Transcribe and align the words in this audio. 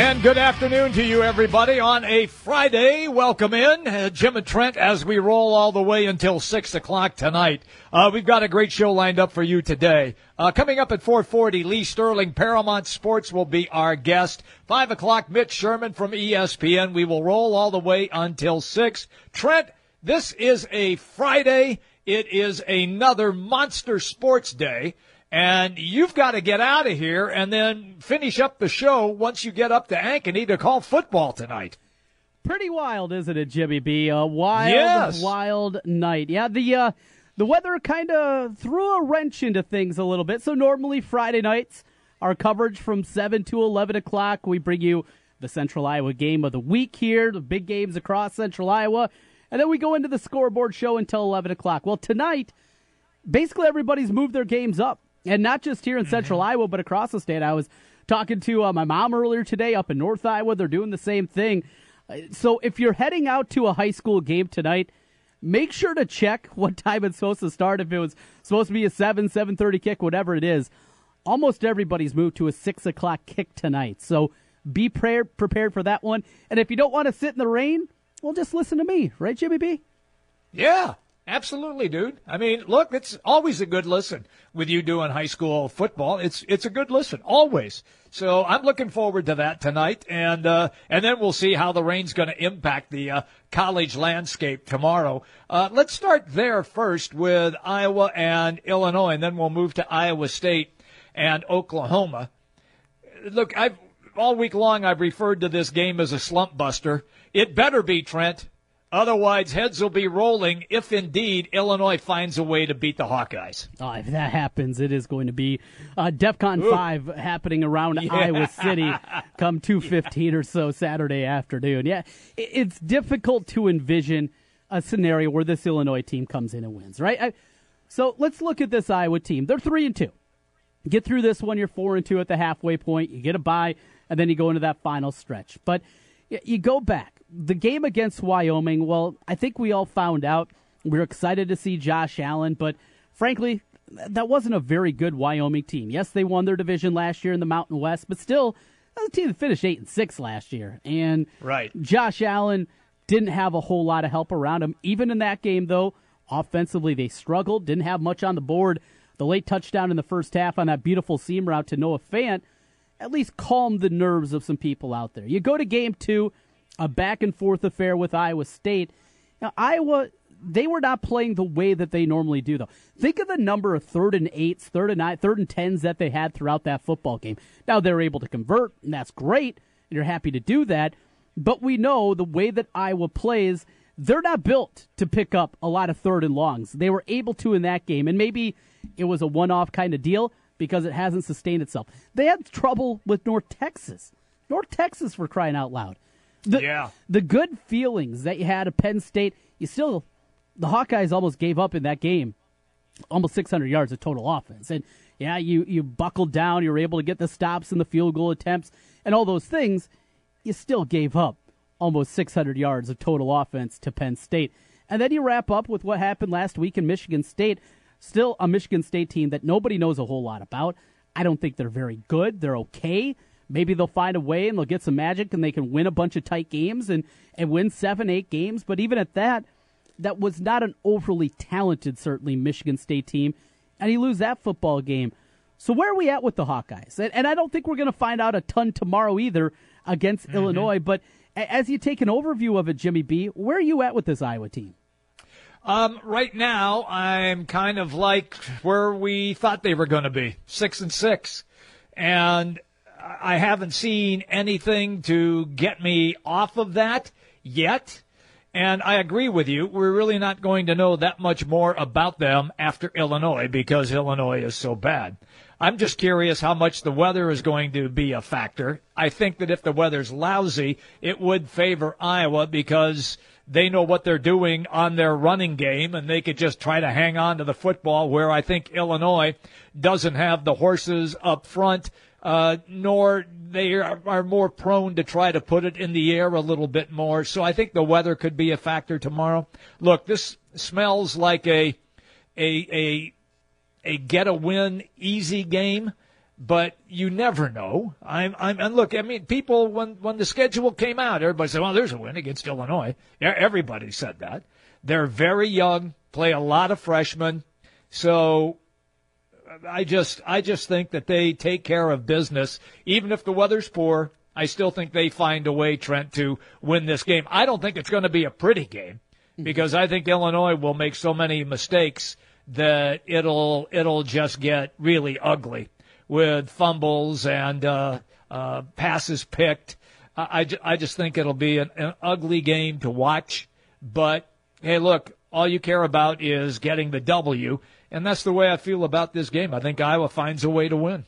And 0.00 0.22
good 0.22 0.38
afternoon 0.38 0.92
to 0.92 1.04
you, 1.04 1.22
everybody, 1.22 1.78
on 1.78 2.06
a 2.06 2.24
Friday. 2.24 3.06
Welcome 3.06 3.52
in, 3.52 3.86
uh, 3.86 4.08
Jim 4.08 4.34
and 4.34 4.46
Trent, 4.46 4.78
as 4.78 5.04
we 5.04 5.18
roll 5.18 5.52
all 5.52 5.72
the 5.72 5.82
way 5.82 6.06
until 6.06 6.40
6 6.40 6.74
o'clock 6.74 7.16
tonight. 7.16 7.60
Uh, 7.92 8.10
we've 8.10 8.24
got 8.24 8.42
a 8.42 8.48
great 8.48 8.72
show 8.72 8.94
lined 8.94 9.18
up 9.18 9.30
for 9.30 9.42
you 9.42 9.60
today. 9.60 10.14
Uh, 10.38 10.52
coming 10.52 10.78
up 10.78 10.90
at 10.90 11.02
440, 11.02 11.64
Lee 11.64 11.84
Sterling, 11.84 12.32
Paramount 12.32 12.86
Sports 12.86 13.30
will 13.30 13.44
be 13.44 13.68
our 13.68 13.94
guest. 13.94 14.42
5 14.68 14.90
o'clock, 14.92 15.28
Mitch 15.28 15.52
Sherman 15.52 15.92
from 15.92 16.12
ESPN. 16.12 16.94
We 16.94 17.04
will 17.04 17.22
roll 17.22 17.54
all 17.54 17.70
the 17.70 17.78
way 17.78 18.08
until 18.10 18.62
6. 18.62 19.06
Trent, 19.34 19.68
this 20.02 20.32
is 20.32 20.66
a 20.70 20.96
Friday. 20.96 21.78
It 22.06 22.26
is 22.28 22.62
another 22.66 23.34
monster 23.34 23.98
sports 23.98 24.54
day 24.54 24.94
and 25.32 25.78
you've 25.78 26.14
got 26.14 26.32
to 26.32 26.40
get 26.40 26.60
out 26.60 26.86
of 26.86 26.98
here 26.98 27.28
and 27.28 27.52
then 27.52 27.96
finish 28.00 28.40
up 28.40 28.58
the 28.58 28.68
show 28.68 29.06
once 29.06 29.44
you 29.44 29.52
get 29.52 29.70
up 29.70 29.88
to 29.88 29.94
Ankeny 29.94 30.46
to 30.46 30.58
call 30.58 30.80
football 30.80 31.32
tonight. 31.32 31.78
Pretty 32.42 32.70
wild, 32.70 33.12
isn't 33.12 33.36
it, 33.36 33.46
Jimmy 33.46 33.80
B? 33.80 34.08
A 34.08 34.24
wild, 34.24 34.72
yes. 34.72 35.22
wild 35.22 35.80
night. 35.84 36.30
Yeah, 36.30 36.48
the 36.48 36.74
uh, 36.74 36.92
the 37.36 37.46
weather 37.46 37.78
kind 37.78 38.10
of 38.10 38.58
threw 38.58 38.96
a 38.96 39.04
wrench 39.04 39.42
into 39.42 39.62
things 39.62 39.98
a 39.98 40.04
little 40.04 40.24
bit. 40.24 40.42
So 40.42 40.54
normally 40.54 41.00
Friday 41.00 41.42
nights, 41.42 41.84
our 42.20 42.34
coverage 42.34 42.80
from 42.80 43.04
seven 43.04 43.44
to 43.44 43.62
eleven 43.62 43.94
o'clock, 43.94 44.46
we 44.46 44.58
bring 44.58 44.80
you 44.80 45.04
the 45.38 45.48
Central 45.48 45.86
Iowa 45.86 46.12
game 46.14 46.44
of 46.44 46.52
the 46.52 46.60
week 46.60 46.96
here, 46.96 47.30
the 47.30 47.40
big 47.40 47.66
games 47.66 47.94
across 47.94 48.34
Central 48.34 48.70
Iowa, 48.70 49.10
and 49.50 49.60
then 49.60 49.68
we 49.68 49.78
go 49.78 49.94
into 49.94 50.08
the 50.08 50.18
scoreboard 50.18 50.74
show 50.74 50.96
until 50.96 51.22
eleven 51.22 51.52
o'clock. 51.52 51.84
Well, 51.84 51.98
tonight, 51.98 52.54
basically 53.30 53.68
everybody's 53.68 54.10
moved 54.10 54.32
their 54.32 54.44
games 54.46 54.80
up 54.80 55.00
and 55.26 55.42
not 55.42 55.62
just 55.62 55.84
here 55.84 55.98
in 55.98 56.04
mm-hmm. 56.04 56.10
Central 56.10 56.40
Iowa, 56.40 56.68
but 56.68 56.80
across 56.80 57.12
the 57.12 57.20
state. 57.20 57.42
I 57.42 57.52
was 57.52 57.68
talking 58.06 58.40
to 58.40 58.64
uh, 58.64 58.72
my 58.72 58.84
mom 58.84 59.14
earlier 59.14 59.44
today 59.44 59.74
up 59.74 59.90
in 59.90 59.98
North 59.98 60.24
Iowa. 60.24 60.54
They're 60.54 60.68
doing 60.68 60.90
the 60.90 60.98
same 60.98 61.26
thing. 61.26 61.62
Uh, 62.08 62.18
so 62.32 62.58
if 62.62 62.80
you're 62.80 62.94
heading 62.94 63.28
out 63.28 63.50
to 63.50 63.66
a 63.66 63.72
high 63.72 63.92
school 63.92 64.20
game 64.20 64.48
tonight, 64.48 64.90
make 65.42 65.72
sure 65.72 65.94
to 65.94 66.04
check 66.04 66.48
what 66.54 66.76
time 66.76 67.04
it's 67.04 67.16
supposed 67.16 67.40
to 67.40 67.50
start. 67.50 67.80
If 67.80 67.92
it 67.92 67.98
was 67.98 68.16
supposed 68.42 68.68
to 68.68 68.72
be 68.72 68.84
a 68.84 68.90
seven, 68.90 69.28
seven 69.28 69.56
thirty 69.56 69.78
kick, 69.78 70.02
whatever 70.02 70.34
it 70.34 70.44
is, 70.44 70.70
almost 71.24 71.64
everybody's 71.64 72.14
moved 72.14 72.36
to 72.38 72.48
a 72.48 72.52
six 72.52 72.86
o'clock 72.86 73.20
kick 73.26 73.54
tonight. 73.54 74.00
So 74.00 74.32
be 74.70 74.88
prepared 74.88 75.36
prepared 75.36 75.72
for 75.72 75.82
that 75.82 76.02
one. 76.02 76.24
And 76.50 76.58
if 76.58 76.70
you 76.70 76.76
don't 76.76 76.92
want 76.92 77.06
to 77.06 77.12
sit 77.12 77.32
in 77.34 77.38
the 77.38 77.46
rain, 77.46 77.88
well, 78.22 78.32
just 78.32 78.54
listen 78.54 78.78
to 78.78 78.84
me, 78.84 79.12
right, 79.18 79.36
Jimmy 79.36 79.58
B? 79.58 79.82
Yeah, 80.52 80.94
Absolutely, 81.30 81.88
dude. 81.88 82.18
I 82.26 82.38
mean, 82.38 82.64
look, 82.66 82.92
it's 82.92 83.16
always 83.24 83.60
a 83.60 83.66
good 83.66 83.86
listen 83.86 84.26
with 84.52 84.68
you 84.68 84.82
doing 84.82 85.12
high 85.12 85.26
school 85.26 85.68
football. 85.68 86.18
It's 86.18 86.44
it's 86.48 86.64
a 86.64 86.70
good 86.70 86.90
listen 86.90 87.20
always. 87.24 87.84
So 88.10 88.44
I'm 88.44 88.64
looking 88.64 88.90
forward 88.90 89.26
to 89.26 89.36
that 89.36 89.60
tonight, 89.60 90.04
and 90.10 90.44
uh, 90.44 90.70
and 90.88 91.04
then 91.04 91.20
we'll 91.20 91.32
see 91.32 91.54
how 91.54 91.70
the 91.70 91.84
rain's 91.84 92.14
going 92.14 92.30
to 92.30 92.44
impact 92.44 92.90
the 92.90 93.12
uh, 93.12 93.22
college 93.52 93.94
landscape 93.94 94.66
tomorrow. 94.66 95.22
Uh, 95.48 95.68
let's 95.70 95.92
start 95.92 96.24
there 96.26 96.64
first 96.64 97.14
with 97.14 97.54
Iowa 97.62 98.10
and 98.12 98.58
Illinois, 98.64 99.14
and 99.14 99.22
then 99.22 99.36
we'll 99.36 99.50
move 99.50 99.74
to 99.74 99.86
Iowa 99.88 100.26
State 100.26 100.80
and 101.14 101.44
Oklahoma. 101.48 102.28
Look, 103.30 103.56
I've 103.56 103.78
all 104.16 104.34
week 104.34 104.54
long 104.54 104.84
I've 104.84 105.00
referred 105.00 105.42
to 105.42 105.48
this 105.48 105.70
game 105.70 106.00
as 106.00 106.10
a 106.10 106.18
slump 106.18 106.56
buster. 106.56 107.06
It 107.32 107.54
better 107.54 107.84
be 107.84 108.02
Trent. 108.02 108.48
Otherwise, 108.92 109.52
heads 109.52 109.80
will 109.80 109.88
be 109.88 110.08
rolling 110.08 110.64
if 110.68 110.92
indeed 110.92 111.48
Illinois 111.52 111.96
finds 111.96 112.38
a 112.38 112.42
way 112.42 112.66
to 112.66 112.74
beat 112.74 112.96
the 112.96 113.04
Hawkeyes. 113.04 113.68
Oh, 113.78 113.92
if 113.92 114.06
that 114.06 114.32
happens, 114.32 114.80
it 114.80 114.90
is 114.90 115.06
going 115.06 115.28
to 115.28 115.32
be 115.32 115.60
uh, 115.96 116.10
DEFCON 116.10 116.64
Ooh. 116.64 116.70
5 116.72 117.06
happening 117.14 117.62
around 117.62 118.00
yeah. 118.02 118.12
Iowa 118.12 118.48
City 118.48 118.92
come 119.38 119.60
2.15 119.60 120.34
or 120.34 120.42
so 120.42 120.72
Saturday 120.72 121.24
afternoon. 121.24 121.86
Yeah, 121.86 122.02
it's 122.36 122.80
difficult 122.80 123.46
to 123.48 123.68
envision 123.68 124.30
a 124.70 124.82
scenario 124.82 125.30
where 125.30 125.44
this 125.44 125.66
Illinois 125.66 126.02
team 126.02 126.26
comes 126.26 126.52
in 126.52 126.64
and 126.64 126.74
wins, 126.74 127.00
right? 127.00 127.20
I, 127.20 127.32
so 127.86 128.16
let's 128.18 128.42
look 128.42 128.60
at 128.60 128.70
this 128.70 128.90
Iowa 128.90 129.20
team. 129.20 129.46
They're 129.46 129.60
3 129.60 129.86
and 129.86 129.94
2. 129.94 130.10
Get 130.88 131.04
through 131.04 131.22
this 131.22 131.40
one, 131.40 131.58
you're 131.58 131.68
4 131.68 131.96
and 131.96 132.04
2 132.04 132.18
at 132.18 132.26
the 132.26 132.36
halfway 132.36 132.76
point. 132.76 133.10
You 133.10 133.22
get 133.22 133.36
a 133.36 133.38
bye, 133.38 133.76
and 134.08 134.18
then 134.18 134.28
you 134.28 134.34
go 134.34 134.50
into 134.50 134.60
that 134.60 134.82
final 134.82 135.12
stretch. 135.12 135.58
But 135.64 135.82
you 136.28 136.58
go 136.58 136.80
back 136.80 137.19
the 137.32 137.54
game 137.54 137.84
against 137.84 138.22
Wyoming, 138.22 138.86
well, 138.86 139.16
I 139.28 139.34
think 139.34 139.58
we 139.58 139.72
all 139.72 139.86
found 139.86 140.24
out. 140.24 140.50
We 140.84 140.98
are 140.98 141.02
excited 141.02 141.48
to 141.48 141.56
see 141.56 141.76
Josh 141.76 142.18
Allen, 142.18 142.54
but 142.54 142.76
frankly, 143.12 143.62
that 143.90 144.28
wasn't 144.28 144.54
a 144.54 144.60
very 144.60 144.92
good 144.92 145.14
Wyoming 145.14 145.64
team. 145.64 145.90
Yes, 145.90 146.10
they 146.10 146.24
won 146.24 146.44
their 146.44 146.56
division 146.56 146.94
last 146.94 147.24
year 147.24 147.34
in 147.34 147.40
the 147.40 147.46
Mountain 147.46 147.78
West, 147.78 148.06
but 148.08 148.18
still, 148.18 148.52
that 148.94 149.02
was 149.02 149.08
a 149.08 149.12
team 149.12 149.28
that 149.28 149.36
finished 149.36 149.64
eight 149.64 149.78
and 149.78 149.88
six 149.88 150.18
last 150.18 150.52
year. 150.52 150.80
And 150.84 151.26
right. 151.40 151.70
Josh 151.82 152.22
Allen 152.22 152.66
didn't 153.06 153.28
have 153.28 153.54
a 153.54 153.60
whole 153.60 153.84
lot 153.84 154.04
of 154.04 154.10
help 154.10 154.32
around 154.32 154.62
him. 154.62 154.74
Even 154.82 155.10
in 155.10 155.18
that 155.18 155.42
game, 155.42 155.66
though, 155.66 155.94
offensively 156.30 156.94
they 156.94 157.08
struggled, 157.08 157.66
didn't 157.66 157.84
have 157.84 158.00
much 158.00 158.22
on 158.22 158.36
the 158.36 158.40
board. 158.40 158.80
The 159.18 159.26
late 159.26 159.46
touchdown 159.46 159.90
in 159.90 159.96
the 159.96 160.02
first 160.02 160.32
half 160.34 160.58
on 160.58 160.68
that 160.68 160.82
beautiful 160.82 161.18
seam 161.18 161.48
route 161.48 161.66
to 161.68 161.76
Noah 161.76 161.98
Fant 161.98 162.42
at 163.00 163.10
least 163.10 163.36
calmed 163.36 163.80
the 163.80 163.90
nerves 163.90 164.32
of 164.32 164.44
some 164.44 164.56
people 164.56 164.94
out 164.94 165.14
there. 165.14 165.26
You 165.26 165.40
go 165.40 165.56
to 165.56 165.64
game 165.64 165.94
two 165.94 166.32
a 166.78 166.88
back 166.88 167.22
and 167.22 167.34
forth 167.34 167.64
affair 167.64 167.96
with 167.96 168.14
Iowa 168.14 168.44
State. 168.44 168.90
Now, 169.42 169.52
Iowa, 169.56 170.08
they 170.42 170.66
were 170.66 170.80
not 170.80 171.02
playing 171.02 171.34
the 171.34 171.44
way 171.44 171.74
that 171.74 171.90
they 171.90 172.06
normally 172.06 172.40
do, 172.40 172.56
though. 172.58 172.68
Think 172.98 173.18
of 173.18 173.28
the 173.28 173.36
number 173.36 173.74
of 173.74 173.84
third 173.84 174.14
and 174.14 174.30
eights, 174.32 174.68
third 174.68 174.90
and 174.90 174.98
nine, 174.98 175.16
third 175.18 175.38
and 175.38 175.48
tens 175.48 175.82
that 175.82 175.98
they 175.98 176.10
had 176.10 176.34
throughout 176.34 176.64
that 176.64 176.82
football 176.82 177.18
game. 177.18 177.36
Now 177.68 177.80
they're 177.80 178.00
able 178.00 178.20
to 178.20 178.28
convert, 178.28 178.72
and 178.82 178.92
that's 178.92 179.10
great, 179.10 179.58
and 179.90 179.96
you're 179.96 180.04
happy 180.04 180.30
to 180.30 180.40
do 180.40 180.64
that. 180.66 180.94
But 181.36 181.62
we 181.62 181.76
know 181.76 182.14
the 182.14 182.24
way 182.24 182.50
that 182.50 182.66
Iowa 182.74 183.08
plays, 183.08 183.66
they're 183.96 184.22
not 184.22 184.42
built 184.42 184.88
to 184.96 185.06
pick 185.06 185.34
up 185.34 185.56
a 185.62 185.68
lot 185.68 185.90
of 185.90 185.96
third 185.96 186.24
and 186.24 186.34
longs. 186.34 186.72
They 186.72 186.90
were 186.90 187.04
able 187.06 187.34
to 187.34 187.54
in 187.54 187.62
that 187.62 187.86
game, 187.86 188.08
and 188.08 188.16
maybe 188.16 188.56
it 188.96 189.04
was 189.04 189.22
a 189.22 189.26
one-off 189.26 189.72
kind 189.72 189.94
of 189.94 190.02
deal 190.02 190.32
because 190.58 190.84
it 190.84 190.92
hasn't 190.92 191.24
sustained 191.24 191.62
itself. 191.62 191.86
They 192.14 192.26
had 192.26 192.44
trouble 192.46 193.00
with 193.06 193.24
North 193.26 193.48
Texas. 193.48 194.12
North 194.48 194.68
Texas 194.70 195.14
for 195.14 195.28
crying 195.28 195.56
out 195.56 195.72
loud. 195.72 195.96
The, 196.42 196.62
yeah. 196.62 196.90
The 197.08 197.20
good 197.20 197.58
feelings 197.66 198.22
that 198.24 198.38
you 198.38 198.44
had 198.44 198.66
at 198.66 198.76
Penn 198.76 199.00
State, 199.00 199.34
you 199.58 199.66
still, 199.66 200.04
the 200.56 200.68
Hawkeyes 200.68 201.12
almost 201.12 201.38
gave 201.38 201.58
up 201.58 201.74
in 201.74 201.82
that 201.82 202.00
game. 202.00 202.34
Almost 203.10 203.34
600 203.34 203.66
yards 203.66 203.92
of 203.92 204.00
total 204.00 204.30
offense. 204.30 204.70
And 204.70 204.84
yeah, 205.18 205.36
you, 205.36 205.64
you 205.66 205.82
buckled 205.82 206.32
down. 206.32 206.62
You 206.62 206.70
were 206.70 206.78
able 206.78 206.98
to 206.98 207.02
get 207.02 207.18
the 207.18 207.28
stops 207.28 207.72
and 207.72 207.80
the 207.80 207.84
field 207.84 208.14
goal 208.14 208.30
attempts 208.30 208.70
and 209.04 209.14
all 209.14 209.24
those 209.24 209.44
things. 209.44 209.88
You 210.44 210.52
still 210.52 210.84
gave 210.84 211.16
up 211.16 211.36
almost 211.78 212.12
600 212.12 212.56
yards 212.56 212.90
of 212.90 212.98
total 212.98 213.34
offense 213.36 213.78
to 213.80 213.92
Penn 213.92 214.16
State. 214.16 214.52
And 214.88 215.00
then 215.00 215.12
you 215.12 215.22
wrap 215.22 215.50
up 215.50 215.68
with 215.68 215.84
what 215.84 215.98
happened 215.98 216.32
last 216.32 216.58
week 216.58 216.76
in 216.76 216.86
Michigan 216.86 217.22
State. 217.22 217.60
Still 218.00 218.36
a 218.40 218.48
Michigan 218.48 218.82
State 218.82 219.10
team 219.10 219.30
that 219.30 219.44
nobody 219.44 219.78
knows 219.78 219.98
a 219.98 220.06
whole 220.06 220.22
lot 220.22 220.42
about. 220.42 220.74
I 221.14 221.22
don't 221.22 221.40
think 221.40 221.56
they're 221.56 221.68
very 221.68 222.00
good. 222.08 222.40
They're 222.40 222.56
okay. 222.56 223.16
Maybe 223.50 223.74
they'll 223.74 223.88
find 223.88 224.16
a 224.16 224.20
way 224.20 224.48
and 224.48 224.56
they'll 224.56 224.64
get 224.64 224.82
some 224.82 224.94
magic 224.94 225.34
and 225.34 225.42
they 225.42 225.50
can 225.50 225.72
win 225.72 225.86
a 225.86 225.90
bunch 225.90 226.14
of 226.14 226.24
tight 226.24 226.50
games 226.50 226.88
and, 226.88 227.02
and 227.34 227.50
win 227.50 227.68
seven, 227.68 228.08
eight 228.08 228.30
games. 228.30 228.62
But 228.62 228.78
even 228.78 228.96
at 228.96 229.14
that, 229.14 229.44
that 229.98 230.20
was 230.20 230.40
not 230.40 230.62
an 230.62 230.74
overly 230.84 231.30
talented, 231.30 231.98
certainly, 231.98 232.36
Michigan 232.36 232.76
State 232.76 233.08
team. 233.08 233.34
And 233.80 233.90
you 233.90 234.00
lose 234.00 234.18
that 234.18 234.42
football 234.42 234.80
game. 234.80 235.12
So 235.58 235.72
where 235.72 235.90
are 235.92 235.96
we 235.96 236.08
at 236.08 236.22
with 236.22 236.36
the 236.36 236.46
Hawkeyes? 236.46 236.98
And, 236.98 237.12
and 237.12 237.26
I 237.26 237.34
don't 237.34 237.52
think 237.52 237.66
we're 237.66 237.76
going 237.76 237.86
to 237.86 237.92
find 237.92 238.20
out 238.20 238.34
a 238.34 238.40
ton 238.40 238.72
tomorrow 238.72 239.18
either 239.18 239.52
against 239.84 240.28
mm-hmm. 240.28 240.36
Illinois. 240.36 240.78
But 240.78 241.02
as 241.36 241.68
you 241.68 241.76
take 241.76 242.00
an 242.00 242.08
overview 242.08 242.58
of 242.58 242.68
it, 242.68 242.76
Jimmy 242.76 243.02
B, 243.02 243.26
where 243.26 243.56
are 243.56 243.60
you 243.60 243.82
at 243.82 243.94
with 243.94 244.04
this 244.04 244.22
Iowa 244.22 244.48
team? 244.48 244.74
Um, 245.64 246.00
right 246.02 246.34
now, 246.34 246.84
I'm 246.88 247.44
kind 247.44 247.78
of 247.78 247.92
like 247.92 248.34
where 248.62 248.92
we 248.92 249.34
thought 249.34 249.62
they 249.62 249.74
were 249.74 249.86
going 249.86 250.04
to 250.04 250.10
be, 250.10 250.36
six 250.46 250.80
and 250.80 250.90
six, 250.90 251.44
and 251.94 252.58
I 253.20 253.36
haven't 253.38 253.72
seen 253.72 254.22
anything 254.28 255.02
to 255.02 255.46
get 255.46 255.82
me 255.82 256.16
off 256.24 256.56
of 256.56 256.74
that 256.74 257.10
yet. 257.42 258.02
And 258.52 258.82
I 258.82 258.94
agree 258.94 259.28
with 259.28 259.48
you. 259.48 259.66
We're 259.66 259.92
really 259.92 260.18
not 260.18 260.40
going 260.40 260.66
to 260.66 260.74
know 260.74 260.96
that 260.96 261.20
much 261.20 261.46
more 261.46 261.74
about 261.78 262.18
them 262.18 262.50
after 262.58 262.90
Illinois 262.96 263.46
because 263.46 263.92
Illinois 263.92 264.42
is 264.42 264.56
so 264.56 264.74
bad. 264.74 265.16
I'm 265.60 265.76
just 265.76 265.98
curious 265.98 266.40
how 266.40 266.54
much 266.54 266.82
the 266.82 266.90
weather 266.90 267.30
is 267.30 267.42
going 267.42 267.72
to 267.72 267.88
be 267.88 268.12
a 268.12 268.22
factor. 268.22 268.80
I 268.96 269.08
think 269.10 269.38
that 269.38 269.50
if 269.50 269.62
the 269.62 269.72
weather's 269.72 270.10
lousy, 270.10 270.78
it 271.00 271.20
would 271.20 271.48
favor 271.48 271.96
Iowa 272.00 272.46
because 272.46 273.18
they 273.46 273.68
know 273.68 273.82
what 273.82 274.02
they're 274.02 274.18
doing 274.18 274.66
on 274.68 274.96
their 274.96 275.14
running 275.14 275.56
game 275.56 275.94
and 275.94 276.08
they 276.08 276.20
could 276.22 276.38
just 276.38 276.60
try 276.60 276.80
to 276.80 276.90
hang 276.90 277.18
on 277.18 277.38
to 277.38 277.44
the 277.44 277.52
football 277.52 278.08
where 278.08 278.30
I 278.30 278.42
think 278.42 278.70
Illinois 278.70 279.34
doesn't 279.78 280.14
have 280.14 280.44
the 280.44 280.54
horses 280.54 281.14
up 281.22 281.46
front, 281.46 281.90
uh, 282.22 282.58
nor 282.68 283.24
they 283.50 283.74
are, 283.74 284.00
are 284.06 284.22
more 284.22 284.48
prone 284.48 284.94
to 284.96 285.04
try 285.04 285.32
to 285.32 285.40
put 285.40 285.64
it 285.64 285.76
in 285.76 285.92
the 285.92 286.12
air 286.12 286.28
a 286.28 286.40
little 286.40 286.68
bit 286.68 286.90
more. 286.92 287.24
So 287.24 287.42
I 287.42 287.52
think 287.52 287.72
the 287.72 287.82
weather 287.82 288.14
could 288.14 288.36
be 288.36 288.50
a 288.50 288.56
factor 288.56 288.98
tomorrow. 288.98 289.48
Look, 289.80 290.06
this 290.06 290.36
smells 290.54 291.16
like 291.16 291.46
a, 291.46 291.74
a, 292.36 292.66
a, 292.72 293.14
a 293.84 293.96
get 293.96 294.26
a 294.28 294.34
win 294.34 294.84
easy 294.96 295.44
game 295.44 295.92
but 296.40 296.78
you 296.88 297.10
never 297.10 297.50
know. 297.50 297.94
I'm, 298.02 298.34
I'm, 298.38 298.58
and 298.58 298.74
look, 298.74 298.94
I 298.94 299.02
mean, 299.02 299.26
people, 299.26 299.68
when, 299.68 299.96
when 300.00 300.16
the 300.16 300.24
schedule 300.24 300.72
came 300.72 300.98
out, 300.98 301.22
everybody 301.22 301.48
said, 301.48 301.60
well, 301.60 301.74
there's 301.74 301.92
a 301.92 301.98
win 301.98 302.16
against 302.16 302.46
Illinois. 302.46 302.96
Everybody 303.20 303.90
said 303.90 304.20
that. 304.20 304.44
They're 304.82 305.06
very 305.06 305.48
young, 305.48 305.92
play 306.12 306.32
a 306.32 306.40
lot 306.40 306.70
of 306.70 306.80
freshmen. 306.80 307.44
So 307.90 308.56
I 309.68 309.84
just, 309.84 310.20
I 310.26 310.40
just 310.40 310.68
think 310.68 310.90
that 310.90 311.06
they 311.06 311.32
take 311.32 311.64
care 311.64 311.90
of 311.90 312.06
business. 312.06 312.60
Even 312.86 313.10
if 313.10 313.24
the 313.24 313.32
weather's 313.32 313.68
poor, 313.68 314.12
I 314.34 314.46
still 314.46 314.70
think 314.70 314.92
they 314.92 315.08
find 315.08 315.46
a 315.46 315.52
way, 315.52 315.76
Trent, 315.76 316.12
to 316.14 316.38
win 316.60 316.86
this 316.86 317.02
game. 317.02 317.26
I 317.28 317.46
don't 317.46 317.60
think 317.60 317.76
it's 317.76 317.90
going 317.90 318.04
to 318.04 318.08
be 318.08 318.24
a 318.24 318.30
pretty 318.30 318.64
game 318.64 319.00
because 319.42 319.74
I 319.74 319.86
think 319.86 320.06
Illinois 320.06 320.54
will 320.54 320.74
make 320.74 320.94
so 320.94 321.12
many 321.12 321.44
mistakes 321.44 322.16
that 322.48 323.02
it'll, 323.06 323.68
it'll 323.72 324.02
just 324.02 324.40
get 324.40 324.74
really 324.78 325.18
ugly 325.18 325.68
with 326.06 326.50
fumbles 326.50 327.26
and 327.26 327.64
uh, 327.64 328.00
uh, 328.30 328.62
passes 328.76 329.24
picked. 329.24 329.76
I, 330.16 330.46
I, 330.62 330.76
just 330.76 330.96
think 330.96 331.16
it'll 331.16 331.34
be 331.34 331.58
an, 331.58 331.70
an 331.76 331.94
ugly 332.02 332.40
game 332.40 332.80
to 332.80 332.90
watch. 332.90 333.48
But 333.80 334.30
hey, 334.60 334.78
look, 334.78 335.12
all 335.32 335.48
you 335.48 335.60
care 335.60 335.82
about 335.82 336.20
is 336.20 336.58
getting 336.58 336.90
the 336.90 337.00
W, 337.00 337.60
and 337.90 338.06
that's 338.06 338.22
the 338.22 338.32
way 338.32 338.50
I 338.50 338.56
feel 338.56 338.84
about 338.84 339.12
this 339.12 339.30
game. 339.30 339.54
I 339.54 339.60
think 339.60 339.80
Iowa 339.80 340.08
finds 340.08 340.44
a 340.44 340.50
way 340.50 340.68
to 340.68 340.76
win. 340.76 341.04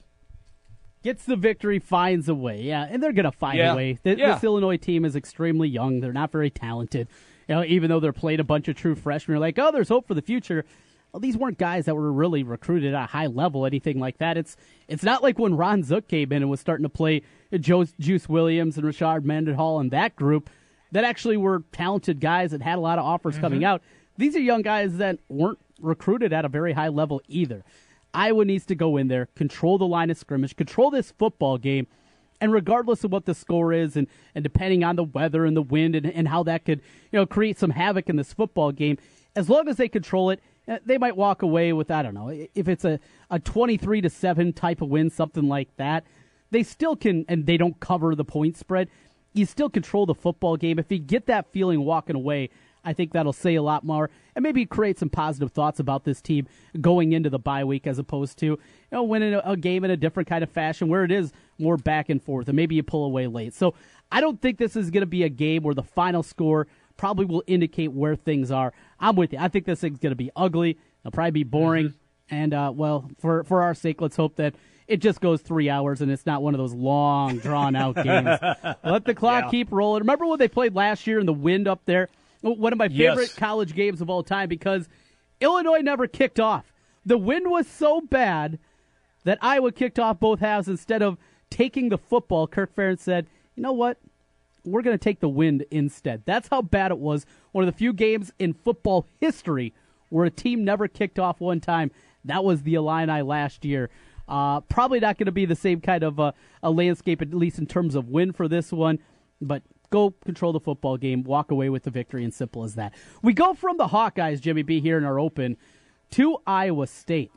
Gets 1.02 1.24
the 1.24 1.36
victory, 1.36 1.80
finds 1.80 2.28
a 2.28 2.34
way. 2.34 2.62
Yeah, 2.62 2.86
and 2.88 3.02
they're 3.02 3.12
going 3.12 3.24
to 3.24 3.32
find 3.32 3.58
yeah. 3.58 3.72
a 3.72 3.76
way. 3.76 3.98
This, 4.02 4.18
yeah. 4.18 4.34
this 4.34 4.44
Illinois 4.44 4.76
team 4.76 5.04
is 5.04 5.16
extremely 5.16 5.68
young. 5.68 6.00
They're 6.00 6.12
not 6.12 6.30
very 6.30 6.50
talented. 6.50 7.08
You 7.48 7.56
know, 7.56 7.64
even 7.64 7.90
though 7.90 7.98
they're 7.98 8.12
playing 8.12 8.40
a 8.40 8.44
bunch 8.44 8.68
of 8.68 8.76
true 8.76 8.94
freshmen, 8.94 9.34
you're 9.34 9.40
like, 9.40 9.58
oh, 9.58 9.72
there's 9.72 9.88
hope 9.88 10.06
for 10.06 10.14
the 10.14 10.22
future 10.22 10.64
well, 11.12 11.20
these 11.20 11.36
weren't 11.36 11.58
guys 11.58 11.84
that 11.84 11.94
were 11.94 12.10
really 12.10 12.42
recruited 12.42 12.94
at 12.94 13.04
a 13.04 13.06
high 13.06 13.26
level, 13.26 13.66
anything 13.66 14.00
like 14.00 14.18
that. 14.18 14.36
It's 14.36 14.56
it's 14.88 15.02
not 15.02 15.22
like 15.22 15.38
when 15.38 15.56
Ron 15.56 15.82
Zook 15.82 16.08
came 16.08 16.32
in 16.32 16.42
and 16.42 16.50
was 16.50 16.60
starting 16.60 16.84
to 16.84 16.88
play 16.88 17.22
Joe, 17.58 17.84
Juice 18.00 18.28
Williams 18.28 18.78
and 18.78 18.86
Rashard 18.86 19.24
Mendenhall 19.24 19.78
and 19.78 19.90
that 19.90 20.16
group 20.16 20.48
that 20.92 21.04
actually 21.04 21.36
were 21.36 21.64
talented 21.72 22.20
guys 22.20 22.52
that 22.52 22.62
had 22.62 22.78
a 22.78 22.80
lot 22.80 22.98
of 22.98 23.04
offers 23.04 23.34
mm-hmm. 23.34 23.42
coming 23.42 23.64
out. 23.64 23.82
These 24.16 24.36
are 24.36 24.40
young 24.40 24.62
guys 24.62 24.96
that 24.98 25.18
weren't 25.28 25.58
recruited 25.82 26.32
at 26.32 26.44
a 26.44 26.48
very 26.48 26.72
high 26.72 26.88
level 26.88 27.20
either. 27.28 27.64
Iowa 28.14 28.44
needs 28.44 28.66
to 28.66 28.74
go 28.74 28.96
in 28.96 29.08
there, 29.08 29.26
control 29.34 29.78
the 29.78 29.86
line 29.86 30.10
of 30.10 30.18
scrimmage, 30.18 30.56
control 30.56 30.90
this 30.90 31.10
football 31.12 31.58
game, 31.58 31.86
and 32.40 32.52
regardless 32.52 33.04
of 33.04 33.12
what 33.12 33.24
the 33.24 33.34
score 33.34 33.72
is, 33.72 33.96
and, 33.96 34.06
and 34.34 34.42
depending 34.42 34.84
on 34.84 34.96
the 34.96 35.04
weather 35.04 35.44
and 35.44 35.56
the 35.56 35.62
wind 35.62 35.94
and, 35.94 36.06
and 36.06 36.28
how 36.28 36.42
that 36.42 36.64
could 36.64 36.80
you 37.10 37.18
know 37.18 37.26
create 37.26 37.58
some 37.58 37.70
havoc 37.70 38.08
in 38.08 38.16
this 38.16 38.32
football 38.32 38.72
game, 38.72 38.98
as 39.34 39.48
long 39.48 39.68
as 39.68 39.76
they 39.76 39.88
control 39.88 40.30
it 40.30 40.40
uh, 40.68 40.78
they 40.84 40.98
might 40.98 41.16
walk 41.16 41.42
away 41.42 41.72
with 41.72 41.90
I 41.90 42.02
don't 42.02 42.14
know 42.14 42.28
if 42.28 42.68
it's 42.68 42.84
a 42.84 43.00
a 43.30 43.38
twenty 43.38 43.76
three 43.76 44.00
to 44.00 44.10
seven 44.10 44.52
type 44.52 44.80
of 44.80 44.88
win, 44.88 45.10
something 45.10 45.48
like 45.48 45.74
that. 45.76 46.04
They 46.50 46.62
still 46.62 46.96
can, 46.96 47.24
and 47.28 47.46
they 47.46 47.56
don't 47.56 47.80
cover 47.80 48.14
the 48.14 48.24
point 48.24 48.56
spread. 48.56 48.88
You 49.32 49.46
still 49.46 49.70
control 49.70 50.04
the 50.04 50.14
football 50.14 50.56
game. 50.56 50.78
If 50.78 50.92
you 50.92 50.98
get 50.98 51.26
that 51.26 51.50
feeling 51.50 51.84
walking 51.84 52.14
away, 52.14 52.50
I 52.84 52.92
think 52.92 53.12
that'll 53.12 53.32
say 53.32 53.54
a 53.54 53.62
lot 53.62 53.84
more 53.84 54.10
and 54.34 54.42
maybe 54.42 54.64
create 54.64 54.98
some 54.98 55.08
positive 55.08 55.52
thoughts 55.52 55.78
about 55.78 56.04
this 56.04 56.20
team 56.20 56.46
going 56.80 57.12
into 57.12 57.30
the 57.30 57.38
bye 57.38 57.64
week 57.64 57.86
as 57.86 57.98
opposed 57.98 58.38
to 58.38 58.46
you 58.46 58.58
know 58.90 59.02
winning 59.02 59.34
a, 59.34 59.42
a 59.44 59.56
game 59.56 59.84
in 59.84 59.90
a 59.90 59.96
different 59.96 60.28
kind 60.28 60.42
of 60.42 60.50
fashion 60.50 60.88
where 60.88 61.04
it 61.04 61.12
is 61.12 61.32
more 61.58 61.76
back 61.76 62.08
and 62.08 62.22
forth 62.22 62.48
and 62.48 62.56
maybe 62.56 62.74
you 62.74 62.82
pull 62.82 63.04
away 63.04 63.26
late. 63.26 63.54
So 63.54 63.74
I 64.10 64.20
don't 64.20 64.40
think 64.40 64.58
this 64.58 64.76
is 64.76 64.90
going 64.90 65.02
to 65.02 65.06
be 65.06 65.22
a 65.22 65.28
game 65.28 65.62
where 65.62 65.74
the 65.74 65.82
final 65.82 66.22
score 66.22 66.66
probably 66.96 67.24
will 67.24 67.42
indicate 67.46 67.92
where 67.92 68.14
things 68.14 68.50
are. 68.50 68.72
I'm 69.00 69.16
with 69.16 69.32
you. 69.32 69.38
I 69.38 69.48
think 69.48 69.64
this 69.64 69.80
thing's 69.80 69.98
going 69.98 70.12
to 70.12 70.16
be 70.16 70.30
ugly. 70.36 70.78
It'll 71.00 71.10
probably 71.10 71.30
be 71.30 71.44
boring. 71.44 71.88
Mm-hmm. 71.88 72.34
And, 72.34 72.54
uh, 72.54 72.72
well, 72.74 73.10
for, 73.18 73.44
for 73.44 73.62
our 73.62 73.74
sake, 73.74 74.00
let's 74.00 74.16
hope 74.16 74.36
that 74.36 74.54
it 74.86 74.98
just 74.98 75.20
goes 75.20 75.40
three 75.40 75.70
hours 75.70 76.00
and 76.00 76.10
it's 76.10 76.26
not 76.26 76.42
one 76.42 76.54
of 76.54 76.58
those 76.58 76.74
long, 76.74 77.38
drawn 77.38 77.74
out 77.74 77.96
games. 77.96 78.38
Let 78.84 79.04
the 79.04 79.14
clock 79.14 79.44
yeah. 79.44 79.50
keep 79.50 79.68
rolling. 79.70 80.00
Remember 80.00 80.26
when 80.26 80.38
they 80.38 80.48
played 80.48 80.74
last 80.74 81.06
year 81.06 81.18
in 81.18 81.26
the 81.26 81.32
wind 81.32 81.66
up 81.66 81.80
there? 81.84 82.08
One 82.42 82.72
of 82.72 82.78
my 82.78 82.88
favorite 82.88 83.28
yes. 83.28 83.34
college 83.34 83.74
games 83.74 84.00
of 84.00 84.10
all 84.10 84.22
time 84.22 84.48
because 84.48 84.88
Illinois 85.40 85.80
never 85.80 86.06
kicked 86.06 86.40
off. 86.40 86.72
The 87.06 87.18
wind 87.18 87.50
was 87.50 87.66
so 87.66 88.00
bad 88.00 88.58
that 89.24 89.38
Iowa 89.40 89.72
kicked 89.72 89.98
off 89.98 90.20
both 90.20 90.40
halves 90.40 90.68
instead 90.68 91.02
of 91.02 91.18
taking 91.50 91.88
the 91.88 91.98
football. 91.98 92.46
Kirk 92.46 92.74
Ferentz 92.74 93.00
said, 93.00 93.26
you 93.54 93.62
know 93.62 93.72
what? 93.72 93.98
we're 94.64 94.82
going 94.82 94.96
to 94.96 95.02
take 95.02 95.20
the 95.20 95.28
wind 95.28 95.64
instead. 95.70 96.22
That's 96.24 96.48
how 96.48 96.62
bad 96.62 96.90
it 96.90 96.98
was. 96.98 97.26
One 97.52 97.66
of 97.66 97.72
the 97.72 97.76
few 97.76 97.92
games 97.92 98.32
in 98.38 98.52
football 98.52 99.06
history 99.20 99.74
where 100.08 100.24
a 100.24 100.30
team 100.30 100.64
never 100.64 100.88
kicked 100.88 101.18
off 101.18 101.40
one 101.40 101.60
time. 101.60 101.90
That 102.24 102.44
was 102.44 102.62
the 102.62 102.74
Illini 102.74 103.22
last 103.22 103.64
year. 103.64 103.90
Uh, 104.28 104.60
probably 104.60 105.00
not 105.00 105.18
going 105.18 105.26
to 105.26 105.32
be 105.32 105.46
the 105.46 105.56
same 105.56 105.80
kind 105.80 106.02
of 106.04 106.20
uh, 106.20 106.32
a 106.62 106.70
landscape, 106.70 107.20
at 107.20 107.34
least 107.34 107.58
in 107.58 107.66
terms 107.66 107.94
of 107.94 108.08
win 108.08 108.32
for 108.32 108.46
this 108.46 108.70
one. 108.70 108.98
But 109.40 109.62
go 109.92 110.14
control 110.24 110.52
the 110.52 110.58
football 110.58 110.96
game, 110.96 111.22
walk 111.22 111.52
away 111.52 111.68
with 111.68 111.84
the 111.84 111.90
victory, 111.90 112.24
and 112.24 112.34
simple 112.34 112.64
as 112.64 112.74
that. 112.74 112.94
We 113.22 113.32
go 113.32 113.54
from 113.54 113.76
the 113.76 113.88
Hawkeyes, 113.88 114.40
Jimmy 114.40 114.62
B, 114.62 114.80
here 114.80 114.98
in 114.98 115.04
our 115.04 115.20
open, 115.20 115.56
to 116.12 116.38
Iowa 116.46 116.88
State. 116.88 117.30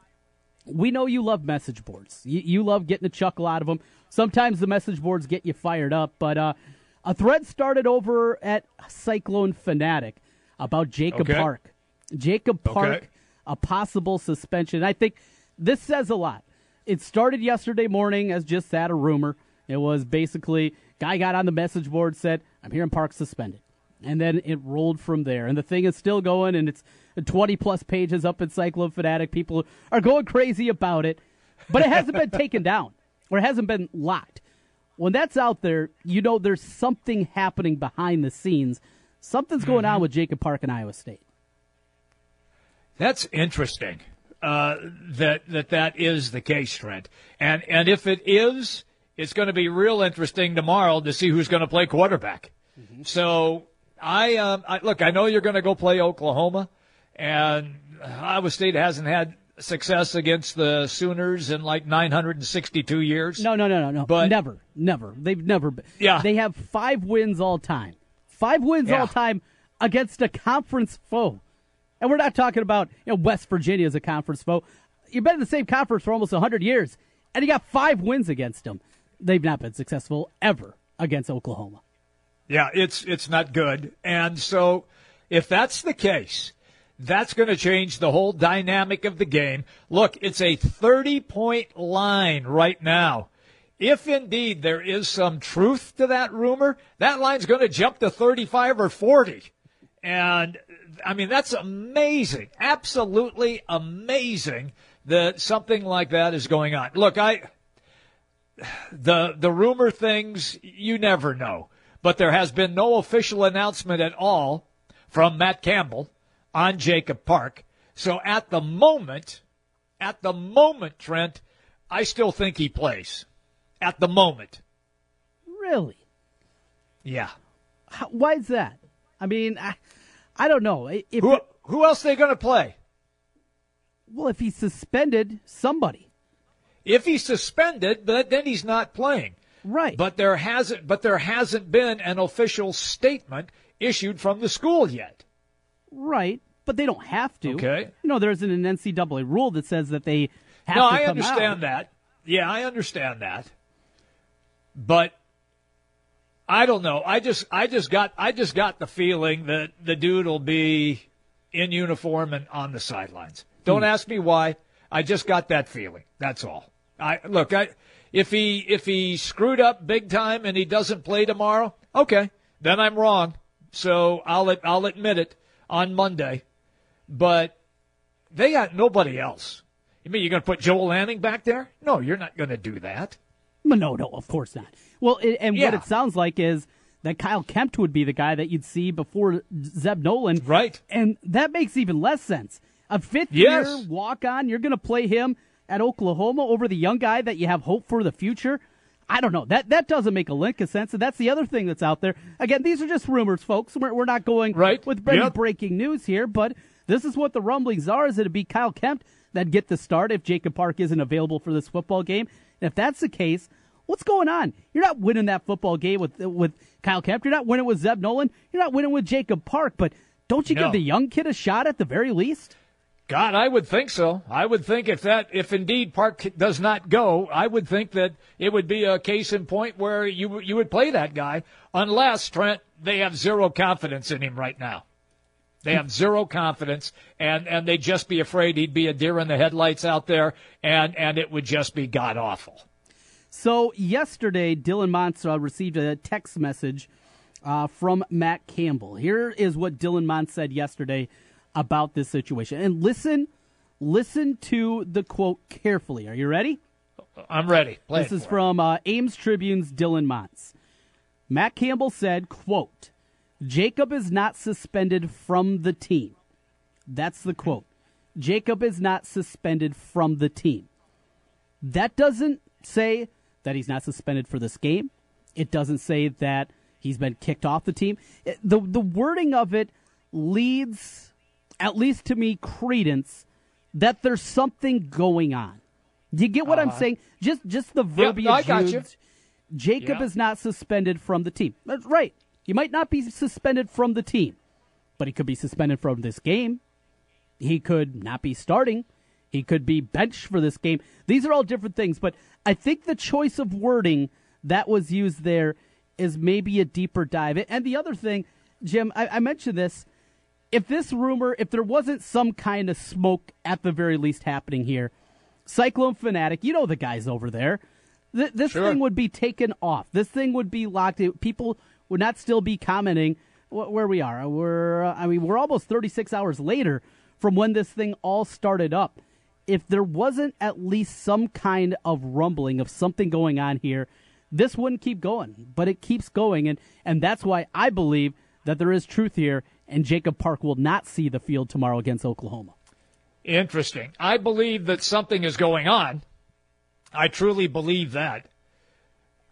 We 0.65 0.89
know 0.89 1.05
you 1.05 1.21
love 1.21 1.43
message 1.43 1.85
boards. 1.85 2.21
You, 2.23 2.39
you 2.39 2.63
love 2.63 2.87
getting 2.87 3.05
a 3.05 3.09
chuckle 3.09 3.45
out 3.45 3.61
of 3.61 3.67
them. 3.67 3.79
Sometimes 4.09 4.59
the 4.59 4.67
message 4.67 4.99
boards 4.99 5.27
get 5.27 5.45
you 5.45 5.53
fired 5.53 5.93
up, 5.93 6.15
but 6.17 6.37
uh, 6.37 6.53
a 7.03 7.13
thread 7.13 7.45
started 7.45 7.85
over 7.85 8.43
at 8.43 8.65
Cyclone 8.87 9.53
Fanatic 9.53 10.17
about 10.57 10.89
Jacob 10.89 11.29
okay. 11.29 11.39
Park. 11.39 11.73
Jacob 12.17 12.63
Park, 12.63 12.95
okay. 12.97 13.07
a 13.45 13.55
possible 13.55 14.17
suspension. 14.17 14.83
I 14.83 14.93
think 14.93 15.15
this 15.57 15.81
says 15.81 16.09
a 16.09 16.15
lot. 16.15 16.43
It 16.85 17.01
started 17.01 17.41
yesterday 17.41 17.87
morning 17.87 18.31
as 18.31 18.43
just 18.43 18.71
that 18.71 18.89
a 18.89 18.95
rumor. 18.95 19.35
It 19.67 19.77
was 19.77 20.05
basically 20.05 20.75
guy 20.99 21.17
got 21.17 21.35
on 21.35 21.45
the 21.45 21.51
message 21.51 21.89
board 21.89 22.15
said, 22.15 22.41
"I'm 22.63 22.71
hearing 22.71 22.89
Park 22.89 23.13
suspended," 23.13 23.61
and 24.03 24.19
then 24.19 24.41
it 24.43 24.59
rolled 24.63 24.99
from 24.99 25.23
there. 25.23 25.47
And 25.47 25.57
the 25.57 25.63
thing 25.63 25.85
is 25.85 25.95
still 25.95 26.21
going, 26.21 26.55
and 26.55 26.69
it's 26.69 26.83
20 27.23 27.55
plus 27.55 27.83
pages 27.83 28.25
up 28.25 28.41
in 28.41 28.49
Cyclone 28.49 28.91
Fanatic. 28.91 29.31
People 29.31 29.65
are 29.91 30.01
going 30.01 30.25
crazy 30.25 30.69
about 30.69 31.05
it, 31.05 31.19
but 31.69 31.81
it 31.81 31.89
hasn't 31.89 32.17
been 32.17 32.31
taken 32.31 32.63
down 32.63 32.93
or 33.29 33.37
it 33.39 33.41
hasn't 33.41 33.67
been 33.67 33.89
locked 33.93 34.41
when 34.97 35.13
that's 35.13 35.37
out 35.37 35.61
there, 35.61 35.89
you 36.03 36.21
know 36.21 36.39
there's 36.39 36.61
something 36.61 37.27
happening 37.33 37.75
behind 37.75 38.23
the 38.23 38.31
scenes. 38.31 38.79
Something's 39.19 39.65
going 39.65 39.83
mm-hmm. 39.83 39.95
on 39.95 40.01
with 40.01 40.11
Jacob 40.11 40.39
Park 40.39 40.61
and 40.63 40.71
Iowa 40.71 40.93
State. 40.93 41.21
That's 42.97 43.27
interesting. 43.31 43.99
Uh, 44.41 44.75
that 45.09 45.41
that 45.49 45.69
that 45.69 45.99
is 45.99 46.31
the 46.31 46.41
case, 46.41 46.75
Trent. 46.77 47.09
And 47.39 47.63
and 47.63 47.89
if 47.89 48.07
it 48.07 48.21
is, 48.25 48.84
it's 49.17 49.33
going 49.33 49.47
to 49.47 49.53
be 49.53 49.69
real 49.69 50.01
interesting 50.01 50.55
tomorrow 50.55 50.99
to 51.01 51.13
see 51.13 51.29
who's 51.29 51.47
going 51.47 51.61
to 51.61 51.67
play 51.67 51.85
quarterback. 51.85 52.51
Mm-hmm. 52.79 53.03
So 53.03 53.63
I, 54.01 54.35
um, 54.37 54.63
I 54.67 54.79
look. 54.81 55.01
I 55.01 55.11
know 55.11 55.25
you're 55.25 55.41
going 55.41 55.55
to 55.55 55.61
go 55.61 55.75
play 55.75 56.01
Oklahoma, 56.01 56.69
and 57.15 57.75
Iowa 58.03 58.51
State 58.51 58.75
hasn't 58.75 59.07
had 59.07 59.35
success 59.59 60.15
against 60.15 60.55
the 60.55 60.87
Sooners 60.87 61.49
in 61.49 61.61
like 61.61 61.85
962 61.85 62.99
years. 62.99 63.39
No, 63.41 63.55
no, 63.55 63.67
no, 63.67 63.79
no, 63.79 63.91
no. 63.91 64.05
But 64.05 64.29
never, 64.29 64.57
never. 64.75 65.13
They've 65.17 65.43
never 65.43 65.71
been. 65.71 65.85
Yeah. 65.99 66.21
They 66.21 66.35
have 66.35 66.55
five 66.55 67.03
wins 67.03 67.39
all 67.39 67.57
time. 67.57 67.95
Five 68.27 68.63
wins 68.63 68.89
yeah. 68.89 69.01
all 69.01 69.07
time 69.07 69.41
against 69.79 70.21
a 70.21 70.27
conference 70.27 70.99
foe. 71.09 71.39
And 72.01 72.09
we're 72.09 72.17
not 72.17 72.35
talking 72.35 72.61
about 72.61 72.89
you 73.05 73.11
know, 73.11 73.15
West 73.15 73.49
Virginia 73.49 73.87
as 73.87 73.95
a 73.95 74.01
conference 74.01 74.43
foe. 74.43 74.63
You've 75.09 75.23
been 75.23 75.35
in 75.35 75.39
the 75.39 75.45
same 75.45 75.65
conference 75.65 76.03
for 76.03 76.11
almost 76.11 76.33
100 76.33 76.61
years, 76.61 76.97
and 77.33 77.43
you 77.43 77.47
got 77.47 77.63
five 77.65 78.01
wins 78.01 78.27
against 78.27 78.65
them. 78.65 78.81
They've 79.25 79.43
not 79.43 79.59
been 79.59 79.73
successful 79.73 80.29
ever 80.39 80.75
against 80.99 81.31
Oklahoma. 81.31 81.81
Yeah, 82.47 82.69
it's 82.73 83.03
it's 83.03 83.27
not 83.27 83.53
good. 83.53 83.93
And 84.03 84.37
so 84.37 84.85
if 85.31 85.47
that's 85.47 85.81
the 85.81 85.95
case, 85.95 86.51
that's 86.99 87.33
going 87.33 87.49
to 87.49 87.55
change 87.55 87.97
the 87.97 88.11
whole 88.11 88.33
dynamic 88.33 89.03
of 89.03 89.17
the 89.17 89.25
game. 89.25 89.65
Look, 89.89 90.19
it's 90.21 90.41
a 90.41 90.55
30 90.55 91.21
point 91.21 91.75
line 91.75 92.43
right 92.43 92.81
now. 92.83 93.29
If 93.79 94.07
indeed 94.07 94.61
there 94.61 94.79
is 94.79 95.09
some 95.09 95.39
truth 95.39 95.93
to 95.97 96.07
that 96.07 96.31
rumor, 96.31 96.77
that 96.99 97.19
line's 97.19 97.47
going 97.47 97.61
to 97.61 97.67
jump 97.67 97.97
to 97.99 98.11
35 98.11 98.79
or 98.79 98.89
40. 98.89 99.41
And 100.03 100.59
I 101.03 101.15
mean, 101.15 101.29
that's 101.29 101.51
amazing. 101.53 102.49
Absolutely 102.59 103.63
amazing 103.67 104.73
that 105.05 105.41
something 105.41 105.83
like 105.83 106.11
that 106.11 106.35
is 106.35 106.45
going 106.45 106.75
on. 106.75 106.91
Look, 106.93 107.17
I 107.17 107.41
the 108.91 109.35
the 109.37 109.51
rumor 109.51 109.91
things 109.91 110.57
you 110.61 110.97
never 110.97 111.35
know, 111.35 111.69
but 112.01 112.17
there 112.17 112.31
has 112.31 112.51
been 112.51 112.73
no 112.73 112.95
official 112.95 113.43
announcement 113.43 114.01
at 114.01 114.13
all 114.13 114.67
from 115.09 115.37
Matt 115.37 115.61
Campbell 115.61 116.09
on 116.53 116.77
Jacob 116.77 117.25
Park. 117.25 117.65
So 117.95 118.19
at 118.23 118.49
the 118.49 118.61
moment, 118.61 119.41
at 119.99 120.21
the 120.21 120.33
moment, 120.33 120.99
Trent, 120.99 121.41
I 121.89 122.03
still 122.03 122.31
think 122.31 122.57
he 122.57 122.69
plays. 122.69 123.25
At 123.81 123.99
the 123.99 124.07
moment. 124.07 124.61
Really? 125.45 125.97
Yeah. 127.03 127.29
How, 127.89 128.07
why 128.07 128.33
is 128.33 128.47
that? 128.47 128.79
I 129.19 129.25
mean, 129.25 129.57
I, 129.57 129.75
I 130.35 130.47
don't 130.47 130.63
know. 130.63 130.87
If 130.87 131.05
who, 131.11 131.39
who 131.63 131.85
else 131.85 132.05
are 132.05 132.09
they 132.09 132.15
going 132.15 132.29
to 132.29 132.35
play? 132.35 132.75
Well, 134.07 134.27
if 134.27 134.39
he's 134.39 134.55
suspended, 134.55 135.39
somebody. 135.45 136.04
If 136.85 137.05
he's 137.05 137.23
suspended, 137.23 138.05
but 138.05 138.29
then 138.29 138.45
he's 138.45 138.63
not 138.63 138.93
playing. 138.93 139.35
Right. 139.63 139.97
But 139.97 140.17
there 140.17 140.35
hasn't 140.37 140.85
but 140.87 141.01
there 141.01 141.17
hasn't 141.17 141.71
been 141.71 141.99
an 141.99 142.19
official 142.19 142.71
statement 142.73 143.49
issued 143.79 144.21
from 144.21 144.39
the 144.39 144.47
school 144.49 144.89
yet. 144.89 145.23
Right. 145.91 146.41
But 146.65 146.77
they 146.77 146.85
don't 146.85 147.05
have 147.05 147.39
to. 147.41 147.53
Okay. 147.55 147.89
You 148.03 148.07
know, 148.07 148.19
there 148.19 148.31
isn't 148.31 148.49
an 148.49 148.63
NCAA 148.63 149.27
rule 149.27 149.51
that 149.51 149.65
says 149.65 149.89
that 149.89 150.03
they 150.03 150.29
have 150.65 150.77
no, 150.77 150.89
to 150.89 150.95
I 150.95 150.99
come 151.01 151.09
understand 151.11 151.53
out. 151.53 151.61
that. 151.61 151.91
Yeah, 152.25 152.49
I 152.49 152.63
understand 152.63 153.21
that. 153.21 153.47
But 154.75 155.13
I 156.47 156.65
don't 156.67 156.83
know. 156.83 157.01
I 157.05 157.19
just 157.19 157.45
I 157.51 157.67
just 157.67 157.89
got 157.89 158.13
I 158.17 158.31
just 158.31 158.53
got 158.55 158.77
the 158.79 158.87
feeling 158.87 159.47
that 159.47 159.71
the 159.83 159.95
dude 159.95 160.27
will 160.27 160.39
be 160.39 161.01
in 161.51 161.71
uniform 161.71 162.33
and 162.33 162.47
on 162.51 162.71
the 162.71 162.79
sidelines. 162.79 163.45
Don't 163.63 163.79
Hmm. 163.81 163.85
ask 163.85 164.07
me 164.07 164.19
why. 164.19 164.57
I 164.91 165.01
just 165.01 165.25
got 165.25 165.47
that 165.49 165.67
feeling. 165.67 166.03
That's 166.19 166.43
all. 166.43 166.69
I 166.99 167.19
look, 167.27 167.53
I 167.53 167.69
if 168.13 168.31
he 168.31 168.59
if 168.59 168.85
he 168.85 169.17
screwed 169.17 169.59
up 169.59 169.85
big 169.85 170.09
time 170.09 170.45
and 170.45 170.55
he 170.55 170.65
doesn't 170.65 171.03
play 171.03 171.25
tomorrow, 171.25 171.73
okay, 171.93 172.31
then 172.61 172.79
I'm 172.79 172.95
wrong. 172.95 173.35
So 173.71 174.21
I'll 174.25 174.55
I'll 174.63 174.85
admit 174.85 175.17
it 175.17 175.35
on 175.69 175.93
Monday. 175.93 176.43
But 177.09 177.57
they 178.31 178.51
got 178.51 178.75
nobody 178.75 179.19
else. 179.19 179.61
You 180.03 180.11
mean 180.11 180.21
you're 180.21 180.29
going 180.29 180.41
to 180.41 180.45
put 180.45 180.59
Joel 180.59 180.87
Lanning 180.87 181.19
back 181.19 181.43
there? 181.43 181.69
No, 181.81 181.99
you're 181.99 182.17
not 182.17 182.37
going 182.37 182.49
to 182.49 182.57
do 182.57 182.79
that. 182.79 183.17
No, 183.63 183.95
no, 183.95 184.09
of 184.13 184.27
course 184.27 184.55
not. 184.55 184.67
Well, 184.99 185.17
it, 185.21 185.37
and 185.39 185.55
Yeah. 185.57 185.65
what 185.65 185.73
it 185.73 185.83
sounds 185.83 186.15
like 186.15 186.39
is 186.39 186.67
that 187.01 187.17
Kyle 187.17 187.43
Kempt 187.43 187.77
would 187.79 187.91
be 187.91 188.03
the 188.03 188.13
guy 188.13 188.35
that 188.35 188.49
you'd 188.49 188.63
see 188.65 188.91
before 188.91 189.43
Zeb 189.63 189.99
Noland. 190.03 190.47
Right. 190.47 190.79
And 190.89 191.17
that 191.23 191.51
makes 191.51 191.75
even 191.75 192.01
less 192.01 192.21
sense. 192.21 192.61
A 192.89 192.99
fifth 192.99 193.29
Yes. 193.31 193.67
year 193.67 193.87
walk 193.87 194.23
on, 194.25 194.47
you're 194.47 194.59
going 194.59 194.71
to 194.71 194.77
play 194.77 195.07
him 195.07 195.35
at 195.69 195.81
Oklahoma 195.81 196.43
over 196.43 196.67
the 196.67 196.75
young 196.75 196.97
guy 196.97 197.21
that 197.21 197.37
you 197.37 197.47
have 197.47 197.61
hope 197.63 197.87
for 197.87 198.03
the 198.03 198.11
future. 198.11 198.59
I 199.07 199.21
don't 199.21 199.31
know. 199.31 199.45
That 199.45 199.69
that 199.69 199.87
doesn't 199.87 200.13
make 200.13 200.29
a 200.29 200.33
lick 200.33 200.59
of 200.61 200.69
sense, 200.69 200.93
and 200.93 201.01
that's 201.01 201.17
the 201.17 201.29
other 201.29 201.45
thing 201.45 201.67
that's 201.67 201.83
out 201.83 202.01
there. 202.01 202.15
Again, 202.39 202.63
these 202.63 202.81
are 202.81 202.87
just 202.87 203.07
rumors, 203.07 203.43
folks. 203.43 203.75
We're, 203.75 203.93
we're 203.93 204.05
not 204.05 204.25
going 204.25 204.53
Right. 204.53 204.83
with 204.85 205.07
any 205.07 205.19
Yep. 205.19 205.33
breaking 205.35 205.77
news 205.77 206.05
here, 206.07 206.25
but 206.25 206.53
this 206.87 207.05
is 207.05 207.15
what 207.15 207.33
the 207.33 207.41
rumblings 207.41 207.87
are: 207.87 208.07
is 208.07 208.17
it'd 208.17 208.33
be 208.33 208.43
Kyle 208.43 208.71
Kempt 208.71 209.05
that'd 209.33 209.51
get 209.51 209.67
the 209.67 209.77
start 209.77 210.11
if 210.11 210.23
Jacob 210.23 210.55
Park 210.55 210.79
isn't 210.79 210.99
available 210.99 211.39
for 211.39 211.53
this 211.53 211.67
football 211.69 212.01
game. 212.03 212.27
And 212.61 212.67
if 212.67 212.73
that's 212.73 212.99
the 213.01 213.09
case, 213.09 213.47
what's 213.85 214.01
going 214.03 214.27
on? 214.27 214.53
You're 214.73 214.83
not 214.83 214.99
winning 214.99 215.25
that 215.25 215.45
football 215.45 215.77
game 215.77 215.99
with 215.99 216.17
with 216.19 216.53
Kyle 216.81 217.01
Kempt. 217.03 217.25
You're 217.25 217.31
not 217.31 217.45
winning 217.45 217.65
with 217.67 217.77
Zeb 217.79 217.99
Noland. 217.99 218.31
You're 218.51 218.63
not 218.63 218.73
winning 218.73 218.91
with 218.91 219.05
Jacob 219.05 219.45
Park. 219.45 219.73
But 219.77 219.93
don't 220.27 220.49
you 220.49 220.55
No. 220.55 220.63
give 220.63 220.71
the 220.71 220.81
young 220.81 221.09
kid 221.09 221.27
a 221.27 221.33
shot 221.33 221.67
at 221.67 221.77
the 221.77 221.85
very 221.85 222.11
least? 222.11 222.55
God, 223.07 223.35
I 223.35 223.47
would 223.47 223.67
think 223.67 223.91
so. 223.91 224.23
I 224.27 224.45
would 224.45 224.65
think 224.65 224.89
if 224.89 225.01
that, 225.01 225.27
if 225.31 225.53
indeed 225.53 225.93
Park 225.93 226.25
does 226.35 226.59
not 226.59 226.89
go, 226.89 227.27
I 227.27 227.45
would 227.45 227.67
think 227.67 227.91
that 227.91 228.13
it 228.39 228.51
would 228.51 228.67
be 228.67 228.83
a 228.83 228.97
case 228.97 229.31
in 229.31 229.45
point 229.45 229.77
where 229.77 230.07
you 230.07 230.39
you 230.39 230.55
would 230.55 230.71
play 230.71 230.89
that 230.89 231.13
guy, 231.13 231.43
unless 231.73 232.29
Trent 232.29 232.61
they 232.81 232.99
have 232.99 233.15
zero 233.15 233.49
confidence 233.49 234.09
in 234.09 234.21
him 234.21 234.35
right 234.35 234.59
now. 234.59 234.85
They 235.63 235.73
have 235.73 235.91
zero 235.91 236.25
confidence, 236.25 236.93
and 237.19 237.47
and 237.47 237.67
they'd 237.67 237.81
just 237.81 238.07
be 238.07 238.19
afraid 238.19 238.57
he'd 238.57 238.73
be 238.73 238.87
a 238.87 238.93
deer 238.93 239.19
in 239.19 239.27
the 239.27 239.37
headlights 239.37 239.85
out 239.85 240.07
there, 240.07 240.33
and 240.63 240.95
and 240.95 241.19
it 241.19 241.31
would 241.31 241.45
just 241.45 241.75
be 241.75 241.85
god 241.85 242.17
awful. 242.17 242.63
So 243.29 243.71
yesterday, 243.75 244.55
Dylan 244.55 245.25
uh, 245.25 245.39
received 245.39 245.77
a 245.77 245.95
text 245.95 246.39
message 246.39 246.89
uh, 247.43 247.67
from 247.67 248.03
Matt 248.09 248.47
Campbell. 248.47 248.95
Here 248.95 249.29
is 249.29 249.55
what 249.55 249.77
Dylan 249.77 250.05
Montz 250.05 250.31
said 250.31 250.51
yesterday 250.51 251.07
about 251.55 251.93
this 251.93 252.09
situation. 252.09 252.61
And 252.61 252.83
listen, 252.83 253.27
listen 253.79 254.37
to 254.41 254.85
the 254.85 255.03
quote 255.03 255.39
carefully. 255.49 256.07
Are 256.07 256.13
you 256.13 256.27
ready? 256.27 256.59
I'm 257.29 257.49
ready. 257.49 257.79
Play 257.87 258.03
this 258.03 258.11
is 258.11 258.25
from 258.25 258.59
uh, 258.59 258.77
Ames 258.85 259.15
Tribune's 259.15 259.71
Dylan 259.71 260.05
Montz. 260.05 260.53
Matt 261.29 261.55
Campbell 261.55 261.89
said, 261.89 262.29
quote, 262.29 262.91
Jacob 263.41 263.91
is 263.91 264.11
not 264.11 264.35
suspended 264.35 265.09
from 265.11 265.63
the 265.63 265.73
team. 265.73 266.15
That's 266.87 267.21
the 267.21 267.33
quote. 267.33 267.65
Jacob 268.17 268.63
is 268.63 268.79
not 268.79 269.05
suspended 269.05 269.75
from 269.75 270.17
the 270.17 270.29
team. 270.29 270.69
That 271.61 271.95
doesn't 271.95 272.41
say 272.63 273.09
that 273.43 273.55
he's 273.55 273.67
not 273.67 273.83
suspended 273.83 274.27
for 274.27 274.39
this 274.39 274.57
game. 274.57 274.91
It 275.35 275.51
doesn't 275.51 275.79
say 275.79 276.07
that 276.07 276.51
he's 276.79 276.97
been 276.97 277.15
kicked 277.15 277.45
off 277.45 277.65
the 277.65 277.73
team. 277.73 277.97
The 278.43 278.59
the 278.61 278.79
wording 278.79 279.33
of 279.33 279.53
it 279.53 279.69
leads, 280.13 281.13
at 281.59 281.77
least 281.77 282.05
to 282.05 282.15
me, 282.15 282.37
credence 282.41 283.25
that 283.73 284.03
there's 284.03 284.21
something 284.21 284.87
going 284.89 285.33
on. 285.33 285.61
Do 286.13 286.23
you 286.23 286.29
get 286.29 286.47
what 286.47 286.59
I'm 286.59 286.71
saying? 286.71 286.97
Just 287.21 287.45
just 287.45 287.73
the 287.73 287.83
verbiage 287.83 288.25
Uh-huh. 288.27 288.37
I 288.37 288.43
got 288.43 288.67
you. 288.71 288.81
Jacob 289.55 289.97
Yeah. 289.99 290.03
is 290.05 290.15
not 290.15 290.37
suspended 290.37 290.99
from 291.01 291.23
the 291.23 291.31
team. 291.31 291.55
That's 291.65 291.85
right. 291.85 292.13
He 292.43 292.53
might 292.53 292.71
not 292.71 292.89
be 292.89 293.01
suspended 293.09 293.69
from 293.69 293.93
the 293.93 294.01
team, 294.03 294.35
but 294.97 295.07
he 295.07 295.11
could 295.11 295.25
be 295.25 295.35
suspended 295.35 295.79
from 295.79 296.01
this 296.01 296.19
game. 296.19 296.61
He 297.39 297.59
could 297.59 298.03
not 298.03 298.21
be 298.21 298.33
starting. 298.33 298.85
He 299.31 299.43
could 299.43 299.65
be 299.65 299.81
benched 299.81 300.27
for 300.27 300.39
this 300.39 300.57
game. 300.57 300.79
These 301.07 301.25
are 301.25 301.33
all 301.33 301.43
different 301.43 301.75
things, 301.75 301.99
but 301.99 302.15
I 302.45 302.53
think 302.53 302.85
the 302.85 302.95
choice 302.95 303.37
of 303.39 303.53
wording 303.53 304.09
that 304.43 304.69
was 304.69 304.91
used 304.91 305.23
there 305.23 305.55
is 305.97 306.17
maybe 306.17 306.59
a 306.61 306.65
deeper 306.65 307.03
dive. 307.03 307.43
And 307.49 307.65
the 307.65 307.75
other 307.75 307.93
thing, 307.93 308.25
Jim, 308.63 308.93
I, 308.95 309.07
I 309.07 309.19
mentioned 309.19 309.57
this. 309.57 309.85
If 310.55 310.67
this 310.67 310.93
rumor, 310.93 311.35
if 311.37 311.49
there 311.49 311.63
wasn't 311.63 312.01
some 312.01 312.31
kind 312.31 312.69
of 312.69 312.77
smoke 312.77 313.31
at 313.43 313.61
the 313.63 313.71
very 313.73 313.97
least 313.97 314.23
happening 314.23 314.63
here, 314.65 314.91
Cyclone 315.45 315.95
Fanatic, 315.95 316.43
you 316.43 316.53
know 316.53 316.65
the 316.65 316.75
guys 316.77 317.07
over 317.07 317.29
there. 317.29 317.59
Th- 318.15 318.31
this 318.33 318.51
Sure. 318.53 318.69
thing 318.69 318.79
would 318.79 318.95
be 318.95 319.09
taken 319.09 319.53
off. 319.61 319.87
This 319.91 320.07
thing 320.07 320.31
would 320.33 320.49
be 320.49 320.65
locked. 320.65 321.01
People 321.19 321.57
would 321.89 321.99
not 321.99 322.17
still 322.17 322.39
be 322.41 322.57
commenting 322.57 323.17
wh- 323.49 323.69
where 323.69 323.87
we 323.87 323.99
are. 324.01 324.27
We're, 324.29 324.83
uh, 324.85 324.95
I 324.97 325.07
mean, 325.07 325.21
we're 325.23 325.37
almost 325.37 325.67
36 325.67 326.13
hours 326.13 326.39
later 326.39 326.81
from 327.19 327.35
when 327.35 327.53
this 327.53 327.69
thing 327.69 327.93
all 328.01 328.23
started 328.25 328.73
up. 328.73 329.01
If 329.47 329.67
there 329.67 329.83
wasn't 329.83 330.35
at 330.41 330.59
least 330.65 331.03
some 331.03 331.27
kind 331.27 331.75
of 331.83 332.01
rumbling 332.03 332.59
of 332.61 332.69
something 332.69 333.09
going 333.09 333.37
on 333.39 333.57
here, 333.57 333.87
this 334.31 334.57
wouldn't 334.57 334.81
keep 334.81 335.01
going. 335.01 335.47
But 335.53 335.67
it 335.67 335.81
keeps 335.81 336.07
going, 336.09 336.47
and 336.47 336.59
and 336.85 337.01
that's 337.03 337.23
why 337.25 337.45
I 337.53 337.69
believe 337.69 338.13
that 338.45 338.57
there 338.57 338.71
is 338.71 338.85
truth 338.85 339.15
here, 339.17 339.43
and 339.67 339.85
Jacob 339.85 340.17
Park 340.17 340.43
will 340.43 340.55
not 340.55 340.87
see 340.87 341.09
the 341.09 341.19
field 341.19 341.49
tomorrow 341.49 341.79
against 341.79 342.05
Oklahoma. 342.05 342.53
Interesting. 343.23 343.91
I 343.99 344.17
believe 344.17 344.67
that 344.67 344.83
something 344.83 345.23
is 345.23 345.37
going 345.37 345.67
on. 345.67 346.03
I 346.93 347.07
truly 347.07 347.47
believe 347.47 347.93
that. 347.93 348.27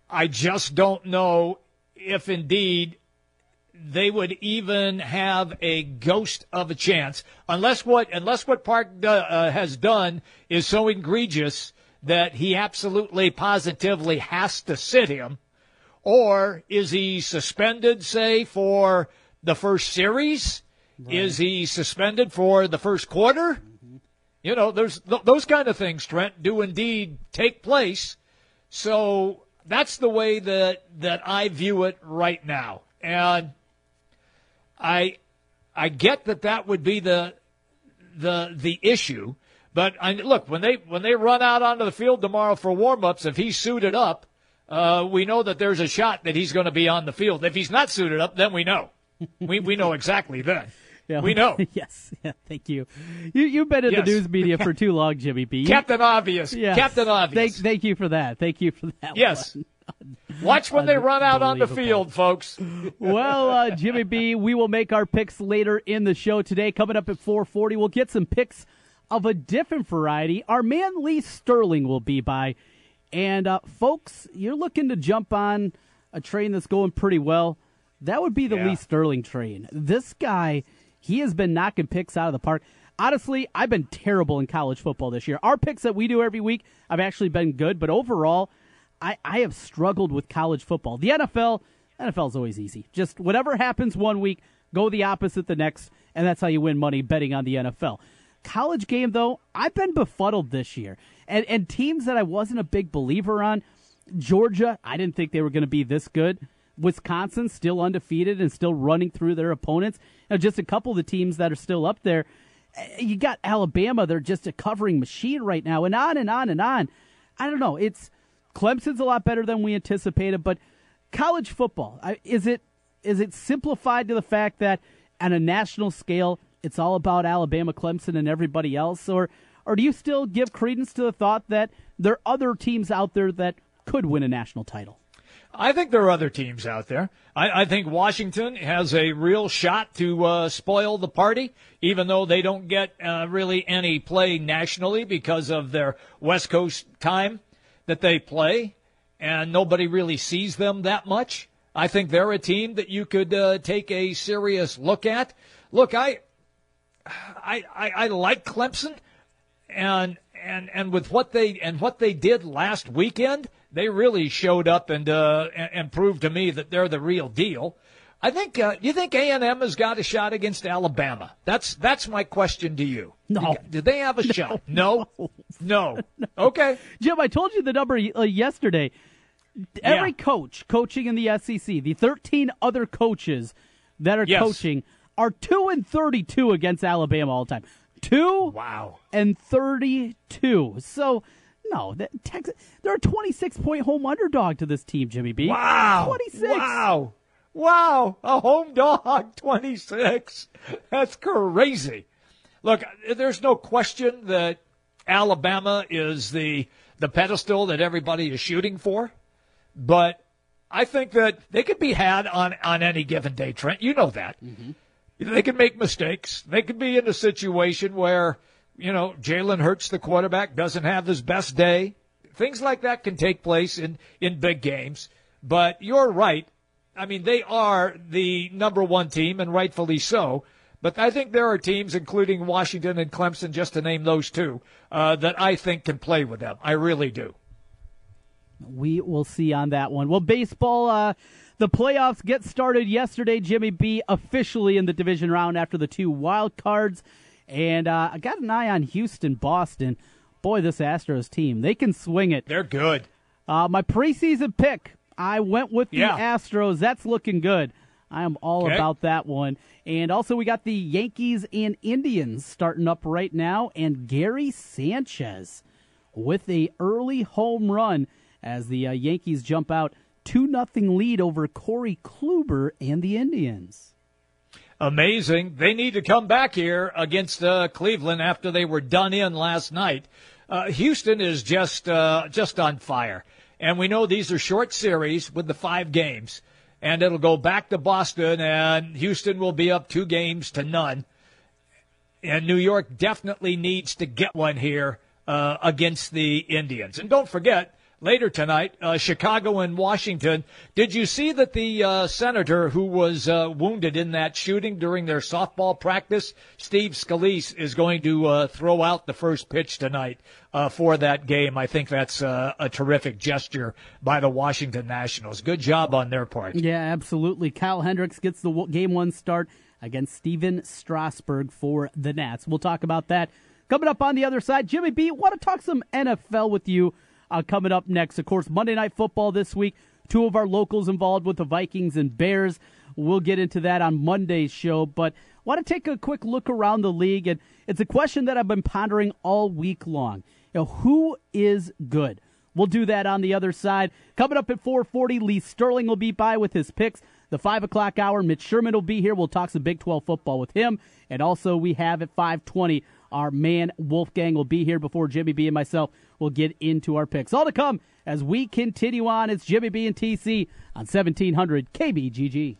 I 0.10 0.28
just 0.28 0.76
don't 0.76 1.06
know 1.06 1.60
if 1.96 2.28
indeed 2.28 2.98
they 3.74 4.12
would 4.12 4.34
even 4.42 5.00
have 5.00 5.54
a 5.62 5.84
ghost 5.84 6.46
of 6.54 6.70
a 6.70 6.76
chance, 6.76 7.24
unless 7.50 7.86
what 7.86 8.08
unless 8.14 8.46
what 8.48 8.64
Park 8.64 8.90
uh, 9.04 9.52
has 9.52 9.78
done 9.78 10.22
is 10.50 10.68
so 10.68 10.88
egregious 10.88 11.74
that 12.04 12.36
he 12.36 12.56
absolutely 12.56 13.32
positively 13.32 14.20
has 14.20 14.62
to 14.64 14.76
sit 14.76 15.10
him, 15.10 15.38
or 16.04 16.64
is 16.70 16.92
he 16.92 17.22
suspended, 17.22 18.04
say, 18.04 18.44
for 18.44 19.10
the 19.44 19.56
first 19.56 19.90
series? 19.90 20.62
Is 21.10 21.38
he 21.38 21.66
suspended 21.66 22.32
for 22.32 22.68
the 22.68 22.78
first 22.78 23.10
quarter? 23.10 23.62
You 24.42 24.56
know, 24.56 24.72
there's 24.72 25.00
th- 25.00 25.24
those 25.24 25.46
kind 25.46 25.68
of 25.68 25.78
things, 25.78 26.06
Trent, 26.06 26.44
do 26.44 26.62
indeed 26.62 27.18
take 27.32 27.64
place. 27.64 28.18
So 28.70 29.44
that's 29.66 29.98
the 29.98 30.10
way 30.10 30.40
that 30.40 30.84
that 31.00 31.22
I 31.26 31.50
view 31.50 31.84
it 31.84 31.98
right 32.04 32.46
now, 32.46 32.82
and 33.02 33.52
I 34.78 35.18
I 35.76 35.90
get 35.90 36.26
that 36.26 36.42
that 36.44 36.68
would 36.68 36.84
be 36.84 37.00
the 37.00 37.34
the 38.16 38.54
the 38.56 38.80
issue. 38.82 39.36
But 39.74 39.96
I, 40.00 40.14
look, 40.14 40.50
when 40.50 40.62
they 40.62 40.76
when 40.88 41.02
they 41.02 41.16
run 41.16 41.42
out 41.42 41.62
onto 41.62 41.86
the 41.86 41.92
field 41.92 42.22
tomorrow 42.22 42.56
for 42.56 42.72
warm-ups, 42.74 43.26
if 43.26 43.38
he's 43.38 43.58
suited 43.58 43.96
up, 43.96 44.26
uh, 44.70 45.08
we 45.10 45.26
know 45.26 45.42
that 45.42 45.58
there's 45.58 45.80
a 45.80 45.88
shot 45.88 46.26
that 46.26 46.36
he's 46.36 46.52
going 46.52 46.66
to 46.66 46.72
be 46.72 46.88
on 46.88 47.06
the 47.06 47.12
field. 47.12 47.44
If 47.44 47.56
he's 47.56 47.72
not 47.72 47.90
suited 47.90 48.20
up, 48.20 48.36
then 48.36 48.54
we 48.54 48.64
know. 48.64 48.90
we 49.40 49.60
we 49.60 49.76
know 49.76 49.94
exactly 49.94 50.42
that. 50.44 50.70
Yeah, 51.08 51.20
we 51.20 51.34
know. 51.34 51.58
yes. 51.74 52.14
Yeah, 52.24 52.32
thank 52.48 52.70
you. 52.70 52.88
You 53.34 53.44
you've 53.44 53.70
been 53.70 53.86
in 53.86 53.92
yes. 53.92 54.06
the 54.06 54.12
news 54.12 54.30
media 54.30 54.58
for 54.58 54.74
too 54.74 54.94
long, 54.94 55.18
Jimmy 55.18 55.46
B. 55.46 55.66
Captain 55.66 56.02
Obvious. 56.02 56.54
Yes. 56.54 56.78
Captain 56.78 57.08
Obvious. 57.08 57.56
Thank, 57.56 57.64
thank 57.64 57.84
you 57.84 57.96
for 57.96 58.10
that. 58.10 58.40
Thank 58.40 58.62
you 58.62 58.72
for 58.72 58.88
that. 59.02 59.18
Yes. 59.18 59.58
Watch 60.42 60.72
when 60.72 60.86
they 60.86 60.98
run 60.98 61.22
out 61.22 61.42
on 61.42 61.60
the 61.60 61.68
field, 61.68 62.14
folks. 62.14 62.58
well, 63.00 63.50
uh, 63.50 63.72
Jimmy 63.72 64.04
B, 64.04 64.34
we 64.34 64.56
will 64.56 64.70
make 64.70 64.94
our 64.94 65.06
picks 65.06 65.42
later 65.42 65.78
in 65.78 66.06
the 66.06 66.14
show 66.14 66.42
today. 66.42 66.72
Coming 66.72 66.96
up 66.96 67.10
at 67.10 67.18
4:40, 67.18 67.76
we'll 67.76 67.90
get 67.90 68.10
some 68.10 68.26
picks 68.26 68.66
of 69.12 69.26
a 69.26 69.34
different 69.34 69.88
variety. 69.88 70.44
Our 70.48 70.64
man 70.64 71.04
Lee 71.04 71.20
Sterling 71.20 71.86
will 71.86 72.00
be 72.00 72.22
by, 72.22 72.56
and 73.12 73.46
uh, 73.46 73.60
folks, 73.78 74.28
you're 74.34 74.56
looking 74.56 74.88
to 74.88 74.96
jump 74.96 75.34
on 75.34 75.74
a 76.14 76.22
train 76.22 76.54
that's 76.54 76.68
going 76.68 76.92
pretty 76.92 77.20
well. 77.20 77.58
That 78.04 78.22
would 78.22 78.34
be 78.34 78.48
the 78.48 78.58
yeah. 78.58 78.68
Lee 78.68 78.76
Sterling 78.76 79.24
train. 79.24 79.68
This 79.72 80.14
guy 80.14 80.64
he 81.04 81.20
has 81.20 81.34
been 81.34 81.54
knocking 81.54 81.88
picks 81.88 82.16
out 82.16 82.28
of 82.28 82.32
the 82.32 82.40
park. 82.40 82.64
Honestly, 82.98 83.46
I've 83.54 83.70
been 83.70 83.88
terrible 83.88 84.40
in 84.40 84.48
college 84.48 84.80
football 84.80 85.12
this 85.12 85.28
year. 85.28 85.38
Our 85.44 85.58
picks 85.58 85.82
that 85.82 85.96
we 85.96 86.08
do 86.08 86.24
every 86.24 86.40
week, 86.40 86.64
I've 86.90 87.02
actually 87.02 87.28
been 87.28 87.54
good, 87.54 87.78
but 87.78 87.90
overall, 87.90 88.50
I, 89.02 89.18
I 89.26 89.40
have 89.40 89.54
struggled 89.54 90.14
with 90.14 90.30
college 90.30 90.64
football. 90.64 90.98
The 90.98 91.10
NFL, 91.10 91.60
NFL 92.00 92.30
is 92.30 92.36
always 92.38 92.58
easy. 92.58 92.88
Just 92.94 93.20
whatever 93.20 93.58
happens 93.58 93.98
one 93.98 94.22
week, 94.22 94.40
go 94.74 94.90
the 94.90 95.04
opposite 95.04 95.48
the 95.48 95.58
next, 95.58 95.92
and 96.16 96.26
that's 96.26 96.40
how 96.40 96.48
you 96.48 96.62
win 96.62 96.78
money 96.78 97.02
betting 97.02 97.34
on 97.34 97.44
the 97.44 97.56
NFL. 97.56 98.00
College 98.46 98.88
game, 98.88 99.12
though, 99.12 99.42
I've 99.54 99.74
been 99.74 99.94
befuddled 99.94 100.52
this 100.52 100.78
year. 100.78 100.98
And, 101.28 101.44
and 101.48 101.68
teams 101.68 102.06
that 102.06 102.16
I 102.16 102.24
wasn't 102.24 102.60
a 102.60 102.64
big 102.64 102.94
believer 102.94 103.44
on, 103.44 103.62
Georgia, 104.18 104.80
I 104.86 104.96
didn't 104.96 105.18
think 105.18 105.34
they 105.34 105.42
were 105.42 105.50
going 105.50 105.62
to 105.62 105.68
be 105.68 105.84
this 105.84 106.08
good. 106.08 106.48
Wisconsin 106.78 107.50
still 107.50 107.82
undefeated 107.82 108.42
and 108.42 108.52
still 108.52 108.74
running 108.74 109.12
through 109.12 109.36
their 109.36 109.52
opponents. 109.52 110.00
Just 110.38 110.58
a 110.58 110.64
couple 110.64 110.92
of 110.92 110.96
the 110.96 111.04
teams 111.04 111.38
that 111.38 111.52
are 111.52 111.56
still 111.56 111.86
up 111.86 112.00
there. 112.04 112.26
Eh, 112.76 113.02
you 113.02 113.16
got 113.16 113.40
Alabama; 113.44 114.08
they're 114.08 114.20
just 114.20 114.48
a 114.48 114.52
covering 114.52 115.00
machine 115.00 115.44
right 115.44 115.64
now, 115.64 115.86
and 115.86 115.94
on 115.94 116.18
and 116.18 116.30
on 116.30 116.50
and 116.50 116.60
on. 116.60 116.90
I 117.38 117.50
don't 117.50 117.60
know. 117.60 117.76
It's 117.76 118.10
Clemson's 118.56 119.00
a 119.00 119.04
lot 119.04 119.24
better 119.24 119.46
than 119.46 119.62
we 119.62 119.76
anticipated, 119.76 120.44
but 120.44 120.58
college 121.12 121.52
football 121.52 122.00
is 122.24 122.48
it 122.48 122.62
is 123.04 123.20
it 123.20 123.34
simplified 123.34 124.08
to 124.08 124.14
the 124.14 124.22
fact 124.22 124.60
that 124.60 124.80
on 125.22 125.34
a 125.34 125.40
national 125.40 125.92
scale 125.92 126.40
it's 126.64 126.80
all 126.80 126.96
about 126.96 127.26
Alabama, 127.26 127.74
Clemson, 127.74 128.18
and 128.18 128.28
everybody 128.28 128.76
else, 128.76 129.08
or 129.10 129.30
or 129.66 129.76
do 129.76 129.84
you 129.84 129.92
still 129.92 130.26
give 130.26 130.52
credence 130.52 130.94
to 130.94 131.04
the 131.04 131.12
thought 131.12 131.44
that 131.50 131.70
there 132.00 132.14
are 132.14 132.22
other 132.26 132.56
teams 132.56 132.90
out 132.90 133.14
there 133.14 133.32
that 133.32 133.56
could 133.86 134.06
win 134.06 134.24
a 134.24 134.28
national 134.28 134.64
title? 134.64 135.00
I 135.56 135.72
think 135.72 135.92
there 135.92 136.02
are 136.04 136.10
other 136.10 136.30
teams 136.30 136.66
out 136.66 136.88
there. 136.88 137.10
I, 137.36 137.62
I 137.62 137.66
think 137.66 137.88
Washington 137.88 138.56
has 138.56 138.94
a 138.94 139.12
real 139.12 139.48
shot 139.50 139.94
to 139.96 140.24
uh, 140.26 140.50
spoil 140.50 140.98
the 140.98 141.08
party, 141.08 141.54
even 141.82 142.08
though 142.08 142.26
they 142.26 142.42
don't 142.42 142.68
get 142.68 142.94
uh, 143.04 143.28
really 143.30 143.68
any 143.68 144.00
play 144.00 144.40
nationally 144.40 145.04
because 145.04 145.52
of 145.52 145.72
their 145.72 145.96
West 146.20 146.50
Coast 146.50 146.86
time 147.00 147.40
that 147.86 148.02
they 148.02 148.18
play, 148.18 148.76
and 149.20 149.52
nobody 149.52 149.88
really 149.88 150.18
sees 150.18 150.56
them 150.56 150.84
that 150.84 151.06
much. 151.06 151.50
I 151.76 151.88
think 151.88 152.10
they're 152.10 152.32
a 152.32 152.40
team 152.40 152.76
that 152.76 152.90
you 152.90 153.06
could 153.06 153.34
uh, 153.34 153.58
take 153.60 153.92
a 153.92 154.14
serious 154.14 154.78
look 154.78 155.06
at. 155.06 155.34
Look, 155.72 155.94
I, 155.94 156.20
I, 157.06 157.64
I, 157.76 157.92
I 157.96 158.08
like 158.08 158.46
Clemson, 158.46 158.96
and 159.70 160.18
and 160.44 160.70
and 160.74 160.92
with 160.92 161.12
what 161.12 161.32
they 161.32 161.60
and 161.60 161.80
what 161.80 162.00
they 162.00 162.14
did 162.14 162.44
last 162.44 162.90
weekend 162.90 163.50
they 163.74 163.90
really 163.90 164.30
showed 164.30 164.68
up 164.68 164.90
and 164.90 165.10
uh, 165.10 165.48
and 165.56 165.92
proved 165.92 166.22
to 166.22 166.30
me 166.30 166.52
that 166.52 166.70
they're 166.70 166.88
the 166.88 167.00
real 167.00 167.28
deal. 167.28 167.76
I 168.22 168.32
think 168.32 168.58
uh, 168.58 168.76
you 168.80 168.94
think 168.94 169.14
A 169.16 169.32
and 169.32 169.44
M 169.44 169.60
has 169.62 169.76
got 169.76 170.00
a 170.00 170.04
shot 170.04 170.32
against 170.32 170.66
Alabama. 170.66 171.34
That's 171.44 171.76
that's 171.76 172.08
my 172.08 172.24
question 172.24 172.78
to 172.78 172.84
you. 172.84 173.14
No, 173.28 173.58
did 173.70 173.84
they 173.84 173.98
have 173.98 174.20
a 174.20 174.24
no. 174.28 174.34
shot? 174.34 174.62
No? 174.68 175.10
no, 175.60 175.98
no. 176.18 176.28
Okay, 176.38 176.78
Jim. 177.02 177.20
I 177.20 177.28
told 177.28 177.54
you 177.54 177.64
the 177.64 177.74
number 177.74 177.96
uh, 177.98 178.22
yesterday. 178.22 178.92
Every 179.84 180.16
yeah. 180.18 180.24
coach 180.24 180.68
coaching 180.68 181.06
in 181.06 181.16
the 181.16 181.38
SEC, 181.38 181.84
the 181.84 181.94
13 181.94 182.50
other 182.60 182.88
coaches 182.88 183.54
that 184.00 184.18
are 184.18 184.26
yes. 184.28 184.42
coaching, 184.42 184.84
are 185.16 185.30
two 185.30 185.70
and 185.70 185.86
32 185.86 186.52
against 186.52 186.84
Alabama 186.84 187.32
all 187.32 187.46
the 187.46 187.50
time. 187.50 187.64
Two, 188.04 188.52
wow, 188.54 189.00
and 189.14 189.38
32. 189.38 190.76
So 190.80 191.24
no, 191.72 191.94
that 191.96 192.12
Texas. 192.24 192.54
They're 192.82 192.96
a 192.96 193.00
26 193.00 193.58
point 193.58 193.84
home 193.84 194.06
underdog 194.06 194.58
to 194.58 194.66
this 194.66 194.84
team, 194.84 195.10
Jimmy 195.10 195.32
B. 195.32 195.48
Wow, 195.48 196.06
26. 196.08 196.44
Wow, 196.44 197.14
wow, 197.54 198.18
a 198.24 198.40
home 198.42 198.74
dog, 198.74 199.36
26. 199.38 200.50
That's 200.90 201.16
crazy. 201.16 202.06
Look, 202.62 202.84
there's 203.16 203.42
no 203.42 203.56
question 203.56 204.28
that 204.28 204.60
Alabama 205.08 205.86
is 205.90 206.32
the 206.32 206.68
the 207.00 207.10
pedestal 207.10 207.68
that 207.68 207.80
everybody 207.82 208.32
is 208.32 208.40
shooting 208.40 208.78
for, 208.78 209.12
but 209.76 210.24
I 210.70 210.86
think 210.86 211.12
that 211.12 211.40
they 211.52 211.64
could 211.64 211.80
be 211.80 211.94
had 211.94 212.28
on 212.28 212.56
on 212.64 212.84
any 212.84 213.06
given 213.06 213.34
day. 213.34 213.54
Trent, 213.54 213.82
you 213.82 213.94
know 213.94 214.10
that. 214.12 214.36
Mm-hmm. 214.44 214.72
They 215.24 215.42
can 215.42 215.58
make 215.58 215.78
mistakes. 215.78 216.44
They 216.44 216.62
could 216.62 216.80
be 216.80 216.98
in 216.98 217.08
a 217.08 217.14
situation 217.14 217.96
where 217.96 218.40
you 218.78 218.92
know, 218.92 219.14
Jalen 219.22 219.62
Hurts, 219.62 219.90
the 219.90 220.00
quarterback, 220.00 220.56
doesn't 220.56 220.84
have 220.84 221.06
his 221.06 221.22
best 221.22 221.56
day. 221.56 221.96
Things 222.34 222.62
like 222.62 222.82
that 222.82 223.04
can 223.04 223.16
take 223.16 223.44
place 223.44 223.78
in, 223.78 224.00
in 224.20 224.40
big 224.40 224.62
games. 224.62 225.10
But 225.44 225.82
you're 225.82 226.12
right. 226.12 226.48
I 226.96 227.06
mean, 227.06 227.24
they 227.24 227.44
are 227.44 227.96
the 228.10 228.50
number 228.54 228.84
one 228.84 229.10
team, 229.10 229.40
and 229.40 229.54
rightfully 229.54 230.00
so. 230.00 230.44
But 230.82 230.98
I 230.98 231.12
think 231.12 231.32
there 231.32 231.48
are 231.48 231.58
teams, 231.58 231.96
including 231.96 232.46
Washington 232.46 232.98
and 232.98 233.12
Clemson, 233.12 233.52
just 233.52 233.74
to 233.74 233.82
name 233.82 234.04
those 234.04 234.30
two, 234.30 234.62
uh, 234.92 235.16
that 235.18 235.40
I 235.40 235.56
think 235.56 235.86
can 235.86 235.98
play 235.98 236.26
with 236.26 236.40
them. 236.40 236.58
I 236.64 236.72
really 236.72 237.10
do. 237.10 237.36
We 238.60 239.02
will 239.02 239.24
see 239.24 239.54
on 239.54 239.70
that 239.70 239.92
one. 239.92 240.10
Well, 240.10 240.20
baseball, 240.20 240.90
uh, 240.90 241.14
the 241.58 241.70
playoffs 241.70 242.24
get 242.24 242.44
started 242.44 242.88
yesterday. 242.88 243.40
Jimmy 243.40 243.70
B 243.70 244.02
officially 244.08 244.78
in 244.78 244.86
the 244.86 244.94
division 244.94 245.32
round 245.32 245.58
after 245.58 245.78
the 245.78 245.88
two 245.88 246.10
wild 246.10 246.58
cards. 246.58 247.04
And 247.48 247.88
uh, 247.88 248.12
I 248.14 248.18
got 248.18 248.40
an 248.40 248.50
eye 248.50 248.70
on 248.70 248.84
Houston, 248.84 249.36
Boston. 249.36 249.98
Boy, 250.42 250.62
this 250.62 250.80
Astros 250.80 251.30
team, 251.30 251.62
they 251.62 251.74
can 251.74 251.94
swing 251.94 252.32
it. 252.32 252.46
They're 252.46 252.64
good. 252.64 253.08
Uh, 253.48 253.68
my 253.70 253.82
preseason 253.82 254.56
pick, 254.56 254.96
I 255.18 255.40
went 255.40 255.72
with 255.72 255.90
the 255.90 256.00
yeah. 256.00 256.36
Astros. 256.36 256.80
That's 256.80 257.06
looking 257.06 257.40
good. 257.40 257.72
I 258.12 258.24
am 258.24 258.38
all 258.42 258.66
okay. 258.66 258.76
about 258.76 259.02
that 259.02 259.26
one. 259.26 259.58
And 259.86 260.12
also, 260.12 260.36
we 260.36 260.46
got 260.46 260.66
the 260.66 260.74
Yankees 260.74 261.46
and 261.52 261.76
Indians 261.82 262.46
starting 262.46 262.88
up 262.88 263.02
right 263.04 263.34
now, 263.34 263.72
and 263.76 264.08
Gary 264.08 264.52
Sanchez 264.52 265.64
with 266.14 266.48
a 266.48 266.70
early 266.80 267.24
home 267.24 267.72
run 267.72 268.08
as 268.42 268.68
the 268.68 268.88
uh, 268.88 268.92
Yankees 268.92 269.42
jump 269.42 269.72
out 269.72 269.94
two 270.24 270.48
nothing 270.48 270.98
lead 270.98 271.20
over 271.22 271.48
Corey 271.48 272.00
Kluber 272.04 272.72
and 272.80 273.02
the 273.02 273.18
Indians 273.18 273.94
amazing. 274.80 275.56
They 275.58 275.74
need 275.74 275.94
to 275.94 276.02
come 276.02 276.28
back 276.28 276.54
here 276.54 276.92
against 276.96 277.44
uh, 277.44 277.70
Cleveland 277.70 278.22
after 278.22 278.52
they 278.52 278.66
were 278.66 278.82
done 278.82 279.14
in 279.14 279.34
last 279.34 279.72
night. 279.72 280.06
Uh, 280.50 280.70
Houston 280.72 281.22
is 281.22 281.42
just 281.42 281.88
uh, 281.88 282.28
just 282.30 282.60
on 282.60 282.78
fire, 282.78 283.24
and 283.60 283.80
we 283.80 283.88
know 283.88 284.06
these 284.06 284.32
are 284.32 284.40
short 284.40 284.74
series 284.74 285.34
with 285.34 285.48
the 285.48 285.54
five 285.54 285.92
games, 285.92 286.42
and 286.82 287.02
it'll 287.02 287.18
go 287.18 287.38
back 287.38 287.70
to 287.70 287.78
Boston, 287.78 288.42
and 288.42 288.96
Houston 288.98 289.40
will 289.40 289.54
be 289.54 289.72
up 289.72 289.88
two 289.88 290.06
games 290.06 290.52
to 290.52 290.64
none. 290.64 291.06
And 292.22 292.46
New 292.46 292.58
York 292.58 292.98
definitely 292.98 293.56
needs 293.56 293.96
to 293.96 294.06
get 294.06 294.36
one 294.36 294.58
here 294.58 295.00
uh, 295.28 295.58
against 295.62 296.12
the 296.12 296.38
Indians. 296.38 297.00
And 297.00 297.10
don't 297.10 297.28
forget, 297.28 297.78
later 298.04 298.30
tonight, 298.30 298.76
uh, 298.82 298.98
Chicago 298.98 299.62
and 299.62 299.78
Washington. 299.78 300.44
Did 300.76 300.94
you 300.94 301.06
see 301.06 301.32
that 301.32 301.54
the 301.54 301.84
uh, 301.84 302.08
senator 302.08 302.70
who 302.70 302.84
was 302.84 303.30
uh, 303.30 303.50
wounded 303.56 303.96
in 303.96 304.12
that 304.12 304.36
shooting 304.36 304.78
during 304.78 305.06
their 305.06 305.20
softball 305.20 305.80
practice, 305.80 306.34
Steve 306.58 306.92
Scalise, 306.92 307.56
is 307.56 307.74
going 307.74 308.02
to 308.02 308.26
uh, 308.26 308.48
throw 308.48 308.84
out 308.84 309.08
the 309.08 309.14
first 309.14 309.48
pitch 309.50 309.78
tonight 309.78 310.20
uh, 310.54 310.68
for 310.68 310.98
that 310.98 311.26
game? 311.26 311.58
I 311.58 311.66
think 311.66 311.88
that's 311.88 312.22
uh, 312.22 312.54
a 312.60 312.68
terrific 312.68 313.18
gesture 313.18 313.74
by 314.02 314.20
the 314.20 314.30
Washington 314.30 314.86
Nationals. 314.86 315.42
Good 315.42 315.62
job 315.62 315.96
on 315.96 316.10
their 316.10 316.26
part. 316.26 316.56
Yeah, 316.56 316.80
absolutely. 316.80 317.52
Kyle 317.52 317.82
Hendricks 317.82 318.20
gets 318.20 318.42
the 318.42 318.52
game 318.66 318.92
one 318.92 319.12
start 319.14 319.48
against 319.82 320.14
Stephen 320.14 320.64
Strasburg 320.66 321.52
for 321.52 321.90
the 321.96 322.12
Nats. 322.12 322.48
We'll 322.48 322.60
talk 322.60 322.84
about 322.84 323.08
that. 323.08 323.30
Coming 323.70 323.88
up 323.88 324.02
on 324.02 324.16
the 324.16 324.26
other 324.26 324.42
side, 324.42 324.68
Jimmy 324.68 324.92
B, 324.92 325.10
want 325.10 325.34
to 325.34 325.44
talk 325.44 325.62
some 325.62 325.84
NFL 325.94 326.50
with 326.50 326.68
you 326.68 326.94
uh, 327.34 327.42
coming 327.42 327.72
up 327.72 327.88
next. 327.88 328.20
Of 328.20 328.26
course, 328.26 328.50
Monday 328.50 328.76
Night 328.76 328.94
Football 328.94 329.32
this 329.32 329.56
week. 329.56 329.76
Two 330.08 330.26
of 330.26 330.36
our 330.36 330.48
locals 330.48 330.88
involved 330.88 331.26
with 331.26 331.38
the 331.38 331.44
Vikings 331.44 331.98
and 331.98 332.16
Bears. 332.16 332.60
We'll 332.96 333.22
get 333.22 333.40
into 333.40 333.60
that 333.62 333.82
on 333.82 334.04
Monday's 334.04 334.52
show, 334.52 334.86
but 334.86 335.14
want 335.46 335.66
to 335.66 335.74
take 335.74 335.88
a 335.88 335.98
quick 335.98 336.24
look 336.24 336.50
around 336.50 336.82
the 336.82 336.92
league, 336.92 337.28
and 337.28 337.40
it's 337.68 337.80
a 337.80 337.86
question 337.86 338.26
that 338.26 338.38
I've 338.38 338.48
been 338.48 338.62
pondering 338.62 339.12
all 339.24 339.50
week 339.50 339.88
long. 339.88 340.24
You 340.54 340.62
know, 340.62 340.66
who 340.66 341.18
is 341.34 341.72
good? 341.90 342.22
We'll 342.56 342.68
do 342.68 342.86
that 342.86 343.08
on 343.08 343.22
the 343.22 343.34
other 343.34 343.52
side. 343.52 343.90
Coming 344.16 344.38
up 344.38 344.50
at 344.52 344.64
4:40, 344.64 345.20
Lee 345.20 345.40
Sterling 345.40 345.88
will 345.88 345.96
be 345.96 346.12
by 346.12 346.38
with 346.38 346.54
his 346.54 346.70
picks. 346.70 347.02
The 347.32 347.40
5 347.40 347.64
o'clock 347.64 347.98
hour, 347.98 348.22
Mitch 348.22 348.44
Sherman 348.44 348.76
will 348.76 348.84
be 348.84 349.02
here. 349.02 349.16
We'll 349.16 349.28
talk 349.28 349.50
some 349.50 349.64
Big 349.64 349.80
12 349.80 350.04
football 350.06 350.40
with 350.40 350.52
him. 350.52 350.80
And 351.10 351.20
also, 351.20 351.58
we 351.58 351.74
have 351.74 352.04
at 352.04 352.14
520, 352.16 352.84
our 353.14 353.32
man 353.32 353.72
Wolfgang 353.78 354.34
will 354.34 354.44
be 354.44 354.66
here 354.66 354.80
before 354.80 355.08
Jimmy 355.08 355.32
B 355.32 355.48
and 355.48 355.54
myself 355.54 355.92
will 356.20 356.32
get 356.32 356.56
into 356.60 356.98
our 356.98 357.06
picks. 357.06 357.34
All 357.34 357.46
to 357.46 357.52
come 357.52 357.80
as 358.06 358.24
we 358.24 358.48
continue 358.48 359.08
on. 359.08 359.30
It's 359.30 359.46
Jimmy 359.46 359.70
B 359.70 359.88
and 359.88 359.96
TC 359.96 360.48
on 360.76 360.82
1700 360.82 361.72
KBGG. 361.72 362.58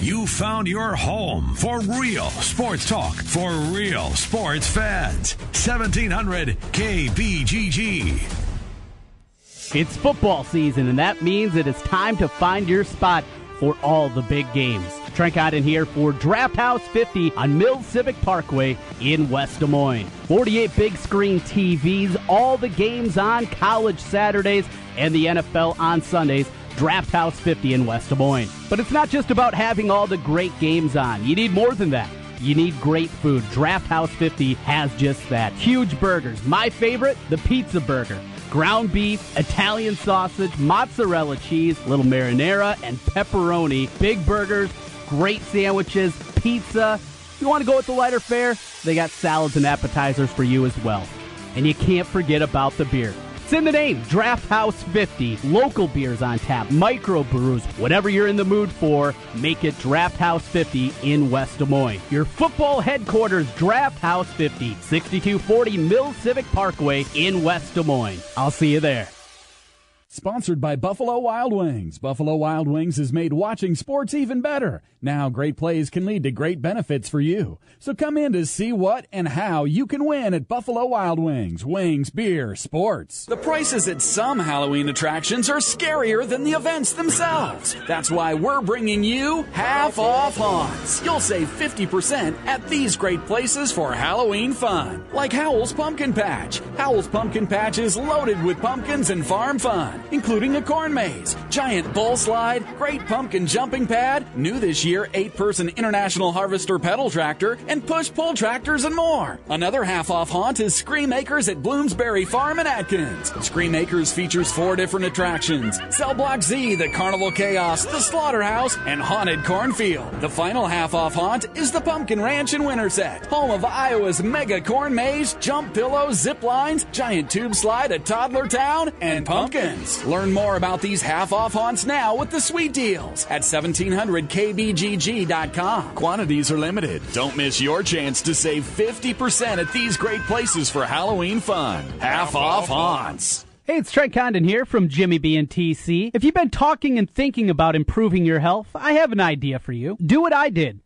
You 0.00 0.26
found 0.26 0.68
your 0.68 0.94
home 0.94 1.54
for 1.54 1.80
real 1.80 2.28
sports 2.30 2.86
talk 2.86 3.14
for 3.14 3.50
real 3.50 4.10
sports 4.10 4.68
fans. 4.68 5.34
1700 5.38 6.48
KBGG. 6.72 8.40
It's 9.74 9.96
football 9.96 10.44
season, 10.44 10.88
and 10.88 10.98
that 10.98 11.22
means 11.22 11.56
it 11.56 11.66
is 11.66 11.80
time 11.82 12.16
to 12.18 12.28
find 12.28 12.68
your 12.68 12.84
spot 12.84 13.24
for 13.58 13.76
all 13.82 14.08
the 14.08 14.22
big 14.22 14.52
games. 14.52 14.86
Trent 15.14 15.34
Cotton 15.34 15.62
here 15.62 15.86
for 15.86 16.12
Draft 16.12 16.56
House 16.56 16.82
50 16.88 17.32
on 17.34 17.56
Mills 17.56 17.86
Civic 17.86 18.20
Parkway 18.22 18.76
in 19.00 19.30
West 19.30 19.60
Des 19.60 19.66
Moines. 19.66 20.08
48 20.26 20.76
big 20.76 20.96
screen 20.96 21.40
TVs, 21.40 22.20
all 22.28 22.56
the 22.56 22.68
games 22.68 23.16
on 23.16 23.46
college 23.46 23.98
Saturdays 23.98 24.66
and 24.96 25.14
the 25.14 25.26
NFL 25.26 25.78
on 25.78 26.02
Sundays. 26.02 26.50
Draft 26.76 27.10
House 27.10 27.38
50 27.38 27.74
in 27.74 27.86
West 27.86 28.08
Des 28.08 28.16
Moines. 28.16 28.50
But 28.68 28.80
it's 28.80 28.90
not 28.90 29.08
just 29.08 29.30
about 29.30 29.54
having 29.54 29.90
all 29.90 30.06
the 30.06 30.16
great 30.18 30.58
games 30.58 30.96
on. 30.96 31.24
You 31.24 31.36
need 31.36 31.52
more 31.52 31.74
than 31.74 31.90
that. 31.90 32.10
You 32.40 32.54
need 32.54 32.78
great 32.80 33.10
food. 33.10 33.44
Draft 33.52 33.86
House 33.86 34.10
50 34.10 34.54
has 34.54 34.94
just 34.96 35.26
that. 35.30 35.52
Huge 35.52 35.98
burgers. 36.00 36.44
My 36.44 36.68
favorite, 36.68 37.16
the 37.30 37.38
pizza 37.38 37.80
burger. 37.80 38.20
Ground 38.54 38.92
beef, 38.92 39.36
Italian 39.36 39.96
sausage, 39.96 40.56
mozzarella 40.58 41.36
cheese, 41.38 41.76
little 41.88 42.04
marinara, 42.04 42.80
and 42.84 42.98
pepperoni. 42.98 43.88
Big 43.98 44.24
burgers, 44.24 44.70
great 45.08 45.42
sandwiches, 45.42 46.16
pizza. 46.36 47.00
If 47.02 47.38
you 47.40 47.48
want 47.48 47.62
to 47.62 47.66
go 47.66 47.74
with 47.74 47.86
the 47.86 47.94
lighter 47.94 48.20
fare, 48.20 48.54
they 48.84 48.94
got 48.94 49.10
salads 49.10 49.56
and 49.56 49.66
appetizers 49.66 50.30
for 50.30 50.44
you 50.44 50.66
as 50.66 50.78
well. 50.84 51.04
And 51.56 51.66
you 51.66 51.74
can't 51.74 52.06
forget 52.06 52.42
about 52.42 52.74
the 52.74 52.84
beer. 52.84 53.12
In 53.54 53.62
the 53.62 53.70
name, 53.70 54.02
Draft 54.08 54.48
House 54.48 54.82
50. 54.82 55.36
Local 55.44 55.86
beers 55.86 56.22
on 56.22 56.40
tap, 56.40 56.72
micro 56.72 57.22
brews, 57.22 57.64
whatever 57.78 58.08
you're 58.08 58.26
in 58.26 58.34
the 58.34 58.44
mood 58.44 58.68
for, 58.68 59.14
make 59.36 59.62
it 59.62 59.78
Draft 59.78 60.16
House 60.16 60.42
50 60.48 60.92
in 61.04 61.30
West 61.30 61.58
Des 61.58 61.64
Moines. 61.64 62.00
Your 62.10 62.24
football 62.24 62.80
headquarters, 62.80 63.48
Draft 63.54 64.00
House 64.00 64.26
50, 64.32 64.74
6240 64.80 65.76
Mill 65.76 66.12
Civic 66.14 66.46
Parkway 66.46 67.04
in 67.14 67.44
West 67.44 67.74
Des 67.74 67.84
Moines. 67.84 68.24
I'll 68.36 68.50
see 68.50 68.72
you 68.72 68.80
there. 68.80 69.08
Sponsored 70.14 70.60
by 70.60 70.76
Buffalo 70.76 71.18
Wild 71.18 71.52
Wings. 71.52 71.98
Buffalo 71.98 72.36
Wild 72.36 72.68
Wings 72.68 72.98
has 72.98 73.12
made 73.12 73.32
watching 73.32 73.74
sports 73.74 74.14
even 74.14 74.40
better. 74.40 74.80
Now, 75.02 75.28
great 75.28 75.56
plays 75.56 75.90
can 75.90 76.06
lead 76.06 76.22
to 76.22 76.30
great 76.30 76.62
benefits 76.62 77.08
for 77.08 77.20
you. 77.20 77.58
So 77.80 77.94
come 77.94 78.16
in 78.16 78.32
to 78.32 78.46
see 78.46 78.72
what 78.72 79.08
and 79.12 79.26
how 79.26 79.64
you 79.64 79.88
can 79.88 80.04
win 80.04 80.32
at 80.32 80.46
Buffalo 80.46 80.86
Wild 80.86 81.18
Wings. 81.18 81.66
Wings, 81.66 82.10
beer, 82.10 82.54
sports. 82.54 83.26
The 83.26 83.36
prices 83.36 83.88
at 83.88 84.00
some 84.00 84.38
Halloween 84.38 84.88
attractions 84.88 85.50
are 85.50 85.58
scarier 85.58 86.26
than 86.26 86.44
the 86.44 86.52
events 86.52 86.92
themselves. 86.92 87.74
That's 87.88 88.10
why 88.10 88.34
we're 88.34 88.62
bringing 88.62 89.02
you 89.02 89.42
half 89.50 89.98
off 89.98 90.36
haunts. 90.36 91.04
You'll 91.04 91.18
save 91.18 91.48
50% 91.48 92.36
at 92.46 92.66
these 92.68 92.96
great 92.96 93.26
places 93.26 93.72
for 93.72 93.92
Halloween 93.92 94.52
fun. 94.52 95.04
Like 95.12 95.32
Howell's 95.32 95.72
Pumpkin 95.72 96.12
Patch. 96.12 96.60
Howell's 96.76 97.08
Pumpkin 97.08 97.48
Patch 97.48 97.78
is 97.78 97.96
loaded 97.96 98.40
with 98.44 98.62
pumpkins 98.62 99.10
and 99.10 99.26
farm 99.26 99.58
fun 99.58 100.03
including 100.10 100.56
a 100.56 100.62
corn 100.62 100.92
maze, 100.92 101.36
giant 101.50 101.92
bull 101.94 102.16
slide, 102.16 102.66
great 102.78 103.04
pumpkin 103.06 103.46
jumping 103.46 103.86
pad, 103.86 104.26
new 104.36 104.58
this 104.58 104.84
year, 104.84 105.08
eight 105.14 105.34
person 105.36 105.68
International 105.70 106.32
Harvester 106.32 106.78
pedal 106.78 107.10
tractor, 107.10 107.58
and 107.68 107.86
push 107.86 108.12
pull 108.12 108.34
tractors 108.34 108.84
and 108.84 108.94
more. 108.94 109.38
Another 109.48 109.84
half 109.84 110.10
off 110.10 110.30
haunt 110.30 110.60
is 110.60 110.74
Scream 110.74 111.12
Acres 111.12 111.48
at 111.48 111.62
Bloomsbury 111.62 112.24
Farm 112.24 112.58
in 112.58 112.66
Atkins. 112.66 113.32
Scream 113.44 113.74
Acres 113.74 114.12
features 114.12 114.50
four 114.52 114.76
different 114.76 115.06
attractions 115.06 115.78
Cell 115.90 116.14
Block 116.14 116.42
Z, 116.42 116.76
the 116.76 116.88
Carnival 116.88 117.30
Chaos, 117.30 117.84
the 117.84 118.00
Slaughterhouse, 118.00 118.76
and 118.86 119.00
Haunted 119.00 119.44
Cornfield. 119.44 120.20
The 120.20 120.28
final 120.28 120.66
half 120.66 120.94
off 120.94 121.14
haunt 121.14 121.46
is 121.56 121.70
the 121.70 121.80
Pumpkin 121.80 122.20
Ranch 122.20 122.54
in 122.54 122.64
Winterset, 122.64 123.26
home 123.26 123.50
of 123.50 123.64
Iowa's 123.64 124.22
mega 124.22 124.60
corn 124.60 124.94
maze, 124.94 125.34
jump 125.34 125.74
pillows, 125.74 126.18
zip 126.18 126.42
lines, 126.42 126.86
giant 126.92 127.30
tube 127.30 127.54
slide 127.54 127.92
at 127.92 128.06
Toddler 128.06 128.46
Town, 128.46 128.90
and 129.00 129.26
pumpkins. 129.26 129.93
Learn 130.02 130.32
more 130.32 130.56
about 130.56 130.80
these 130.80 131.02
half 131.02 131.32
off 131.32 131.52
haunts 131.52 131.86
now 131.86 132.16
with 132.16 132.30
the 132.30 132.40
sweet 132.40 132.72
deals 132.72 133.26
at 133.26 133.42
1700kbgg.com. 133.42 135.94
Quantities 135.94 136.50
are 136.50 136.58
limited. 136.58 137.02
Don't 137.12 137.36
miss 137.36 137.60
your 137.60 137.82
chance 137.82 138.22
to 138.22 138.34
save 138.34 138.64
50% 138.64 139.58
at 139.58 139.72
these 139.72 139.96
great 139.96 140.22
places 140.22 140.70
for 140.70 140.84
Halloween 140.84 141.40
fun. 141.40 141.84
Half 142.00 142.34
off 142.34 142.68
haunts. 142.68 143.44
Hey, 143.66 143.76
it's 143.76 143.90
Trent 143.90 144.12
Condon 144.12 144.44
here 144.44 144.66
from 144.66 144.88
Jimmy 144.88 145.16
B 145.16 145.38
and 145.38 145.48
TC. 145.48 146.10
If 146.12 146.22
you've 146.22 146.34
been 146.34 146.50
talking 146.50 146.98
and 146.98 147.08
thinking 147.08 147.48
about 147.48 147.74
improving 147.74 148.26
your 148.26 148.40
health, 148.40 148.66
I 148.74 148.92
have 148.92 149.10
an 149.10 149.20
idea 149.20 149.58
for 149.58 149.72
you. 149.72 149.96
Do 150.04 150.20
what 150.20 150.34
I 150.34 150.50
did. 150.50 150.80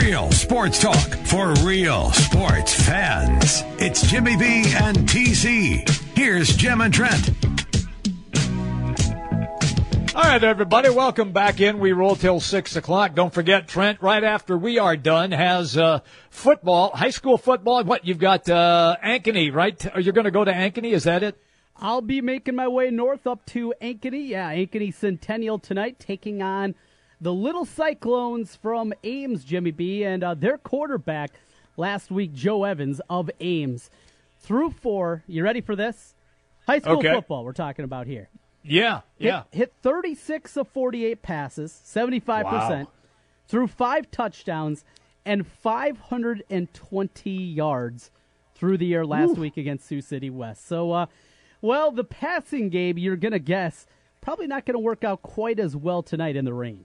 Real 0.00 0.32
sports 0.32 0.80
talk 0.80 1.14
for 1.26 1.52
real 1.62 2.10
sports 2.12 2.74
fans. 2.86 3.62
It's 3.78 4.00
Jimmy 4.10 4.34
B 4.34 4.64
and 4.74 4.96
TC. 4.96 5.86
Here's 6.16 6.56
Jim 6.56 6.80
and 6.80 6.92
Trent. 6.92 7.30
All 10.16 10.22
right, 10.22 10.42
everybody, 10.42 10.88
welcome 10.88 11.32
back 11.32 11.60
in. 11.60 11.78
We 11.80 11.92
roll 11.92 12.16
till 12.16 12.40
six 12.40 12.76
o'clock. 12.76 13.14
Don't 13.14 13.32
forget, 13.32 13.68
Trent. 13.68 14.00
Right 14.00 14.24
after 14.24 14.56
we 14.56 14.78
are 14.78 14.96
done, 14.96 15.32
has 15.32 15.76
uh, 15.76 16.00
football, 16.30 16.92
high 16.94 17.10
school 17.10 17.36
football. 17.36 17.84
What 17.84 18.06
you've 18.06 18.18
got, 18.18 18.48
uh, 18.48 18.96
Ankeny, 19.04 19.52
right? 19.52 19.94
Are 19.94 20.00
you 20.00 20.12
going 20.12 20.24
to 20.24 20.30
go 20.30 20.44
to 20.44 20.52
Ankeny? 20.52 20.92
Is 20.92 21.04
that 21.04 21.22
it? 21.22 21.36
I'll 21.76 22.00
be 22.00 22.22
making 22.22 22.56
my 22.56 22.68
way 22.68 22.90
north 22.90 23.26
up 23.26 23.44
to 23.46 23.74
Ankeny. 23.82 24.28
Yeah, 24.28 24.50
Ankeny 24.50 24.94
Centennial 24.94 25.58
tonight, 25.58 25.98
taking 25.98 26.40
on 26.40 26.74
the 27.20 27.32
Little 27.32 27.64
Cyclones 27.64 28.56
from 28.56 28.92
Ames, 29.04 29.44
Jimmy 29.44 29.70
B, 29.70 30.04
and 30.04 30.24
uh, 30.24 30.34
their 30.34 30.56
quarterback 30.58 31.32
last 31.76 32.10
week, 32.10 32.32
Joe 32.32 32.64
Evans 32.64 33.00
of 33.10 33.30
Ames, 33.40 33.90
threw 34.38 34.70
four. 34.70 35.22
You 35.26 35.44
ready 35.44 35.60
for 35.60 35.76
this? 35.76 36.14
High 36.66 36.78
school 36.78 36.98
Okay. 36.98 37.12
football. 37.12 37.44
We're 37.44 37.52
talking 37.52 37.84
about 37.84 38.06
here. 38.06 38.28
Yeah, 38.62 39.00
yeah. 39.18 39.44
Hit, 39.50 39.58
hit 39.58 39.72
36 39.82 40.56
of 40.58 40.68
48 40.68 41.22
passes, 41.22 41.72
75%, 41.84 42.44
Wow. 42.44 42.86
threw 43.48 43.66
five 43.66 44.10
touchdowns 44.10 44.84
and 45.24 45.46
520 45.46 47.30
yards 47.30 48.10
through 48.54 48.76
the 48.78 48.92
air 48.94 49.06
last 49.06 49.36
week 49.36 49.56
against 49.56 49.86
Sioux 49.86 50.00
City 50.02 50.28
West. 50.30 50.66
So, 50.66 50.92
uh, 50.92 51.06
well, 51.62 51.90
the 51.90 52.04
passing 52.04 52.68
game, 52.68 52.98
you're 52.98 53.16
going 53.16 53.32
to 53.32 53.38
guess, 53.38 53.86
probably 54.20 54.46
not 54.46 54.66
going 54.66 54.74
to 54.74 54.78
work 54.78 55.04
out 55.04 55.22
quite 55.22 55.58
as 55.58 55.74
well 55.76 56.02
tonight 56.02 56.36
in 56.36 56.44
the 56.44 56.52
rain. 56.54 56.84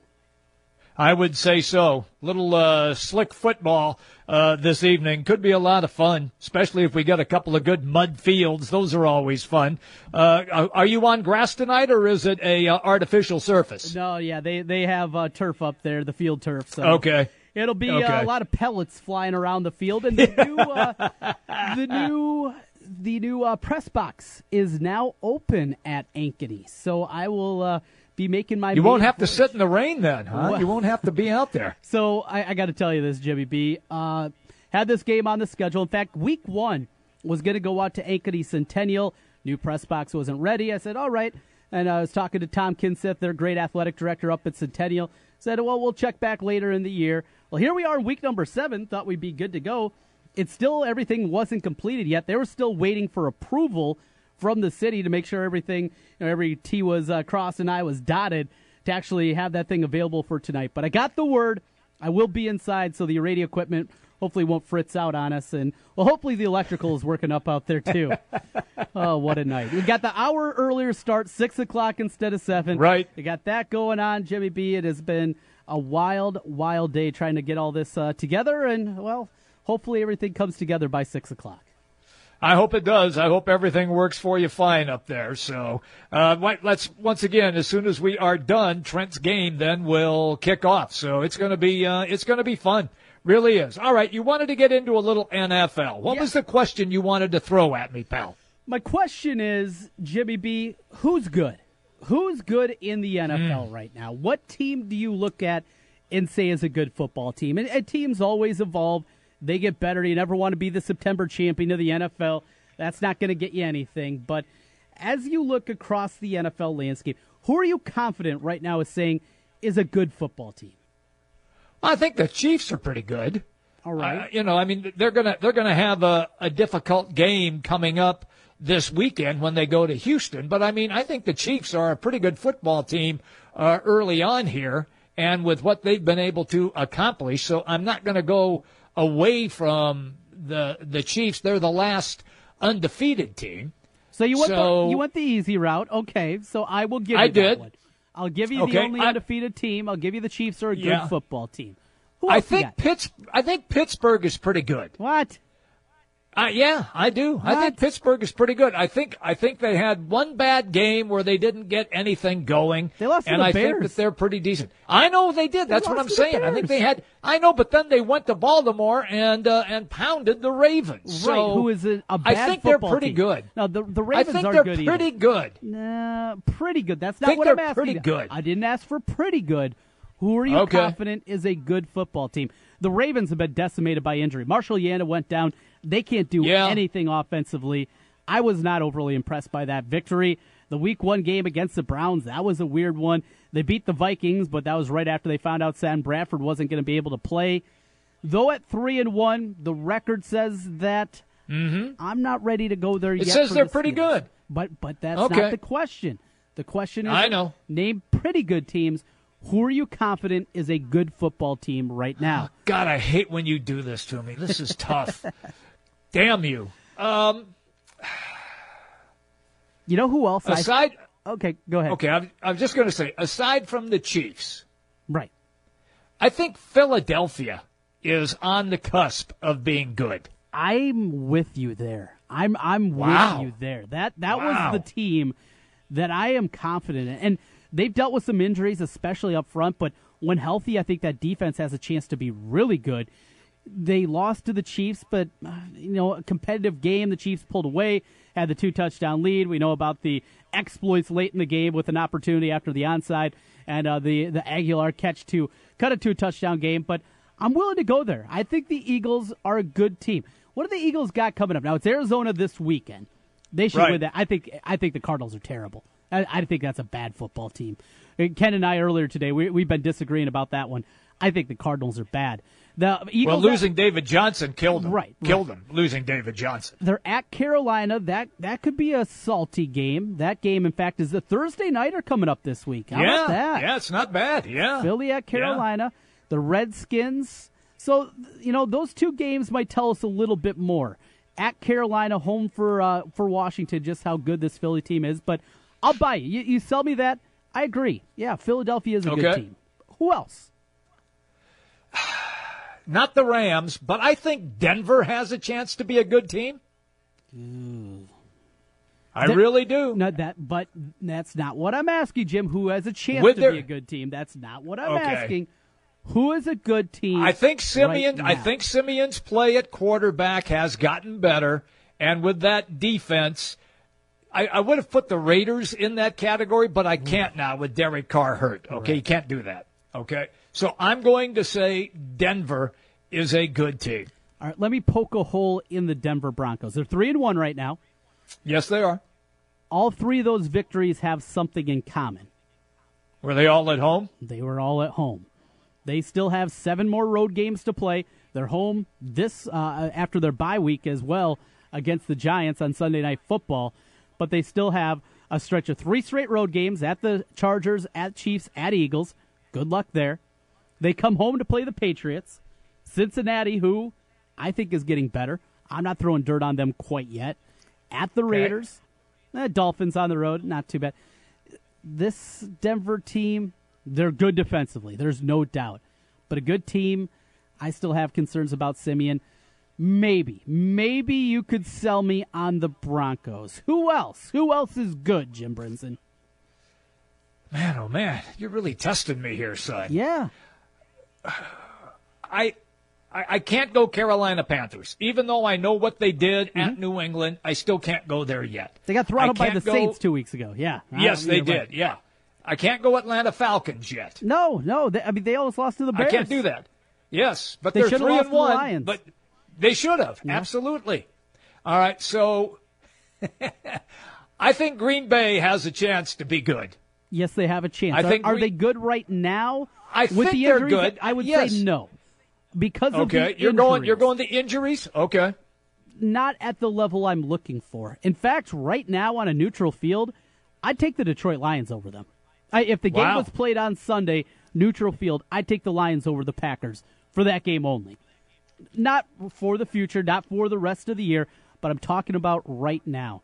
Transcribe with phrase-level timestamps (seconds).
[0.97, 2.05] I would say so.
[2.21, 6.95] Little uh, slick football uh, this evening could be a lot of fun, especially if
[6.95, 8.69] we get a couple of good mud fields.
[8.69, 9.77] Those are always fun.
[10.13, 13.93] Uh, are you on grass tonight, or is it a uh, artificial surface?
[13.93, 16.69] No, yeah, they, they have uh, turf up there, the field turf.
[16.69, 17.29] So Okay.
[17.53, 18.19] It'll be uh, Okay.
[18.21, 21.34] a lot of pellets flying around the field, and the new, uh,
[21.75, 26.67] the new, the new uh, press box is now open at Ankeny.
[26.69, 27.79] So I will uh,
[28.15, 28.73] be making my.
[28.73, 30.49] You won't have to sit in the rain then, huh?
[30.51, 31.75] Well- You won't have to be out there.
[31.82, 33.80] So I, I got to tell you this, Jimmy B.
[33.89, 34.30] Uh,
[34.69, 35.82] had this game on the schedule.
[35.82, 36.88] In fact, week one
[37.23, 39.13] was going to go out to Ankeny Centennial.
[39.43, 40.73] New press box wasn't ready.
[40.73, 41.34] I said, all right.
[41.71, 45.10] And I was talking to Tom Kinseth, their great athletic director up at Centennial.
[45.39, 47.23] Said, well, we'll check back later in the year.
[47.49, 48.86] Well, here we are, week number seven.
[48.88, 49.91] Thought we'd be good to go.
[50.36, 52.28] It's still, everything wasn't completed yet.
[52.28, 53.97] They were still waiting for approval
[54.38, 55.86] from the city to make sure everything,
[56.19, 58.50] you know, every T was uh, crossed and I was dotted
[58.86, 60.71] to actually have that thing available for tonight.
[60.74, 61.62] But I got the word.
[62.00, 65.74] I will be inside, so the radio equipment hopefully won't fritz out on us, and
[65.95, 68.12] well, hopefully the electrical is working up out there too.
[68.95, 69.71] oh, what a night!
[69.71, 72.78] We got the hour earlier start, six o'clock instead of seven.
[72.78, 73.10] Right.
[73.15, 74.76] We got that going on, Jimmy B.
[74.76, 75.36] It has been
[75.67, 79.30] a wild, wild day trying to get all this uh, together, and well,
[79.63, 81.64] hopefully everything comes together by six o'clock.
[82.41, 83.17] I hope it does.
[83.17, 85.36] I hope everything works for you fine up there.
[85.36, 90.38] So, uh, let's once again, as soon as we are done, Trent's game then will
[90.38, 90.93] kick off.
[90.93, 92.89] So it's going to be uh, it's going to be fun.
[93.24, 93.78] Really is.
[93.80, 96.02] All right, you wanted to get into a little NFL.
[96.02, 96.21] What Yeah.
[96.21, 98.38] was the question you wanted to throw at me, pal?
[98.67, 101.58] My question is, Jimmy B, who's good?
[102.04, 104.12] Who's good in the NFL right now?
[104.12, 105.63] What team do you look at
[106.12, 107.58] and say is a good football team?
[107.58, 109.06] And, and teams always evolve.
[109.41, 110.04] They get better.
[110.04, 112.43] You never want to be the September champion of the NFL.
[112.78, 114.24] That's not going to get you anything.
[114.26, 114.45] But
[114.98, 119.21] as you look across the NFL landscape, who are you confident right now is saying
[119.62, 120.74] is a good football team?
[121.84, 123.43] I think the Chiefs are pretty good.
[123.86, 124.21] All right.
[124.21, 128.00] Uh, you know, I mean, they're gonna they're gonna have a, a difficult game coming
[128.00, 128.26] up
[128.60, 130.48] this weekend when they go to Houston.
[130.48, 133.19] But I mean, I think the Chiefs are a pretty good football team
[133.56, 137.43] uh, early on here, and with what they've been able to accomplish.
[137.43, 138.63] So I'm not going to go
[138.97, 141.41] away from the the Chiefs.
[141.41, 142.23] They're the last
[142.62, 143.73] undefeated team.
[144.12, 145.89] So you went So- the, you went the easy route.
[145.91, 147.60] Okay, so I will give you I that did.
[147.60, 147.71] one.
[148.13, 149.89] I'll give you the Okay, only I- undefeated team.
[149.89, 151.08] I'll give you the Chiefs are a good Yeah.
[151.08, 151.75] football team.
[152.27, 152.75] I think?
[152.77, 153.12] Pitts.
[153.34, 154.91] I think Pittsburgh is pretty good.
[154.97, 155.38] what?
[156.38, 157.39] Uh, yeah, I do.
[157.41, 158.74] I think Pittsburgh is pretty good.
[158.76, 162.91] I think I think they had one bad game where they didn't get anything going.
[163.00, 164.71] They lost to and the I think that they're pretty decent.
[164.88, 165.69] I know they did.
[165.69, 166.43] That's what I'm to saying.
[166.43, 167.04] I think they had.
[167.24, 171.26] I know, but then they went to Baltimore and uh, and pounded the Ravens.
[171.26, 173.15] right, So who is a, a bad I think they're pretty team.
[173.15, 173.45] good.
[173.56, 175.17] No, the the I Ravens think aren't they're good pretty either.
[175.17, 175.52] good.
[175.62, 177.00] Nah, pretty good.
[177.00, 177.76] That's not Think what I'm asking.
[177.76, 178.28] pretty good.
[178.30, 179.74] I didn't ask for pretty good.
[180.19, 180.78] Who are you Okay.
[180.80, 182.50] confident is a good football team?
[182.80, 184.45] The Ravens have been decimated by injury.
[184.45, 185.54] Marshall Yanda went down.
[185.86, 186.67] They can't do Yeah.
[186.67, 187.88] anything offensively.
[188.28, 190.39] I was not overly impressed by that victory.
[190.69, 193.21] The week one game against the Browns, that was a weird one.
[193.54, 196.69] They beat the Vikings, but that was right after they found out Sam Bradford wasn't
[196.71, 197.62] going to be able to play.
[198.24, 203.13] Though at three and one, the record says that I'm not ready to go there
[203.13, 203.28] yet.
[203.28, 203.32] Mm-hmm.
[203.34, 204.26] says they're the pretty good.
[204.50, 205.41] But but that's Okay.
[205.41, 206.17] not the question.
[206.56, 207.54] The question is I know.
[207.69, 209.04] name pretty good teams.
[209.50, 212.50] Who are you confident is a good football team right now?
[212.65, 214.34] God, I hate when you do this to me.
[214.34, 215.24] This is tough.
[216.15, 216.71] Damn you.
[216.97, 217.54] Um,
[219.86, 220.45] you know who else?
[220.47, 220.93] Aside.
[221.25, 221.91] I, okay, go ahead.
[221.91, 224.63] Okay, I'm, I'm just going to say, aside from the Chiefs,
[225.10, 225.30] right?
[226.17, 227.63] I think Philadelphia
[228.01, 230.30] is on the cusp of being good.
[230.54, 232.17] I'm with you there.
[232.30, 233.39] I'm I'm wow.
[233.39, 233.84] with you there.
[233.89, 234.71] That that wow.
[234.71, 235.34] was the team
[235.91, 237.15] that I am confident in.
[237.15, 237.38] And
[237.73, 241.58] they've dealt with some injuries, especially up front, but when healthy, I think that defense
[241.58, 243.12] has a chance to be really good.
[243.65, 247.10] They lost to the Chiefs, but uh, you know, a competitive game.
[247.10, 248.04] The Chiefs pulled away,
[248.36, 249.47] had the two touchdown lead.
[249.47, 250.23] We know about the
[250.54, 253.34] exploits late in the game with an opportunity after the onside
[253.67, 256.84] and uh, the the Agholor catch to cut a two touchdown game.
[256.84, 257.01] But
[257.39, 258.28] I'm willing to go there.
[258.30, 260.23] I think the Eagles are a good team.
[260.54, 261.75] What do the Eagles got coming up now?
[261.75, 263.08] It's Arizona this weekend.
[263.51, 263.91] They should right.
[263.91, 264.12] win that.
[264.13, 264.49] I think.
[264.63, 265.84] I think the Cardinals are terrible.
[266.12, 267.78] I, I, think that's a bad football team.
[268.36, 270.86] Ken and I earlier today we, we've been disagreeing about that one.
[271.19, 272.41] I think the Cardinals are bad.
[272.78, 274.92] The Eagles well, losing David Johnson killed them.
[274.92, 275.66] Right, killed right.
[275.66, 275.76] them.
[275.76, 276.78] Losing David Johnson.
[276.82, 278.00] They're at Carolina.
[278.00, 280.18] That that could be a salty game.
[280.18, 282.90] That game, in fact, is the Thursday nighter coming up this week.
[282.90, 283.62] How yeah, about that?
[283.62, 284.46] Yeah, it's not bad.
[284.46, 285.92] Yeah, Philly at Carolina.
[285.94, 286.00] Yeah.
[286.30, 287.50] The Redskins.
[287.78, 290.98] So you know those two games might tell us a little bit more.
[291.38, 295.22] At Carolina, home for uh, for Washington, just how good this Philly team is.
[295.22, 295.42] But
[295.84, 296.40] I'll buy you.
[296.40, 297.20] You, you sell me that.
[297.54, 298.04] I agree.
[298.16, 299.22] Yeah, Philadelphia is a okay.
[299.22, 299.56] good team.
[300.00, 300.52] Who else?
[302.88, 306.62] Not the Rams, but I think Denver has a chance to be a good team.
[307.36, 308.08] Ooh.
[309.15, 309.95] I that, really do.
[309.95, 310.67] No, that, but
[311.02, 312.50] that's not what I'm asking, Jim.
[312.50, 314.10] Who has a chance With to their, be a good team?
[314.10, 315.04] That's not what I'm okay.
[315.04, 315.48] asking.
[316.08, 317.24] Who is a good team?
[317.24, 318.17] I think Siemian.
[318.17, 321.63] Right I think Siemian's play at quarterback has gotten better,
[322.00, 323.56] and with that defense,
[324.32, 327.74] I, I, would have put the Raiders in that category, but I can't now with
[327.74, 328.67] Derek Carr hurt.
[328.69, 328.95] Okay, right.
[328.98, 329.67] you can't do that.
[329.95, 332.72] Okay, so I'm going to say Denver
[333.12, 334.08] is a good team.
[334.39, 336.74] All right, let me poke a hole in the Denver Broncos.
[336.74, 337.78] They're three and one right now.
[338.46, 339.02] Yes, they are.
[339.70, 342.28] All three of those victories have something in common.
[343.22, 344.08] Were they all at home?
[344.22, 345.26] They were all at home.
[345.84, 348.06] They still have seven more road games to play.
[348.32, 351.38] They're home this uh, after their bye week as well
[351.74, 353.74] against the Giants on Sunday Night Football,
[354.18, 358.15] but they still have a stretch of three straight road games at the Chargers, at
[358.15, 359.15] Chiefs, at Eagles.
[359.52, 360.22] Good luck there.
[360.80, 362.42] They come home to play the Patriots,
[362.84, 363.94] Cincinnati, who
[364.38, 365.40] I think is getting better.
[365.70, 367.38] I'm not throwing dirt on them quite yet.
[367.92, 368.82] At the Raiders,
[369.34, 369.46] okay.
[369.46, 370.94] eh, Dolphins on the road, not too bad.
[371.84, 373.54] This Denver team,
[373.86, 374.96] they're good defensively.
[374.96, 375.82] There's no doubt.
[376.28, 377.10] But a good team,
[377.60, 379.22] I still have concerns about Siemian.
[379.78, 383.62] Maybe, maybe you could sell me on the Broncos.
[383.66, 384.30] Who else?
[384.32, 385.98] Who else is good, Jim Brinson?
[387.52, 389.88] Man, oh man, you're really testing me here, son.
[389.92, 390.30] Yeah.
[392.32, 392.56] I
[393.16, 394.98] I, I can't go Carolina Panthers.
[395.00, 396.60] Even though I know what they did mm-hmm.
[396.60, 398.78] at New England, I still can't go there yet.
[398.86, 400.54] They got throttled by the go, Saints two weeks ago.
[400.56, 400.82] Yeah.
[400.92, 401.72] Yes, they did.
[401.72, 401.96] Yeah.
[402.44, 404.22] I can't go Atlanta Falcons yet.
[404.22, 404.90] No, no.
[404.90, 406.10] They, I mean, they almost lost to the Bears.
[406.10, 406.68] I can't do that.
[407.10, 408.54] Yes, but they are three and one.
[408.54, 408.86] Lions.
[408.86, 409.02] But
[409.58, 410.36] they should have yeah.
[410.36, 411.08] absolutely.
[411.66, 412.60] All right, so
[414.40, 416.76] I think Green Bay has a chance to be good.
[417.10, 417.96] Yes, they have a chance.
[417.96, 419.70] I are, think are Green, they good right now?
[419.95, 420.71] I with think the they're injuries?
[420.73, 420.99] good.
[421.01, 421.51] I would yes.
[421.51, 421.89] say no
[422.58, 423.34] because of okay.
[423.34, 423.55] the you're injuries.
[423.55, 423.84] going.
[423.86, 424.88] You're going to injuries.
[424.93, 425.34] Okay.
[425.99, 427.97] Not at the level I'm looking for.
[428.03, 430.12] In fact, right now on a neutral field,
[430.62, 432.05] I'd take the Detroit Lions over them.
[432.51, 433.17] I, if the game wow.
[433.17, 437.43] was played on Sunday, neutral field, I'd take the Lions over the Packers for that
[437.43, 437.97] game only.
[438.73, 441.27] Not for the future, not for the rest of the year,
[441.62, 443.21] but I'm talking about right now.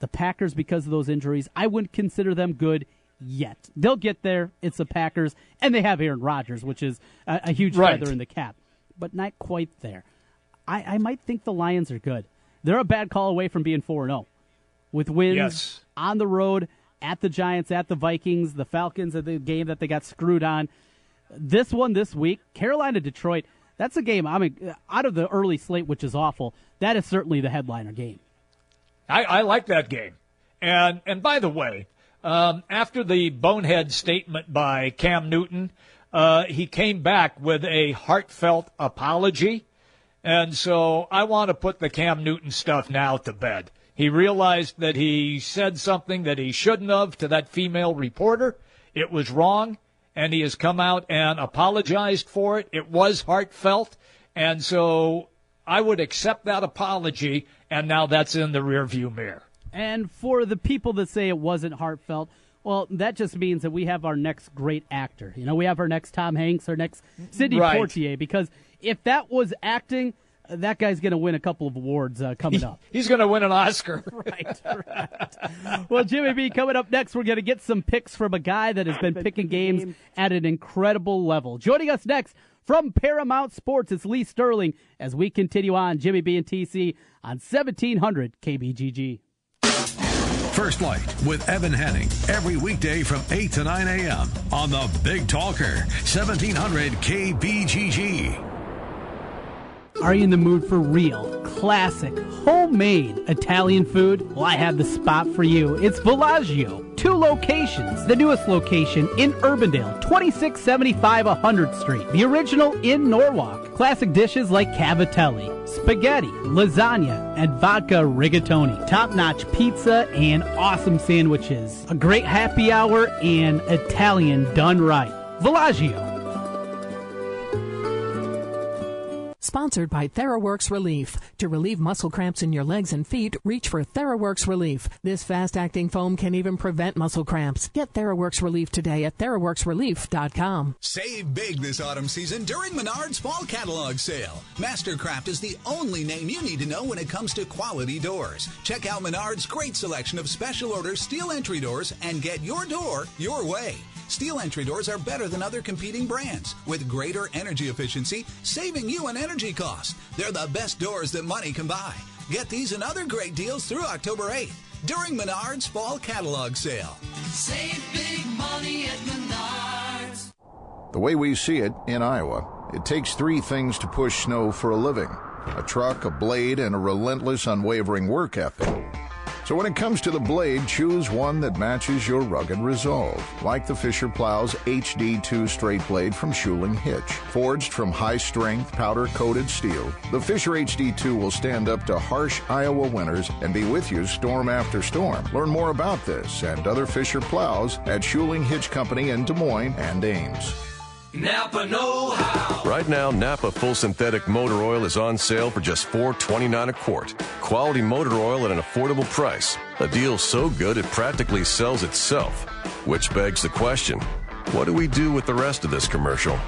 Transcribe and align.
The 0.00 0.08
Packers, 0.08 0.54
because 0.54 0.86
of 0.86 0.90
those 0.90 1.10
injuries, 1.10 1.48
I 1.54 1.66
wouldn't 1.66 1.92
consider 1.92 2.34
them 2.34 2.54
good 2.54 2.86
yet. 3.20 3.70
They'll 3.76 3.96
get 3.96 4.22
there. 4.22 4.50
It's 4.62 4.78
the 4.78 4.86
Packers, 4.86 5.34
and 5.60 5.74
they 5.74 5.82
have 5.82 6.00
Aaron 6.00 6.20
Rodgers, 6.20 6.64
which 6.64 6.82
is 6.82 7.00
a, 7.26 7.40
a 7.44 7.52
huge 7.52 7.76
right. 7.76 7.98
feather 7.98 8.10
in 8.10 8.18
the 8.18 8.26
cap, 8.26 8.56
but 8.98 9.14
not 9.14 9.38
quite 9.38 9.68
there. 9.80 10.04
I, 10.66 10.82
I 10.82 10.98
might 10.98 11.20
think 11.20 11.44
the 11.44 11.52
Lions 11.52 11.90
are 11.90 11.98
good. 11.98 12.24
They're 12.62 12.78
a 12.78 12.84
bad 12.84 13.10
call 13.10 13.30
away 13.30 13.48
from 13.48 13.62
being 13.62 13.80
4 13.80 14.06
0 14.06 14.26
with 14.92 15.08
wins 15.08 15.36
yes. 15.36 15.84
on 15.96 16.18
the 16.18 16.26
road 16.26 16.68
at 17.02 17.20
the 17.20 17.28
Giants, 17.28 17.70
at 17.70 17.88
the 17.88 17.94
Vikings, 17.94 18.54
the 18.54 18.64
Falcons 18.64 19.16
at 19.16 19.24
the 19.24 19.38
game 19.38 19.66
that 19.68 19.80
they 19.80 19.86
got 19.86 20.04
screwed 20.04 20.42
on. 20.42 20.68
This 21.30 21.72
one 21.72 21.92
this 21.92 22.14
week, 22.14 22.40
Carolina 22.54 23.00
Detroit. 23.00 23.44
That's 23.76 23.96
a 23.96 24.02
game. 24.02 24.26
I 24.26 24.38
mean, 24.38 24.74
out 24.90 25.06
of 25.06 25.14
the 25.14 25.26
early 25.28 25.56
slate, 25.56 25.86
which 25.86 26.04
is 26.04 26.14
awful. 26.14 26.54
That 26.80 26.96
is 26.96 27.06
certainly 27.06 27.40
the 27.40 27.48
headliner 27.48 27.92
game. 27.92 28.20
I, 29.08 29.24
I 29.24 29.40
like 29.42 29.66
that 29.66 29.88
game. 29.88 30.16
And 30.60 31.00
and 31.06 31.22
by 31.22 31.38
the 31.38 31.48
way, 31.48 31.86
um, 32.22 32.62
after 32.68 33.02
the 33.02 33.30
bonehead 33.30 33.92
statement 33.92 34.52
by 34.52 34.90
Cam 34.90 35.28
Newton, 35.28 35.70
uh, 36.12 36.44
he 36.44 36.66
came 36.66 37.02
back 37.02 37.40
with 37.40 37.64
a 37.64 37.92
heartfelt 37.92 38.68
apology. 38.78 39.64
And 40.22 40.54
so 40.54 41.08
I 41.10 41.24
want 41.24 41.48
to 41.48 41.54
put 41.54 41.78
the 41.78 41.88
Cam 41.88 42.22
Newton 42.22 42.50
stuff 42.50 42.90
now 42.90 43.16
to 43.18 43.32
bed. 43.32 43.70
He 43.94 44.08
realized 44.08 44.78
that 44.78 44.96
he 44.96 45.40
said 45.40 45.78
something 45.78 46.22
that 46.24 46.38
he 46.38 46.52
shouldn't 46.52 46.90
have 46.90 47.16
to 47.18 47.28
that 47.28 47.48
female 47.48 47.94
reporter. 47.94 48.56
It 48.94 49.10
was 49.10 49.30
wrong, 49.30 49.78
and 50.16 50.32
he 50.32 50.40
has 50.40 50.54
come 50.54 50.80
out 50.80 51.04
and 51.08 51.38
apologized 51.38 52.28
for 52.28 52.58
it. 52.58 52.68
It 52.72 52.90
was 52.90 53.22
heartfelt, 53.22 53.96
and 54.34 54.64
so 54.64 55.28
I 55.66 55.80
would 55.80 56.00
accept 56.00 56.46
that 56.46 56.64
apology, 56.64 57.46
and 57.70 57.88
now 57.88 58.06
that's 58.06 58.34
in 58.34 58.52
the 58.52 58.60
rearview 58.60 59.14
mirror. 59.14 59.42
And 59.72 60.10
for 60.10 60.44
the 60.44 60.56
people 60.56 60.92
that 60.94 61.08
say 61.08 61.28
it 61.28 61.38
wasn't 61.38 61.74
heartfelt, 61.74 62.28
Well, 62.62 62.86
that 62.90 63.14
just 63.16 63.36
means 63.38 63.62
that 63.62 63.70
we 63.70 63.86
have 63.86 64.04
our 64.04 64.16
next 64.16 64.54
great 64.54 64.84
actor. 64.90 65.32
You 65.36 65.46
know, 65.46 65.54
we 65.54 65.64
have 65.64 65.80
our 65.80 65.88
next 65.88 66.12
Tom 66.12 66.34
Hanks, 66.36 66.68
our 66.68 66.76
next 66.76 67.02
Sidney 67.30 67.58
Right. 67.58 67.80
Poitier. 67.80 68.18
Because 68.18 68.50
if 68.80 69.02
that 69.04 69.30
was 69.30 69.54
acting, 69.62 70.12
uh, 70.48 70.56
that 70.56 70.78
guy's 70.78 71.00
going 71.00 71.12
to 71.12 71.16
win 71.18 71.34
a 71.34 71.40
couple 71.40 71.66
of 71.66 71.76
awards 71.76 72.20
uh, 72.20 72.34
coming 72.38 72.62
up. 72.64 72.80
He's 72.92 73.08
going 73.08 73.20
to 73.20 73.28
win 73.28 73.42
an 73.42 73.52
Oscar. 73.52 74.04
right, 74.12 74.60
right. 74.64 75.88
Well, 75.88 76.04
Jimmy 76.04 76.32
B, 76.34 76.50
coming 76.50 76.76
up 76.76 76.90
next, 76.90 77.14
we're 77.14 77.22
going 77.22 77.36
to 77.36 77.42
get 77.42 77.62
some 77.62 77.80
picks 77.82 78.14
from 78.14 78.34
a 78.34 78.38
guy 78.38 78.72
that 78.74 78.86
has 78.86 78.98
been 78.98 79.14
picking 79.14 79.46
games 79.48 79.94
at 80.16 80.32
an 80.32 80.44
incredible 80.44 81.24
level. 81.24 81.56
Joining 81.56 81.88
us 81.88 82.04
next 82.04 82.34
from 82.66 82.92
Paramount 82.92 83.52
Sports, 83.54 83.90
it's 83.90 84.04
Lee 84.04 84.24
Sterling 84.24 84.74
as 84.98 85.14
we 85.16 85.30
continue 85.30 85.74
on 85.74 85.98
Jimmy 85.98 86.20
B 86.20 86.36
and 86.36 86.44
TC 86.46 86.94
on 87.24 87.38
1700 87.38 88.34
KBGG. 88.42 89.20
First 90.52 90.80
Light 90.82 91.14
with 91.24 91.48
Evan 91.48 91.72
Henning 91.72 92.08
every 92.28 92.56
weekday 92.56 93.02
from 93.02 93.22
8 93.30 93.52
to 93.52 93.64
9 93.64 93.88
a.m. 93.88 94.30
on 94.52 94.70
the 94.70 94.90
Big 95.02 95.26
Talker, 95.26 95.86
1700 96.04 96.92
KBGG. 96.92 98.46
Are 100.02 100.14
you 100.14 100.24
in 100.24 100.30
the 100.30 100.36
mood 100.36 100.66
for 100.66 100.78
real, 100.78 101.40
classic, 101.44 102.16
homemade 102.44 103.18
Italian 103.28 103.84
food? 103.84 104.34
Well, 104.34 104.44
I 104.44 104.56
have 104.56 104.78
the 104.78 104.84
spot 104.84 105.28
for 105.34 105.42
you. 105.42 105.76
It's 105.76 106.00
Villaggio. 106.00 106.96
Two 106.96 107.12
locations. 107.14 108.06
The 108.06 108.16
newest 108.16 108.48
location 108.48 109.08
in 109.18 109.32
Urbandale, 109.34 110.00
2675 110.00 111.26
100th 111.26 111.80
Street. 111.80 112.10
The 112.12 112.24
original 112.24 112.72
in 112.80 113.10
Norwalk. 113.10 113.69
Classic 113.80 114.12
dishes 114.12 114.50
like 114.50 114.68
cavatelli, 114.72 115.66
spaghetti, 115.66 116.26
lasagna, 116.26 117.34
and 117.38 117.50
vodka 117.62 117.94
rigatoni. 117.94 118.86
Top-notch 118.86 119.50
pizza 119.52 120.06
and 120.10 120.42
awesome 120.58 120.98
sandwiches. 120.98 121.86
A 121.88 121.94
great 121.94 122.26
happy 122.26 122.70
hour 122.70 123.08
and 123.22 123.62
Italian 123.62 124.52
done 124.52 124.82
right. 124.82 125.10
Villaggio. 125.40 126.09
Sponsored 129.42 129.88
by 129.88 130.06
TheraWorks 130.06 130.70
Relief. 130.70 131.16
To 131.38 131.48
relieve 131.48 131.80
muscle 131.80 132.10
cramps 132.10 132.42
in 132.42 132.52
your 132.52 132.62
legs 132.62 132.92
and 132.92 133.06
feet, 133.06 133.36
reach 133.42 133.68
for 133.68 133.82
TheraWorks 133.82 134.46
Relief. 134.46 134.86
This 135.02 135.24
fast 135.24 135.56
acting 135.56 135.88
foam 135.88 136.14
can 136.14 136.34
even 136.34 136.58
prevent 136.58 136.94
muscle 136.94 137.24
cramps. 137.24 137.70
Get 137.70 137.94
TheraWorks 137.94 138.42
Relief 138.42 138.68
today 138.68 139.04
at 139.06 139.16
TheraWorksRelief.com. 139.16 140.76
Save 140.80 141.32
big 141.32 141.62
this 141.62 141.80
autumn 141.80 142.06
season 142.06 142.44
during 142.44 142.76
Menard's 142.76 143.18
Fall 143.18 143.46
Catalog 143.46 143.96
Sale. 143.96 144.42
Mastercraft 144.56 145.26
is 145.26 145.40
the 145.40 145.56
only 145.64 146.04
name 146.04 146.28
you 146.28 146.42
need 146.42 146.58
to 146.58 146.66
know 146.66 146.84
when 146.84 146.98
it 146.98 147.08
comes 147.08 147.32
to 147.32 147.46
quality 147.46 147.98
doors. 147.98 148.46
Check 148.62 148.84
out 148.84 149.02
Menard's 149.02 149.46
great 149.46 149.74
selection 149.74 150.18
of 150.18 150.28
special 150.28 150.72
order 150.72 150.94
steel 150.96 151.32
entry 151.32 151.60
doors 151.60 151.94
and 152.02 152.20
get 152.20 152.42
your 152.42 152.66
door 152.66 153.06
your 153.16 153.46
way. 153.46 153.76
Steel 154.10 154.40
entry 154.40 154.64
doors 154.64 154.88
are 154.88 154.98
better 154.98 155.28
than 155.28 155.40
other 155.40 155.62
competing 155.62 156.04
brands 156.04 156.56
with 156.66 156.88
greater 156.88 157.28
energy 157.32 157.68
efficiency, 157.68 158.26
saving 158.42 158.88
you 158.88 159.06
an 159.06 159.16
energy 159.16 159.52
cost. 159.52 159.96
They're 160.16 160.32
the 160.32 160.50
best 160.52 160.80
doors 160.80 161.12
that 161.12 161.24
money 161.24 161.52
can 161.52 161.68
buy. 161.68 161.94
Get 162.28 162.48
these 162.48 162.72
and 162.72 162.82
other 162.82 163.06
great 163.06 163.36
deals 163.36 163.66
through 163.66 163.84
October 163.84 164.24
8th 164.30 164.56
during 164.84 165.16
Menard's 165.16 165.64
Fall 165.64 166.00
Catalog 166.00 166.56
Sale. 166.56 166.96
Save 167.28 167.80
big 167.92 168.26
money 168.36 168.86
at 168.86 168.98
Menards. 168.98 170.32
The 170.92 170.98
way 170.98 171.14
we 171.14 171.36
see 171.36 171.58
it 171.58 171.72
in 171.86 172.02
Iowa, 172.02 172.70
it 172.74 172.84
takes 172.84 173.14
three 173.14 173.40
things 173.40 173.78
to 173.78 173.86
push 173.86 174.24
snow 174.24 174.50
for 174.50 174.70
a 174.70 174.76
living 174.76 175.10
a 175.56 175.62
truck, 175.62 176.04
a 176.04 176.10
blade, 176.10 176.58
and 176.58 176.74
a 176.74 176.78
relentless, 176.78 177.46
unwavering 177.46 178.08
work 178.08 178.36
ethic. 178.36 179.09
So 179.50 179.56
when 179.56 179.66
it 179.66 179.74
comes 179.74 180.00
to 180.02 180.12
the 180.12 180.20
blade, 180.20 180.68
choose 180.68 181.10
one 181.10 181.40
that 181.40 181.58
matches 181.58 182.06
your 182.06 182.20
rugged 182.20 182.60
resolve, 182.60 183.20
like 183.42 183.66
the 183.66 183.74
Fisher 183.74 184.08
Plow's 184.08 184.54
HD2 184.54 185.48
straight 185.48 185.84
blade 185.88 186.14
from 186.14 186.30
Schuling 186.30 186.76
Hitch. 186.76 187.02
Forged 187.32 187.72
from 187.72 187.90
high-strength, 187.90 188.70
powder-coated 188.70 189.50
steel, 189.50 189.92
the 190.12 190.20
Fisher 190.20 190.52
HD2 190.52 191.18
will 191.18 191.32
stand 191.32 191.68
up 191.68 191.84
to 191.86 191.98
harsh 191.98 192.40
Iowa 192.48 192.86
winters 192.86 193.28
and 193.42 193.52
be 193.52 193.64
with 193.64 193.90
you 193.90 194.06
storm 194.06 194.48
after 194.48 194.82
storm. 194.82 195.24
Learn 195.34 195.48
more 195.48 195.70
about 195.70 196.06
this 196.06 196.44
and 196.44 196.64
other 196.64 196.86
Fisher 196.86 197.20
Plows 197.20 197.80
at 197.86 198.02
Schuling 198.02 198.44
Hitch 198.44 198.70
Company 198.70 199.10
in 199.10 199.24
Des 199.24 199.34
Moines 199.34 199.74
and 199.78 200.04
Ames. 200.04 200.69
Napa 201.12 201.66
Know 201.66 202.10
How. 202.10 202.62
Right 202.64 202.88
now, 202.88 203.10
Napa 203.10 203.50
Full 203.50 203.74
Synthetic 203.74 204.28
Motor 204.28 204.62
Oil 204.62 204.84
is 204.84 204.96
on 204.96 205.18
sale 205.18 205.50
for 205.50 205.60
just 205.60 205.88
$4.29 205.88 206.68
a 206.68 206.72
quart. 206.72 207.14
Quality 207.40 207.82
motor 207.82 208.14
oil 208.14 208.44
at 208.44 208.52
an 208.52 208.58
affordable 208.58 209.04
price. 209.10 209.56
A 209.80 209.88
deal 209.88 210.16
so 210.18 210.50
good 210.50 210.76
it 210.76 210.84
practically 210.86 211.42
sells 211.42 211.82
itself. 211.82 212.44
Which 212.86 213.12
begs 213.12 213.42
the 213.42 213.48
question 213.48 214.00
what 214.52 214.64
do 214.64 214.72
we 214.72 214.86
do 214.86 215.12
with 215.12 215.26
the 215.26 215.34
rest 215.34 215.64
of 215.64 215.70
this 215.70 215.86
commercial? 215.86 216.38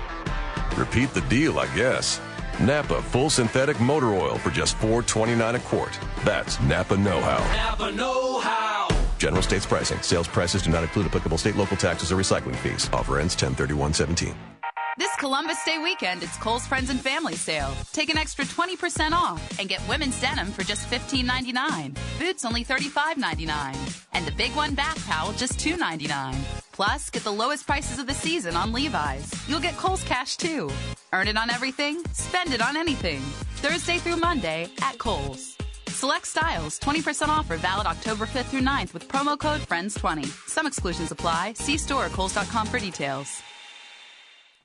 Repeat 0.77 1.13
the 1.13 1.21
deal, 1.23 1.59
I 1.59 1.67
guess. 1.75 2.21
Napa 2.61 3.03
Full 3.03 3.31
Synthetic 3.31 3.81
Motor 3.81 4.15
Oil 4.15 4.39
for 4.39 4.51
just 4.51 4.77
$4.29 4.79 5.55
a 5.55 5.59
quart. 5.61 5.99
That's 6.25 6.61
Napa 6.61 6.97
Know 6.97 7.21
How. 7.21 7.39
Napa 7.57 7.93
Know 7.93 8.41
How. 8.41 8.89
General 9.19 9.43
states 9.43 9.67
pricing. 9.67 10.01
Sales 10.03 10.29
prices 10.29 10.63
do 10.63 10.71
not 10.71 10.83
include 10.83 11.07
applicable 11.07 11.39
state, 11.39 11.57
local 11.57 11.77
taxes, 11.77 12.11
or 12.11 12.17
recycling 12.17 12.57
fees. 12.57 12.89
Offer 12.93 13.21
ends 13.21 13.35
103117. 13.35 14.52
This 14.99 15.17
Columbus 15.17 15.57
Day 15.65 15.79
weekend, 15.79 16.23
it's 16.23 16.37
Kohl's 16.37 16.67
Friends 16.67 16.91
and 16.91 17.01
Family 17.01 17.35
Sale. 17.35 17.73
Take 17.93 18.11
an 18.11 18.19
extra 18.19 18.45
20% 18.45 19.13
off 19.13 19.41
and 19.59 19.67
get 19.67 19.81
women's 19.89 20.21
denim 20.21 20.49
for 20.53 20.65
just 20.65 20.87
$15.99. 20.91 21.97
Boots 22.19 22.45
only 22.45 22.63
$35.99. 22.63 24.05
And 24.13 24.27
the 24.27 24.33
big 24.33 24.53
one 24.53 24.75
bath 24.75 25.03
towel 25.07 25.33
just 25.33 25.55
$2.99. 25.55 26.35
Plus, 26.73 27.09
get 27.09 27.25
the 27.25 27.33
lowest 27.33 27.67
prices 27.67 27.99
of 27.99 28.07
the 28.07 28.13
season 28.13 28.55
on 28.55 28.71
Levi's. 28.71 29.33
You'll 29.49 29.61
get 29.61 29.79
Kohl's 29.79 30.05
cash 30.05 30.37
too. 30.37 30.71
Earn 31.15 31.27
it 31.27 31.39
on 31.39 31.49
everything, 31.49 32.05
spend 32.13 32.53
it 32.53 32.61
on 32.61 32.77
anything. 32.77 33.21
Thursday 33.63 33.97
through 33.97 34.17
Monday 34.17 34.69
at 34.83 34.99
Kohl's. 34.99 35.57
Select 35.87 36.27
styles, 36.27 36.79
20% 36.81 37.29
offer 37.29 37.57
valid 37.57 37.87
October 37.87 38.27
5th 38.27 38.51
through 38.51 38.61
9th 38.61 38.93
with 38.93 39.09
promo 39.09 39.39
code 39.39 39.63
FRIENDS20. 39.63 40.27
Some 40.51 40.67
exclusions 40.67 41.13
apply. 41.13 41.55
See 41.55 41.79
store 41.79 42.05
at 42.05 42.13
Kohl's.com 42.13 42.67
for 42.67 42.79
details. 42.79 43.43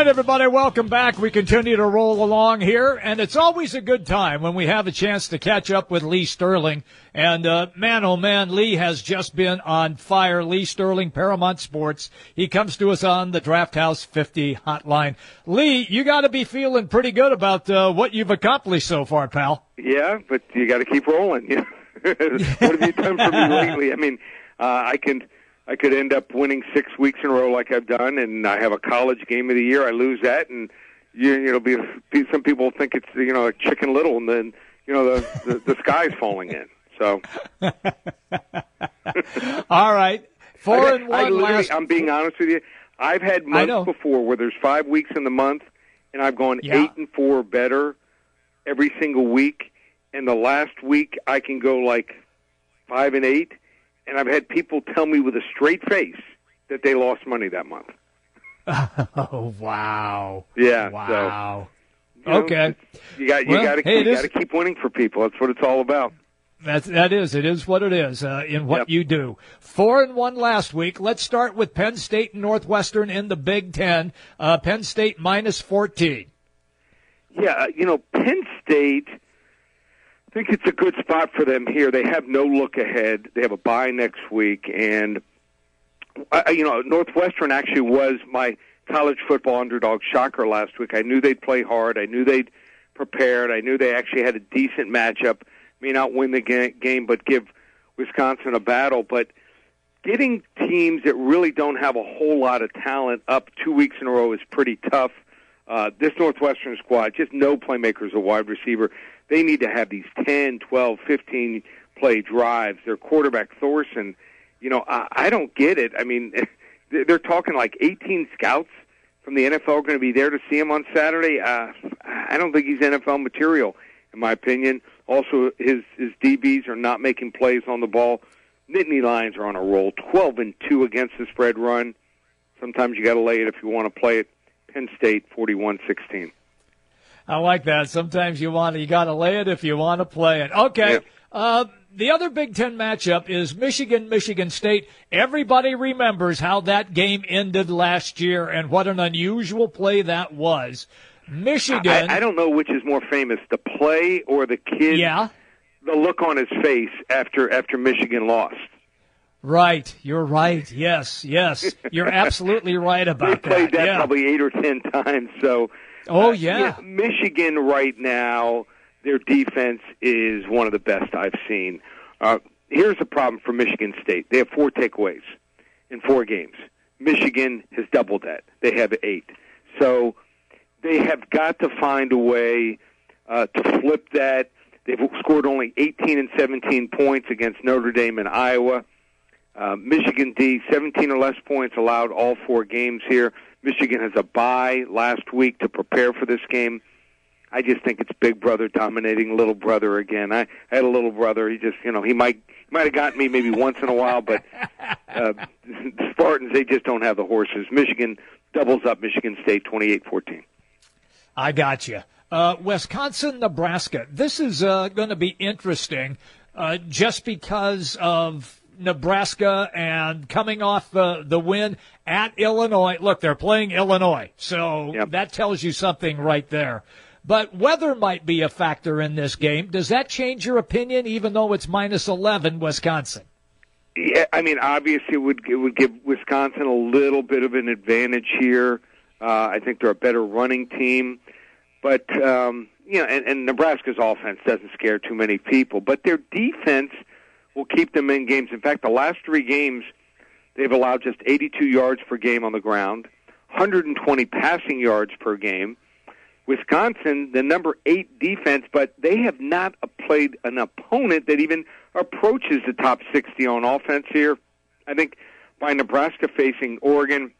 Right, 0.00 0.08
everybody, 0.08 0.46
welcome 0.46 0.88
back. 0.88 1.18
We 1.18 1.30
continue 1.30 1.76
to 1.76 1.84
roll 1.84 2.24
along 2.24 2.62
here, 2.62 2.98
and 3.02 3.20
it's 3.20 3.36
always 3.36 3.74
a 3.74 3.82
good 3.82 4.06
time 4.06 4.40
when 4.40 4.54
we 4.54 4.66
have 4.66 4.86
a 4.86 4.92
chance 4.92 5.28
to 5.28 5.38
catch 5.38 5.70
up 5.70 5.90
with 5.90 6.02
Lee 6.02 6.24
Sterling. 6.24 6.84
And 7.12 7.46
uh, 7.46 7.66
man, 7.76 8.02
oh 8.02 8.16
man, 8.16 8.54
Lee 8.54 8.76
has 8.76 9.02
just 9.02 9.36
been 9.36 9.60
on 9.60 9.96
fire. 9.96 10.42
Lee 10.42 10.64
Sterling, 10.64 11.10
Paramount 11.10 11.60
Sports. 11.60 12.08
He 12.34 12.48
comes 12.48 12.78
to 12.78 12.88
us 12.90 13.04
on 13.04 13.32
the 13.32 13.42
Draft 13.42 13.74
House 13.74 14.02
50 14.02 14.54
hotline. 14.66 15.16
Lee, 15.44 15.86
you 15.90 16.02
got 16.02 16.22
to 16.22 16.30
be 16.30 16.44
feeling 16.44 16.88
pretty 16.88 17.12
good 17.12 17.32
about 17.32 17.68
uh, 17.68 17.92
what 17.92 18.14
you've 18.14 18.30
accomplished 18.30 18.86
so 18.86 19.04
far, 19.04 19.28
pal. 19.28 19.66
Yeah, 19.76 20.20
but 20.30 20.40
you 20.54 20.66
got 20.66 20.78
to 20.78 20.86
keep 20.86 21.06
rolling. 21.06 21.50
You 21.50 21.56
know? 22.04 22.14
what 22.58 22.80
have 22.80 22.80
you 22.80 22.92
done 22.92 23.18
for 23.18 23.30
me 23.30 23.48
lately? 23.54 23.92
I 23.92 23.96
mean, 23.96 24.18
uh, 24.58 24.82
I 24.86 24.96
can. 24.96 25.24
I 25.70 25.76
could 25.76 25.94
end 25.94 26.12
up 26.12 26.34
winning 26.34 26.64
six 26.74 26.90
weeks 26.98 27.20
in 27.22 27.30
a 27.30 27.32
row 27.32 27.52
like 27.52 27.70
I've 27.70 27.86
done, 27.86 28.18
and 28.18 28.44
I 28.44 28.60
have 28.60 28.72
a 28.72 28.78
college 28.78 29.24
game 29.28 29.48
of 29.50 29.56
the 29.56 29.62
year. 29.62 29.86
I 29.86 29.92
lose 29.92 30.18
that, 30.22 30.50
and 30.50 30.68
you, 31.14 31.46
it'll 31.46 31.60
be 31.60 31.76
some 32.32 32.42
people 32.42 32.72
think 32.76 32.94
it's 32.94 33.06
you 33.14 33.32
know 33.32 33.46
a 33.46 33.52
Chicken 33.52 33.94
Little, 33.94 34.16
and 34.16 34.28
then 34.28 34.52
you 34.88 34.92
know 34.92 35.04
the 35.04 35.24
the, 35.46 35.58
the 35.60 35.76
sky's 35.78 36.10
falling 36.18 36.50
in. 36.50 36.66
So, 36.98 37.22
all 39.70 39.94
right, 39.94 40.28
four 40.58 40.88
I, 40.88 40.94
and 40.96 41.08
one 41.08 41.24
I 41.24 41.28
last... 41.28 41.72
I'm 41.72 41.86
being 41.86 42.10
honest 42.10 42.40
with 42.40 42.48
you. 42.48 42.60
I've 42.98 43.22
had 43.22 43.46
months 43.46 43.84
before 43.86 44.26
where 44.26 44.36
there's 44.36 44.52
five 44.60 44.86
weeks 44.86 45.10
in 45.14 45.22
the 45.22 45.30
month, 45.30 45.62
and 46.12 46.20
I've 46.20 46.36
gone 46.36 46.58
Yeah. 46.64 46.82
eight 46.82 46.90
and 46.96 47.08
four 47.10 47.44
better 47.44 47.94
every 48.66 48.92
single 49.00 49.26
week. 49.26 49.70
And 50.12 50.26
the 50.26 50.34
last 50.34 50.82
week, 50.82 51.16
I 51.28 51.38
can 51.38 51.60
go 51.60 51.78
like 51.78 52.12
five 52.88 53.14
and 53.14 53.24
eight, 53.24 53.52
and 54.10 54.18
I've 54.18 54.26
had 54.26 54.48
people 54.48 54.80
tell 54.94 55.06
me 55.06 55.20
with 55.20 55.34
a 55.36 55.42
straight 55.54 55.82
face 55.88 56.20
that 56.68 56.82
they 56.82 56.94
lost 56.94 57.26
money 57.26 57.48
that 57.48 57.64
month. 57.66 57.86
oh 58.66 59.54
wow! 59.58 60.44
Yeah. 60.56 60.90
Wow. 60.90 61.68
So, 62.18 62.20
you 62.20 62.32
know, 62.32 62.38
Okay. 62.44 62.74
You 63.18 63.26
got 63.28 63.46
you 63.46 63.52
Well, 63.52 63.62
got 63.64 63.74
to 63.76 63.82
hey, 63.82 63.98
you 64.00 64.14
got 64.14 64.22
to 64.22 64.28
keep 64.28 64.52
winning 64.52 64.76
for 64.76 64.90
people. 64.90 65.22
That's 65.22 65.40
what 65.40 65.48
it's 65.50 65.62
all 65.62 65.80
about. 65.80 66.12
That's 66.62 66.86
that 66.88 67.12
is 67.12 67.34
it 67.34 67.46
is 67.46 67.66
what 67.66 67.82
it 67.82 67.92
is 67.94 68.22
uh, 68.22 68.44
in 68.46 68.66
what 68.66 68.90
you 68.90 69.02
do. 69.02 69.38
Four 69.60 70.02
and 70.02 70.14
one 70.14 70.36
last 70.36 70.74
week. 70.74 71.00
Let's 71.00 71.22
start 71.22 71.54
with 71.54 71.72
Penn 71.72 71.96
State 71.96 72.34
and 72.34 72.42
Northwestern 72.42 73.08
in 73.08 73.28
the 73.28 73.36
Big 73.36 73.72
Ten. 73.72 74.12
Uh, 74.38 74.58
Penn 74.58 74.82
State 74.82 75.18
minus 75.18 75.62
fourteen. 75.62 76.26
Yeah, 77.34 77.52
uh, 77.52 77.66
you 77.74 77.86
know, 77.86 77.98
Penn 78.12 78.42
State. 78.62 79.08
I 80.30 80.32
think 80.32 80.50
it's 80.50 80.66
a 80.66 80.72
good 80.72 80.94
spot 81.00 81.30
for 81.34 81.44
them 81.44 81.66
here. 81.66 81.90
They 81.90 82.04
have 82.04 82.28
no 82.28 82.44
look 82.44 82.76
ahead. 82.76 83.28
They 83.34 83.42
have 83.42 83.50
a 83.50 83.56
bye 83.56 83.90
next 83.90 84.30
week, 84.30 84.70
and 84.72 85.20
uh, 86.30 86.42
you 86.48 86.62
know, 86.62 86.82
Northwestern 86.82 87.50
actually 87.50 87.80
was 87.80 88.14
my 88.30 88.56
college 88.88 89.18
football 89.26 89.56
underdog 89.56 90.02
shocker 90.02 90.46
last 90.46 90.78
week. 90.78 90.94
I 90.94 91.02
knew 91.02 91.20
they'd 91.20 91.40
play 91.40 91.62
hard. 91.62 91.98
I 91.98 92.06
knew 92.06 92.24
they'd 92.24 92.48
prepared. 92.94 93.50
I 93.50 93.60
knew 93.60 93.76
they 93.76 93.92
actually 93.92 94.22
had 94.22 94.36
a 94.36 94.40
decent 94.40 94.88
matchup. 94.88 95.42
May 95.80 95.90
not 95.90 96.12
win 96.12 96.30
the 96.30 96.40
game, 96.40 97.06
but 97.06 97.24
give 97.24 97.46
Wisconsin 97.96 98.54
a 98.54 98.60
battle. 98.60 99.02
But 99.02 99.28
getting 100.04 100.42
teams 100.56 101.02
that 101.04 101.16
really 101.16 101.50
don't 101.50 101.76
have 101.76 101.96
a 101.96 102.04
whole 102.04 102.38
lot 102.38 102.62
of 102.62 102.72
talent 102.74 103.22
up 103.26 103.50
two 103.64 103.72
weeks 103.72 103.96
in 104.00 104.06
a 104.06 104.10
row 104.10 104.32
is 104.32 104.40
pretty 104.52 104.78
tough. 104.92 105.12
Uh, 105.66 105.90
this 106.00 106.12
Northwestern 106.18 106.76
squad, 106.76 107.14
just 107.16 107.32
no 107.32 107.56
playmakers 107.56 108.12
or 108.12 108.20
wide 108.20 108.48
receiver. 108.48 108.90
They 109.30 109.42
need 109.42 109.60
to 109.60 109.68
have 109.68 109.88
these 109.88 110.04
10, 110.24 110.58
12, 110.58 110.98
15 111.06 111.62
play 111.96 112.20
drives. 112.20 112.78
Their 112.84 112.96
quarterback, 112.96 113.58
Thorson, 113.58 114.14
you 114.60 114.68
know, 114.68 114.84
I, 114.86 115.06
I 115.12 115.30
don't 115.30 115.54
get 115.54 115.78
it. 115.78 115.92
I 115.98 116.04
mean, 116.04 116.32
they're 116.90 117.18
talking 117.18 117.54
like 117.54 117.76
18 117.80 118.28
scouts 118.34 118.68
from 119.22 119.34
the 119.34 119.44
NFL 119.44 119.68
are 119.68 119.82
going 119.82 119.94
to 119.94 119.98
be 119.98 120.12
there 120.12 120.30
to 120.30 120.38
see 120.50 120.58
him 120.58 120.70
on 120.70 120.84
Saturday. 120.94 121.40
Uh, 121.40 121.68
I 122.04 122.36
don't 122.36 122.52
think 122.52 122.66
he's 122.66 122.80
NFL 122.80 123.22
material, 123.22 123.76
in 124.12 124.20
my 124.20 124.32
opinion. 124.32 124.80
Also, 125.06 125.50
his 125.58 125.82
his 125.96 126.10
DBs 126.22 126.68
are 126.68 126.76
not 126.76 127.00
making 127.00 127.32
plays 127.32 127.62
on 127.68 127.80
the 127.80 127.86
ball. 127.86 128.22
Nittany 128.68 129.02
Lions 129.02 129.36
are 129.36 129.46
on 129.46 129.56
a 129.56 129.62
roll, 129.62 129.92
12 130.12 130.38
and 130.38 130.54
two 130.68 130.84
against 130.84 131.14
the 131.18 131.26
spread 131.26 131.58
run. 131.58 131.94
Sometimes 132.60 132.96
you 132.96 133.04
got 133.04 133.14
to 133.14 133.20
lay 133.20 133.40
it 133.40 133.48
if 133.48 133.56
you 133.62 133.68
want 133.68 133.92
to 133.92 134.00
play 134.00 134.18
it. 134.18 134.28
Penn 134.72 134.88
State, 134.96 135.24
41-16. 135.36 136.30
I 137.30 137.36
like 137.36 137.64
that. 137.64 137.88
Sometimes 137.88 138.40
you 138.40 138.50
want 138.50 138.76
you 138.76 138.86
got 138.86 139.04
to 139.04 139.14
lay 139.14 139.38
it 139.38 139.46
if 139.46 139.62
you 139.62 139.76
want 139.76 140.00
to 140.00 140.04
play 140.04 140.42
it. 140.42 140.50
Okay. 140.50 140.98
Uh, 141.30 141.66
the 141.94 142.10
other 142.10 142.28
Big 142.28 142.56
Ten 142.56 142.76
matchup 142.76 143.28
is 143.28 143.54
Michigan, 143.54 144.08
Michigan 144.08 144.50
State. 144.50 144.88
Everybody 145.12 145.76
remembers 145.76 146.40
how 146.40 146.62
that 146.62 146.92
game 146.92 147.24
ended 147.28 147.70
last 147.70 148.20
year 148.20 148.48
and 148.48 148.68
what 148.68 148.88
an 148.88 148.98
unusual 148.98 149.68
play 149.68 150.02
that 150.02 150.34
was. 150.34 150.88
Michigan. 151.28 152.10
I, 152.10 152.16
I 152.16 152.20
don't 152.20 152.34
know 152.34 152.48
which 152.48 152.68
is 152.68 152.82
more 152.84 153.00
famous, 153.08 153.38
the 153.48 153.58
play 153.58 154.24
or 154.26 154.46
the 154.46 154.56
kid. 154.56 154.98
Yeah. 154.98 155.28
The 155.86 155.92
look 155.92 156.22
on 156.22 156.36
his 156.36 156.48
face 156.62 156.90
after 157.08 157.48
after 157.52 157.78
Michigan 157.78 158.26
lost. 158.26 158.56
Right. 159.42 159.94
You're 160.02 160.24
right. 160.24 160.70
Yes. 160.72 161.24
Yes. 161.24 161.74
You're 161.92 162.08
absolutely 162.12 162.76
right 162.76 163.06
about 163.06 163.42
They 163.42 163.48
played 163.48 163.72
that 163.72 163.86
yeah. 163.86 163.96
probably 163.98 164.26
eight 164.26 164.40
or 164.40 164.50
ten 164.50 164.80
times. 164.80 165.30
So, 165.40 165.70
Oh, 166.08 166.30
uh, 166.30 166.32
yeah. 166.32 166.76
Michigan 166.82 167.58
right 167.58 167.96
now, 167.98 168.66
their 169.04 169.18
defense 169.18 169.80
is 170.00 170.46
one 170.48 170.66
of 170.66 170.72
the 170.72 170.78
best 170.78 171.14
I've 171.14 171.38
seen. 171.48 171.80
Uh, 172.20 172.38
here's 172.68 172.98
the 172.98 173.04
problem 173.04 173.40
for 173.44 173.52
Michigan 173.52 173.94
State: 174.02 174.26
they 174.30 174.38
have 174.38 174.48
four 174.48 174.70
takeaways 174.70 175.22
in 175.90 176.00
four 176.00 176.24
games. 176.24 176.54
Michigan 176.98 177.64
has 177.72 177.86
doubled 177.92 178.22
that; 178.22 178.44
they 178.60 178.76
have 178.76 178.94
eight. 179.02 179.28
So, 179.78 180.14
they 180.82 180.98
have 180.98 181.28
got 181.30 181.58
to 181.60 181.68
find 181.80 182.12
a 182.12 182.16
way 182.16 182.78
uh, 183.28 183.46
to 183.46 183.80
flip 183.80 184.08
that. 184.12 184.50
They've 184.86 184.98
scored 185.20 185.46
only 185.46 185.72
18 185.76 186.18
and 186.18 186.28
17 186.36 186.88
points 186.88 187.28
against 187.30 187.62
Notre 187.62 187.92
Dame 187.92 188.18
and 188.18 188.28
Iowa. 188.28 188.84
Uh, 189.54 189.76
Michigan 189.76 190.32
D, 190.36 190.60
17 190.72 191.10
or 191.10 191.18
less 191.18 191.34
points 191.44 191.76
allowed 191.76 192.12
all 192.12 192.36
four 192.46 192.64
games 192.64 193.02
here. 193.08 193.32
Michigan 193.62 194.00
has 194.00 194.12
a 194.16 194.22
bye 194.22 194.84
last 194.88 195.32
week 195.32 195.58
to 195.58 195.68
prepare 195.68 196.12
for 196.12 196.26
this 196.26 196.40
game. 196.48 196.80
I 197.52 197.62
just 197.62 197.82
think 197.82 198.00
it's 198.00 198.10
big 198.20 198.40
brother 198.40 198.68
dominating 198.68 199.36
little 199.36 199.54
brother 199.54 199.98
again. 199.98 200.32
I, 200.32 200.42
I 200.42 200.76
had 200.76 200.84
a 200.84 200.88
little 200.88 201.10
brother. 201.10 201.48
He 201.50 201.58
just, 201.58 201.76
you 201.84 201.90
know, 201.90 202.02
he 202.02 202.12
might 202.12 202.36
he 202.36 202.70
might 202.70 202.84
have 202.84 202.92
gotten 202.92 203.18
me 203.18 203.28
maybe 203.28 203.50
once 203.50 203.78
in 203.82 203.88
a 203.88 203.94
while, 203.94 204.22
but 204.22 204.44
uh, 205.08 205.32
the 205.64 206.10
Spartans 206.12 206.52
they 206.52 206.64
just 206.64 206.84
don't 206.84 207.02
have 207.02 207.16
the 207.16 207.24
horses. 207.24 207.66
Michigan 207.70 208.16
doubles 208.52 208.84
up 208.84 209.00
Michigan 209.00 209.36
State 209.42 209.64
28-14. 209.64 210.42
I 211.36 211.52
got 211.52 211.88
you. 211.88 212.02
Uh, 212.30 212.56
Wisconsin, 212.62 213.40
Nebraska. 213.40 214.06
This 214.10 214.38
is 214.38 214.62
uh, 214.62 214.88
going 214.88 215.08
to 215.08 215.16
be 215.16 215.30
interesting 215.38 216.16
uh, 216.54 216.78
just 216.88 217.24
because 217.24 217.96
of 218.00 218.59
Nebraska 218.80 219.70
and 219.74 220.28
coming 220.28 220.62
off 220.62 220.90
the, 220.90 221.22
the 221.24 221.38
win 221.38 221.76
at 222.06 222.32
Illinois. 222.38 222.96
Look, 223.00 223.20
they're 223.20 223.34
playing 223.34 223.70
Illinois, 223.70 224.30
so 224.36 224.94
that 225.08 225.32
tells 225.32 225.62
you 225.62 225.72
something 225.72 226.18
right 226.18 226.48
there. 226.48 226.82
But 227.24 227.54
weather 227.54 227.94
might 227.94 228.24
be 228.24 228.40
a 228.40 228.48
factor 228.48 229.00
in 229.00 229.14
this 229.14 229.36
game. 229.36 229.68
Does 229.68 229.88
that 229.88 230.08
change 230.08 230.46
your 230.46 230.58
opinion, 230.58 231.06
even 231.06 231.32
though 231.32 231.52
it's 231.52 231.68
minus 231.68 232.08
11 232.08 232.60
Wisconsin? 232.60 233.24
Yeah, 233.96 234.24
I 234.32 234.40
mean, 234.40 234.58
obviously, 234.58 235.14
it 235.14 235.18
would 235.18 235.40
it 235.48 235.56
would 235.56 235.76
give 235.76 235.92
Wisconsin 236.04 236.62
a 236.62 236.74
little 236.74 237.22
bit 237.22 237.42
of 237.42 237.54
an 237.54 237.68
advantage 237.68 238.28
here. 238.38 238.80
Uh, 239.20 239.48
I 239.52 239.60
think 239.62 239.80
they're 239.80 239.90
a 239.90 239.94
better 239.94 240.24
running 240.24 240.68
team, 240.68 241.20
but 241.82 242.10
um, 242.22 242.68
you 242.86 243.00
know, 243.00 243.04
and, 243.04 243.26
and 243.26 243.46
Nebraska's 243.46 243.96
offense 243.98 244.38
doesn't 244.46 244.70
scare 244.72 244.98
too 244.98 245.14
many 245.14 245.38
people, 245.38 245.80
but 245.80 246.02
their 246.04 246.18
defense 246.30 246.92
will 247.54 247.64
keep 247.64 247.92
them 247.92 248.10
in 248.10 248.26
games. 248.26 248.50
In 248.52 248.60
fact, 248.60 248.82
the 248.82 248.90
last 248.90 249.18
three 249.24 249.42
games, 249.42 249.84
they've 250.56 250.70
allowed 250.70 251.02
just 251.02 251.18
82 251.26 251.66
yards 251.66 252.00
per 252.08 252.16
game 252.16 252.44
on 252.44 252.52
the 252.52 252.60
ground, 252.60 253.06
120 253.50 254.24
passing 254.26 254.80
yards 254.80 255.12
per 255.18 255.36
game. 255.36 255.76
Wisconsin, 256.46 257.30
the 257.32 257.42
number 257.42 257.78
eight 257.86 258.18
defense, 258.18 258.64
but 258.72 258.94
they 258.98 259.18
have 259.18 259.40
not 259.40 259.74
played 260.04 260.36
an 260.42 260.58
opponent 260.58 261.26
that 261.28 261.38
even 261.38 261.64
approaches 261.94 262.58
the 262.66 262.72
top 262.72 263.00
60 263.12 263.46
on 263.46 263.64
offense 263.64 264.06
here. 264.10 264.36
I 264.88 264.94
think 264.94 265.16
by 265.60 265.72
Nebraska 265.74 266.28
facing 266.36 266.78
Oregon, 266.82 267.30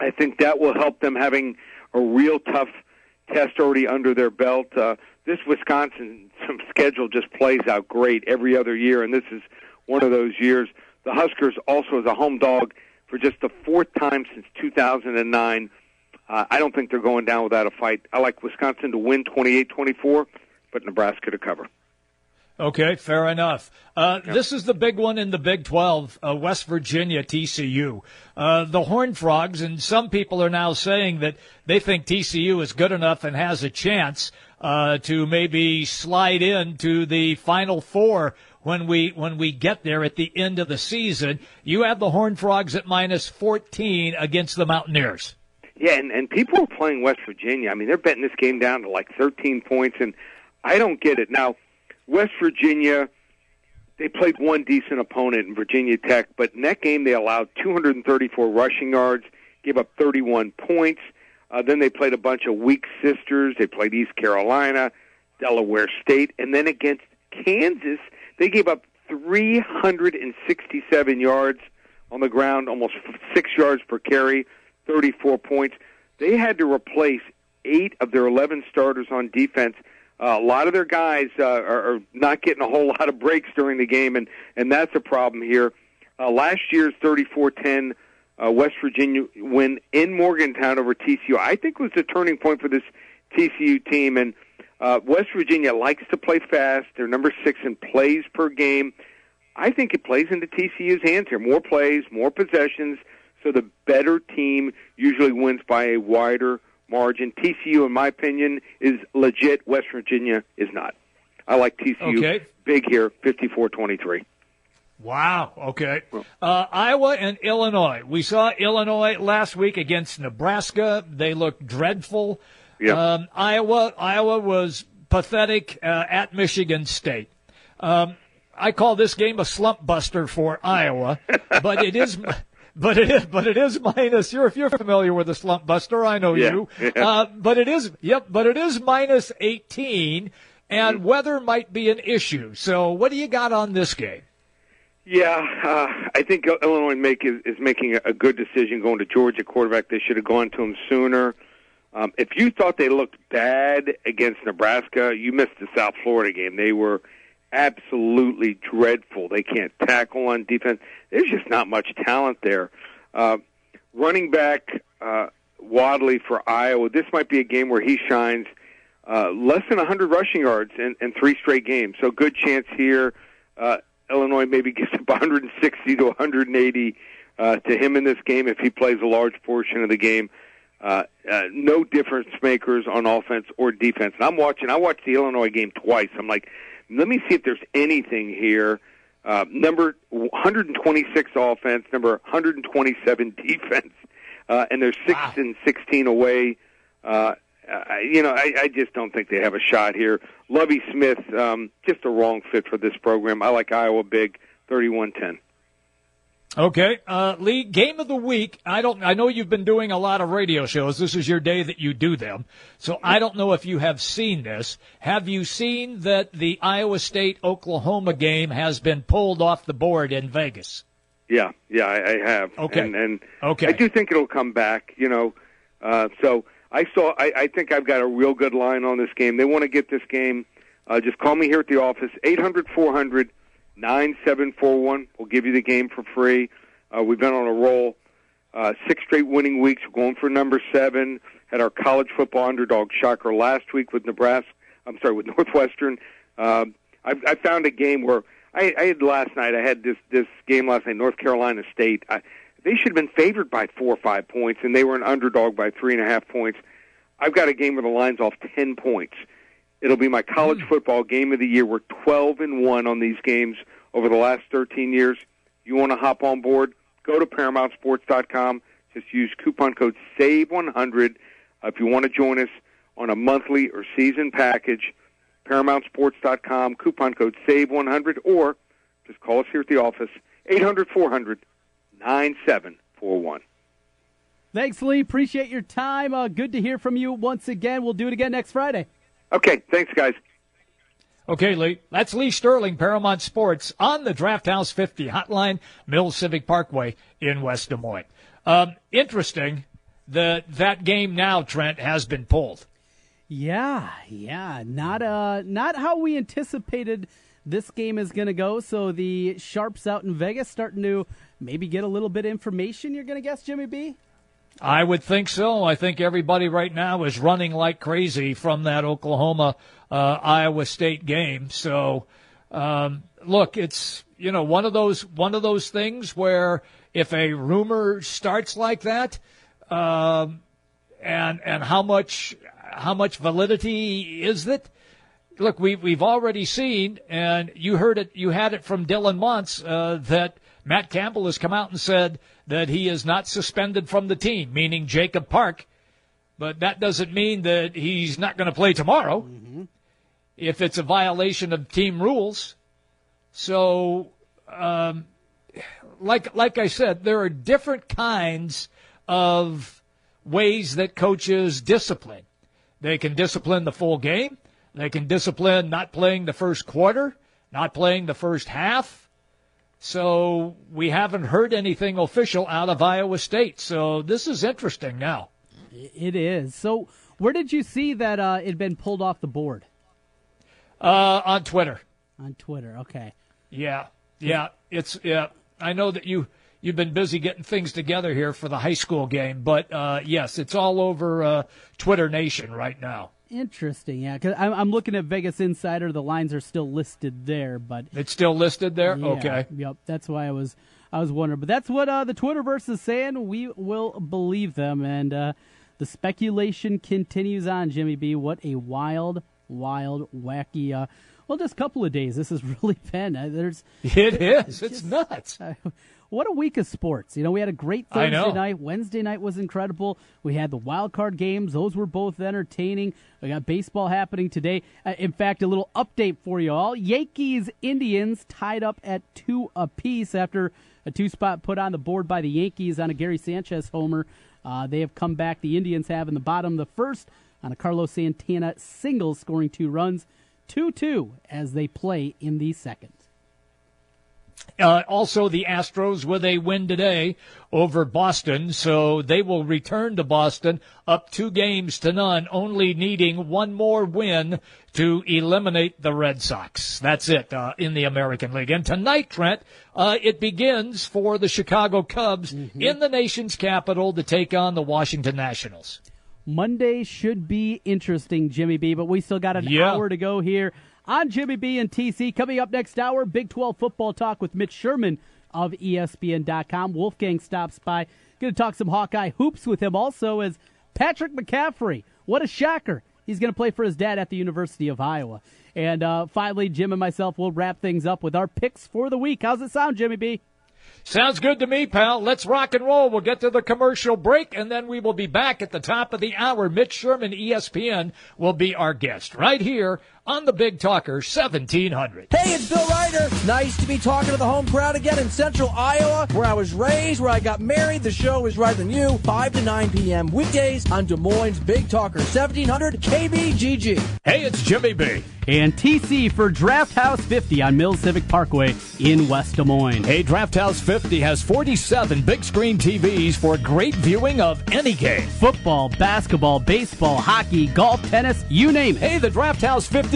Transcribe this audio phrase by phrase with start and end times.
[0.00, 1.56] I think that will help them having
[1.94, 2.68] a real tough
[3.32, 4.66] test already under their belt.
[4.76, 6.30] Uh, this Wisconsin
[6.70, 9.42] schedule just plays out great every other year, and this is
[9.86, 10.68] one of those years.
[11.04, 12.72] The Huskers also as a home dog
[13.06, 15.70] for just the fourth time since 2009.
[16.28, 18.02] Uh, I don't think they're going down without a fight.
[18.12, 20.26] I like Wisconsin to win 28-24,
[20.72, 21.68] but Nebraska to cover.
[22.58, 23.70] Okay, fair enough.
[23.94, 28.00] Uh, This is the big one in the Big 12, uh, West Virginia TCU.
[28.34, 31.36] Uh, the Horned Frogs, and some people are now saying that
[31.66, 34.32] they think TCU is good enough and has a chance
[34.62, 40.16] uh, to maybe slide into the Final Four when we when we get there at
[40.16, 41.38] the end of the season.
[41.62, 45.34] You have the Horned Frogs at minus 14 against the Mountaineers.
[45.78, 47.68] Yeah, and, and people are playing West Virginia.
[47.68, 50.14] I mean, they're betting this game down to like 13 points, and
[50.64, 51.30] I don't get it.
[51.30, 51.54] Now,
[52.06, 53.08] West Virginia,
[53.98, 58.48] they played one decent opponent in Virginia Tech, but in that game they allowed 234
[58.48, 59.24] rushing yards,
[59.62, 61.00] gave up 31 points.
[61.50, 63.54] Uh, then they played a bunch of weak sisters.
[63.58, 64.90] They played East Carolina,
[65.40, 67.98] Delaware State, and then against Kansas,
[68.38, 71.60] they gave up 367 yards
[72.10, 72.94] on the ground, almost
[73.34, 74.46] six yards per carry,
[74.86, 75.76] 34 points.
[76.18, 77.20] They had to replace
[77.64, 79.74] eight of their 11 starters on defense.
[80.18, 83.18] Uh, a lot of their guys uh, are, are not getting a whole lot of
[83.18, 85.72] breaks during the game, and and that's a problem here.
[86.18, 87.92] Uh, last year's 34-10
[88.42, 92.68] uh, West Virginia win in Morgantown over TCU, I think was the turning point for
[92.68, 92.82] this
[93.36, 94.16] TCU team.
[94.16, 94.34] And
[94.80, 96.86] uh, West Virginia likes to play fast.
[96.96, 98.92] They're number six in plays per game.
[99.56, 101.38] I think it plays into TCU's hands here.
[101.38, 102.98] More plays, more possessions.
[103.42, 106.60] So the better team usually wins by a wider
[106.90, 107.32] margin.
[107.32, 109.66] TCU, in my opinion, is legit.
[109.66, 110.94] West Virginia is not.
[111.48, 112.46] I like TCU Okay.
[112.64, 114.24] big here, 54-23.
[114.98, 115.52] Wow.
[115.58, 116.02] Okay.
[116.40, 118.02] Uh, Iowa and Illinois.
[118.06, 121.04] We saw Illinois last week against Nebraska.
[121.08, 122.40] They looked dreadful.
[122.80, 123.14] Yeah.
[123.14, 123.92] Um, Iowa.
[123.98, 127.28] Iowa was pathetic uh, at Michigan State.
[127.78, 128.16] Um,
[128.58, 131.20] I call this game a slump buster for Iowa,
[131.62, 132.16] but it is.
[132.78, 134.32] But it is, but it is minus.
[134.34, 136.50] You're if you're familiar with the slump buster, I know Yeah.
[136.52, 136.68] you.
[136.78, 136.90] Yeah.
[137.08, 138.26] Uh, but it is, yep.
[138.28, 140.30] But it is minus 18,
[140.68, 142.54] and weather might be an issue.
[142.54, 144.22] So, what do you got on this game?
[145.06, 149.06] Yeah, uh, I think Illinois make is, is making a, a good decision going to
[149.06, 149.88] George at quarterback.
[149.88, 151.34] They should have gone to him sooner.
[151.94, 156.56] Um, if you thought they looked bad against Nebraska, you missed the South Florida game.
[156.56, 157.00] They were
[157.52, 159.28] absolutely dreadful.
[159.28, 160.80] They can't tackle on defense.
[161.10, 162.70] There's just not much talent there.
[163.14, 163.38] Uh,
[163.94, 165.28] running back uh,
[165.60, 166.90] Wadley for Iowa.
[166.90, 168.46] This might be a game where he shines.
[169.08, 173.14] Uh, less than 100 rushing yards in, in three straight games, so good chance here.
[173.56, 173.76] Uh,
[174.10, 176.96] Illinois maybe gets up 160 to 180
[177.38, 180.28] uh, to him in this game if he plays a large portion of the game.
[180.80, 184.14] Uh, uh, no difference makers on offense or defense.
[184.16, 184.70] And I'm watching.
[184.70, 186.10] I watched the Illinois game twice.
[186.18, 186.48] I'm like,
[186.90, 188.80] let me see if there's anything here.
[189.24, 193.92] Uh, number 126 offense, number 127 defense,
[194.48, 196.56] uh, and they're six and 16 away.
[197.02, 197.34] Uh,
[197.68, 200.20] I- you know, I, I just don't think they have a shot here.
[200.48, 203.42] Lovie Smith, um, just a wrong fit for this program.
[203.42, 204.38] I like Iowa big,
[204.70, 205.38] 31-10.
[206.58, 208.58] Okay, uh, Lee, game of the week.
[208.64, 209.02] I don't.
[209.02, 210.96] I know you've been doing a lot of radio shows.
[210.96, 212.46] This is your day that you do them.
[212.78, 214.78] So I don't know if you have seen this.
[215.00, 220.12] Have you seen that the Iowa State Oklahoma game has been pulled off the board
[220.12, 220.84] in Vegas?
[221.28, 222.50] Yeah, yeah, I, I have.
[222.58, 222.80] Okay.
[222.80, 223.66] and, and Okay.
[223.66, 224.94] I do think it'll come back.
[224.96, 225.34] You know,
[225.82, 227.12] uh, so I saw.
[227.18, 229.36] I, I think I've got a real good line on this game.
[229.36, 230.46] They want to get this game.
[230.86, 233.32] Uh, just call me here at the office eight hundred four hundred nine
[234.24, 235.06] seven four one.
[235.18, 236.48] We'll give you the game for free.
[236.96, 237.96] Uh, we've been on a roll.
[238.54, 239.82] Uh, six straight winning weeks.
[239.86, 241.20] We're going for number seven.
[241.46, 244.48] Had our college football underdog shocker last week with Nebraska.
[244.86, 245.98] I'm sorry, with Northwestern.
[246.38, 246.74] Um,
[247.04, 248.22] I, I found a game where
[248.54, 249.54] I, I had last night.
[249.54, 250.96] I had this this game last night.
[250.96, 252.04] North Carolina State.
[252.08, 252.22] I,
[252.64, 255.54] they should have been favored by four or five points, and they were an underdog
[255.54, 256.58] by three and a half points.
[257.20, 259.14] I've got a game where the line's off ten points.
[259.80, 261.66] It'll be my college football game of the year.
[261.66, 263.56] We're twelve and one on these games
[263.94, 265.18] over the last thirteen years.
[265.64, 266.72] you want to hop on board,
[267.02, 268.62] go to ParamountSports.com.
[268.94, 271.16] Just use coupon code SAVE100
[271.62, 272.48] uh, if you want to join us
[272.96, 274.94] on a monthly or season package.
[275.44, 278.56] ParamountSports.com, coupon code SAVE100, or
[279.06, 280.08] just call us here at the office,
[280.46, 281.38] 800 400
[282.00, 283.40] 9741.
[284.54, 285.00] Thanks, Lee.
[285.00, 286.14] Appreciate your time.
[286.14, 287.82] Uh, good to hear from you once again.
[287.82, 288.86] We'll do it again next Friday.
[289.32, 290.14] Okay, thanks, guys.
[291.28, 291.80] Okay, Lee.
[291.90, 297.42] That's Lee Sterling, Paramount Sports, on the Draft House 50 hotline, Mills Civic Parkway in
[297.42, 298.04] West Des Moines.
[298.44, 299.64] Um, interesting
[300.06, 302.66] that that game now, Trent, has been pulled.
[303.26, 307.08] Yeah, yeah, not uh, not how we anticipated
[307.44, 308.60] this game is going to go.
[308.60, 311.08] So the sharps out in Vegas starting to
[311.40, 312.94] maybe get a little bit of information.
[312.94, 313.96] You're going to guess, Jimmy B.
[314.60, 315.64] I would think so.
[315.64, 319.56] I think everybody right now is running like crazy from that Oklahoma
[319.90, 321.50] uh, Iowa State game.
[321.50, 322.06] So,
[322.50, 326.62] um, look, it's you know one of those one of those things where
[326.94, 329.18] if a rumor starts like that,
[329.70, 330.40] um,
[331.02, 334.70] and and how much how much validity is it?
[335.38, 338.12] Look, we we've already seen, and you heard it.
[338.14, 342.18] You had it from Dylan Montz uh, that Matt Campbell has come out and said
[342.48, 345.64] that he is not suspended from the team, meaning Jacob Park.
[346.38, 349.62] But that doesn't mean that he's not going to play tomorrow Mm-hmm.
[350.36, 352.56] if it's a violation of team rules.
[353.30, 354.10] So,
[354.52, 355.06] um,
[356.00, 358.68] like like I said, there are different kinds
[359.06, 359.82] of
[360.24, 362.24] ways that coaches discipline.
[362.80, 364.36] They can discipline the full game.
[364.74, 367.16] They can discipline not playing the first quarter,
[367.52, 369.05] not playing the first half.
[369.86, 373.60] So we haven't heard anything official out of Iowa State.
[373.60, 375.28] So this is interesting now.
[375.72, 376.56] It is.
[376.56, 379.64] So where did you see that uh, it had been pulled off the board?
[380.80, 381.80] Uh, on Twitter.
[382.18, 382.78] On Twitter.
[382.78, 383.14] Okay.
[383.48, 383.86] Yeah,
[384.18, 384.48] yeah.
[384.72, 385.28] It's yeah.
[385.60, 386.26] I know that you
[386.60, 390.40] you've been busy getting things together here for the high school game, but uh, yes,
[390.40, 391.42] it's all over uh,
[391.78, 393.12] Twitter Nation right now.
[393.30, 394.00] Interesting.
[394.00, 395.90] Yeah, because I'm, I'm looking at Vegas Insider.
[395.92, 398.96] The lines are still listed there, but It's still listed there.
[398.96, 399.46] Yeah, Okay.
[399.54, 399.76] Yep.
[399.86, 400.54] That's why I was
[400.92, 403.26] I was wondering, but that's what uh, the Twitterverse is saying.
[403.26, 405.32] We will believe them, and uh,
[405.78, 407.70] the speculation continues on.
[407.70, 410.72] Jimmy B, what a wild, wild, wacky.
[410.72, 410.86] Uh,
[411.26, 412.14] well, just a couple of days.
[412.14, 413.16] This has really been.
[413.16, 413.64] Uh, there's.
[413.82, 414.62] It is.
[414.62, 415.38] It's nuts.
[416.08, 417.16] What a week of sports.
[417.16, 418.60] You know, we had a great Thursday night.
[418.60, 419.98] Wednesday night was incredible.
[420.22, 421.52] We had the wild card games.
[421.52, 422.94] Those were both entertaining.
[423.20, 424.62] We got baseball happening today.
[424.84, 426.76] Uh, in fact, a little update for you all.
[426.76, 430.52] Yankees Indians tied up at two apiece after
[430.84, 434.06] a two spot put on the board by the Yankees on a Gary Sanchez homer.
[434.44, 435.40] Uh, they have come back.
[435.40, 437.10] The Indians have in the bottom the first
[437.42, 440.06] on a Carlos Santana single scoring two runs.
[440.48, 442.92] 2 2 as they play in the second.
[444.58, 447.16] Uh, also, the Astros with a win today
[447.52, 453.28] over Boston, so they will return to Boston up two games to none, only needing
[453.28, 454.40] one more win
[454.72, 456.78] to eliminate the Red Sox.
[456.78, 458.50] That's it uh, in the American League.
[458.50, 459.42] And tonight, Trent,
[459.74, 464.62] uh, it begins for the Chicago Cubs in the nation's capital to take on the
[464.62, 465.80] Washington Nationals.
[466.24, 469.72] Monday should be interesting, Jimmy B, but we still got an Yeah.
[469.72, 470.52] hour to go here
[470.86, 472.14] on Jimmy B and TC.
[472.14, 474.98] Coming up next hour, Big 12 football talk with Mitch Sherman
[475.32, 476.72] of ESPN.com.
[476.72, 477.86] Wolfgang stops by.
[478.20, 480.38] Going to talk some Hawkeye hoops with him also as
[480.74, 481.84] Patrick McCaffery.
[482.06, 482.82] What a shocker.
[483.04, 485.20] He's going to play for his dad at the University of Iowa.
[485.54, 488.98] And uh, finally, Jim and myself will wrap things up with our picks for the
[488.98, 489.22] week.
[489.22, 490.22] How's it sound, Jimmy B?
[490.82, 492.00] Sounds good to me, pal.
[492.00, 492.90] Let's rock and roll.
[492.90, 495.92] We'll get to the commercial break, and then we will be back at the top
[495.92, 496.48] of the hour.
[496.48, 502.08] Mitch Sherman, ESPN, will be our guest right here on the Big Talker 1700.
[502.10, 503.08] Hey, it's Bill Ryder.
[503.26, 506.54] Nice to be talking to the home crowd again in central Iowa, where I was
[506.54, 507.82] raised, where I got married.
[507.82, 510.06] The show is right than you, 5 to 9 p.m.
[510.08, 513.82] weekdays on Des Moines Big Talker 1700 KBGG.
[514.04, 515.02] Hey, it's Jimmy B.
[515.28, 519.82] And TC for Draft House 50 on Mills Civic Parkway in West Des Moines.
[519.82, 525.08] Hey, Draft House 50 has 47 big screen TVs for great viewing of any game.
[525.08, 528.82] Football, basketball, baseball, hockey, golf, tennis, you name it.
[528.82, 529.95] Hey, the Draft House 50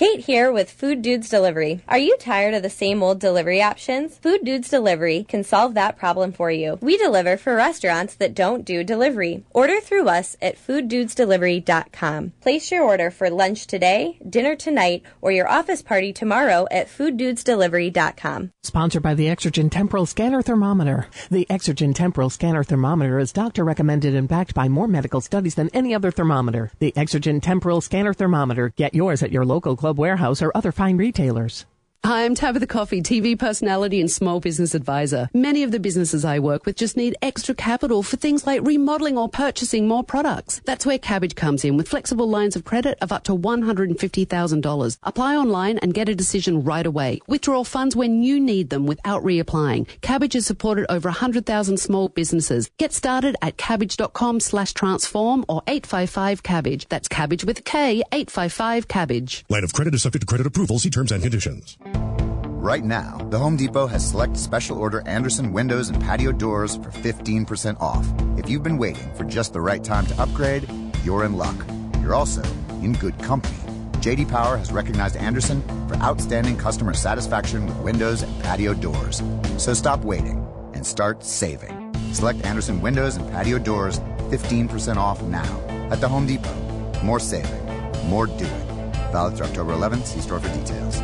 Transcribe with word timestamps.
Kate 0.00 0.20
here 0.20 0.50
with 0.50 0.70
Food 0.70 1.02
Dudes 1.02 1.28
Delivery. 1.28 1.82
Are 1.86 1.98
you 1.98 2.16
tired 2.16 2.54
of 2.54 2.62
the 2.62 2.70
same 2.70 3.02
old 3.02 3.20
delivery 3.20 3.60
options? 3.60 4.16
Food 4.16 4.46
Dudes 4.46 4.70
Delivery 4.70 5.26
can 5.28 5.44
solve 5.44 5.74
that 5.74 5.98
problem 5.98 6.32
for 6.32 6.50
you. 6.50 6.78
We 6.80 6.96
deliver 6.96 7.36
for 7.36 7.54
restaurants 7.54 8.14
that 8.14 8.34
don't 8.34 8.64
do 8.64 8.82
delivery. 8.82 9.44
Order 9.50 9.78
through 9.78 10.08
us 10.08 10.38
at 10.40 10.56
fooddudesdelivery.com. 10.56 12.32
Place 12.40 12.70
your 12.72 12.82
order 12.82 13.10
for 13.10 13.28
lunch 13.28 13.66
today, 13.66 14.18
dinner 14.26 14.56
tonight, 14.56 15.02
or 15.20 15.32
your 15.32 15.46
office 15.46 15.82
party 15.82 16.14
tomorrow 16.14 16.66
at 16.70 16.88
fooddudesdelivery.com. 16.88 18.52
Sponsored 18.62 19.02
by 19.02 19.12
the 19.12 19.26
Exergen 19.26 19.70
Temporal 19.70 20.06
Scanner 20.06 20.40
Thermometer. 20.40 21.08
The 21.30 21.46
Exergen 21.50 21.94
Temporal 21.94 22.30
Scanner 22.30 22.64
Thermometer 22.64 23.18
is 23.18 23.32
doctor 23.32 23.64
recommended 23.64 24.14
and 24.14 24.26
backed 24.26 24.54
by 24.54 24.66
more 24.66 24.88
medical 24.88 25.20
studies 25.20 25.56
than 25.56 25.68
any 25.74 25.94
other 25.94 26.10
thermometer. 26.10 26.70
The 26.78 26.92
Exergen 26.92 27.42
Temporal 27.42 27.82
Scanner 27.82 28.14
Thermometer. 28.14 28.72
Get 28.76 28.94
yours 28.94 29.22
at 29.22 29.30
your 29.30 29.44
local 29.44 29.76
Club 29.76 29.89
Warehouse 29.98 30.42
or 30.42 30.52
other 30.54 30.72
fine 30.72 30.96
retailers. 30.96 31.64
Hi, 32.02 32.24
I'm 32.24 32.34
Tabitha 32.34 32.66
Coffey, 32.66 33.02
TV 33.02 33.38
personality 33.38 34.00
and 34.00 34.10
small 34.10 34.40
business 34.40 34.74
advisor. 34.74 35.28
Many 35.34 35.62
of 35.64 35.70
the 35.70 35.78
businesses 35.78 36.24
I 36.24 36.38
work 36.38 36.64
with 36.64 36.76
just 36.76 36.96
need 36.96 37.14
extra 37.20 37.54
capital 37.54 38.02
for 38.02 38.16
things 38.16 38.46
like 38.46 38.62
remodeling 38.66 39.18
or 39.18 39.28
purchasing 39.28 39.86
more 39.86 40.02
products. 40.02 40.62
That's 40.64 40.86
where 40.86 40.98
Kabbage 40.98 41.36
comes 41.36 41.62
in 41.62 41.76
with 41.76 41.88
flexible 41.88 42.26
lines 42.26 42.56
of 42.56 42.64
credit 42.64 42.96
of 43.02 43.12
up 43.12 43.24
to 43.24 43.36
$150,000. 43.36 44.98
Apply 45.02 45.36
online 45.36 45.76
and 45.78 45.92
get 45.92 46.08
a 46.08 46.14
decision 46.14 46.64
right 46.64 46.86
away. 46.86 47.20
Withdraw 47.26 47.64
funds 47.64 47.94
when 47.94 48.22
you 48.22 48.40
need 48.40 48.70
them 48.70 48.86
without 48.86 49.22
reapplying. 49.22 49.86
Kabbage 50.00 50.32
has 50.32 50.46
supported 50.46 50.90
over 50.90 51.10
100,000 51.10 51.76
small 51.76 52.08
businesses. 52.08 52.70
Get 52.78 52.94
started 52.94 53.36
at 53.42 53.58
kabbage.com 53.58 54.40
slash 54.40 54.72
transform 54.72 55.44
or 55.50 55.62
855 55.66 56.42
Kabbage. 56.42 56.88
That's 56.88 57.08
Kabbage 57.08 57.44
with 57.44 57.62
K, 57.64 57.98
855 58.10 58.88
Kabbage. 58.88 59.44
Line 59.50 59.64
of 59.64 59.74
credit 59.74 59.94
is 59.94 60.02
subject 60.02 60.22
to 60.22 60.26
credit 60.26 60.46
approval. 60.46 60.78
See 60.78 60.88
terms 60.90 61.12
and 61.12 61.22
conditions. 61.22 61.76
Right 62.60 62.84
now, 62.84 63.16
the 63.30 63.38
Home 63.38 63.56
Depot 63.56 63.86
has 63.86 64.06
select 64.06 64.36
special 64.36 64.78
order 64.78 65.02
Andersen 65.06 65.52
windows 65.52 65.88
and 65.88 66.00
patio 66.00 66.30
doors 66.30 66.76
for 66.76 66.90
15% 66.90 67.80
off. 67.80 68.06
If 68.38 68.50
you've 68.50 68.62
been 68.62 68.78
waiting 68.78 69.12
for 69.14 69.24
just 69.24 69.54
the 69.54 69.60
right 69.60 69.82
time 69.82 70.06
to 70.06 70.22
upgrade, 70.22 70.70
you're 71.02 71.24
in 71.24 71.36
luck. 71.36 71.56
You're 72.00 72.14
also 72.14 72.42
in 72.82 72.92
good 72.92 73.18
company. 73.22 73.56
JD 74.00 74.28
Power 74.28 74.56
has 74.56 74.72
recognized 74.72 75.16
Andersen 75.16 75.62
for 75.88 75.96
outstanding 75.96 76.56
customer 76.56 76.94
satisfaction 76.94 77.66
with 77.66 77.76
windows 77.78 78.22
and 78.22 78.42
patio 78.42 78.74
doors. 78.74 79.22
So 79.56 79.74
stop 79.74 80.04
waiting 80.04 80.46
and 80.74 80.86
start 80.86 81.24
saving. 81.24 81.94
Select 82.12 82.44
Andersen 82.44 82.80
windows 82.80 83.16
and 83.16 83.30
patio 83.32 83.58
doors 83.58 84.00
15% 84.30 84.96
off 84.96 85.22
now 85.22 85.60
at 85.90 86.00
the 86.00 86.08
Home 86.08 86.26
Depot. 86.26 86.54
More 87.02 87.20
saving, 87.20 87.66
more 88.08 88.26
doing. 88.26 88.66
Valid 89.12 89.36
through 89.36 89.46
October 89.46 89.72
11th. 89.72 90.04
See 90.04 90.20
store 90.20 90.40
for 90.40 90.54
details. 90.54 91.00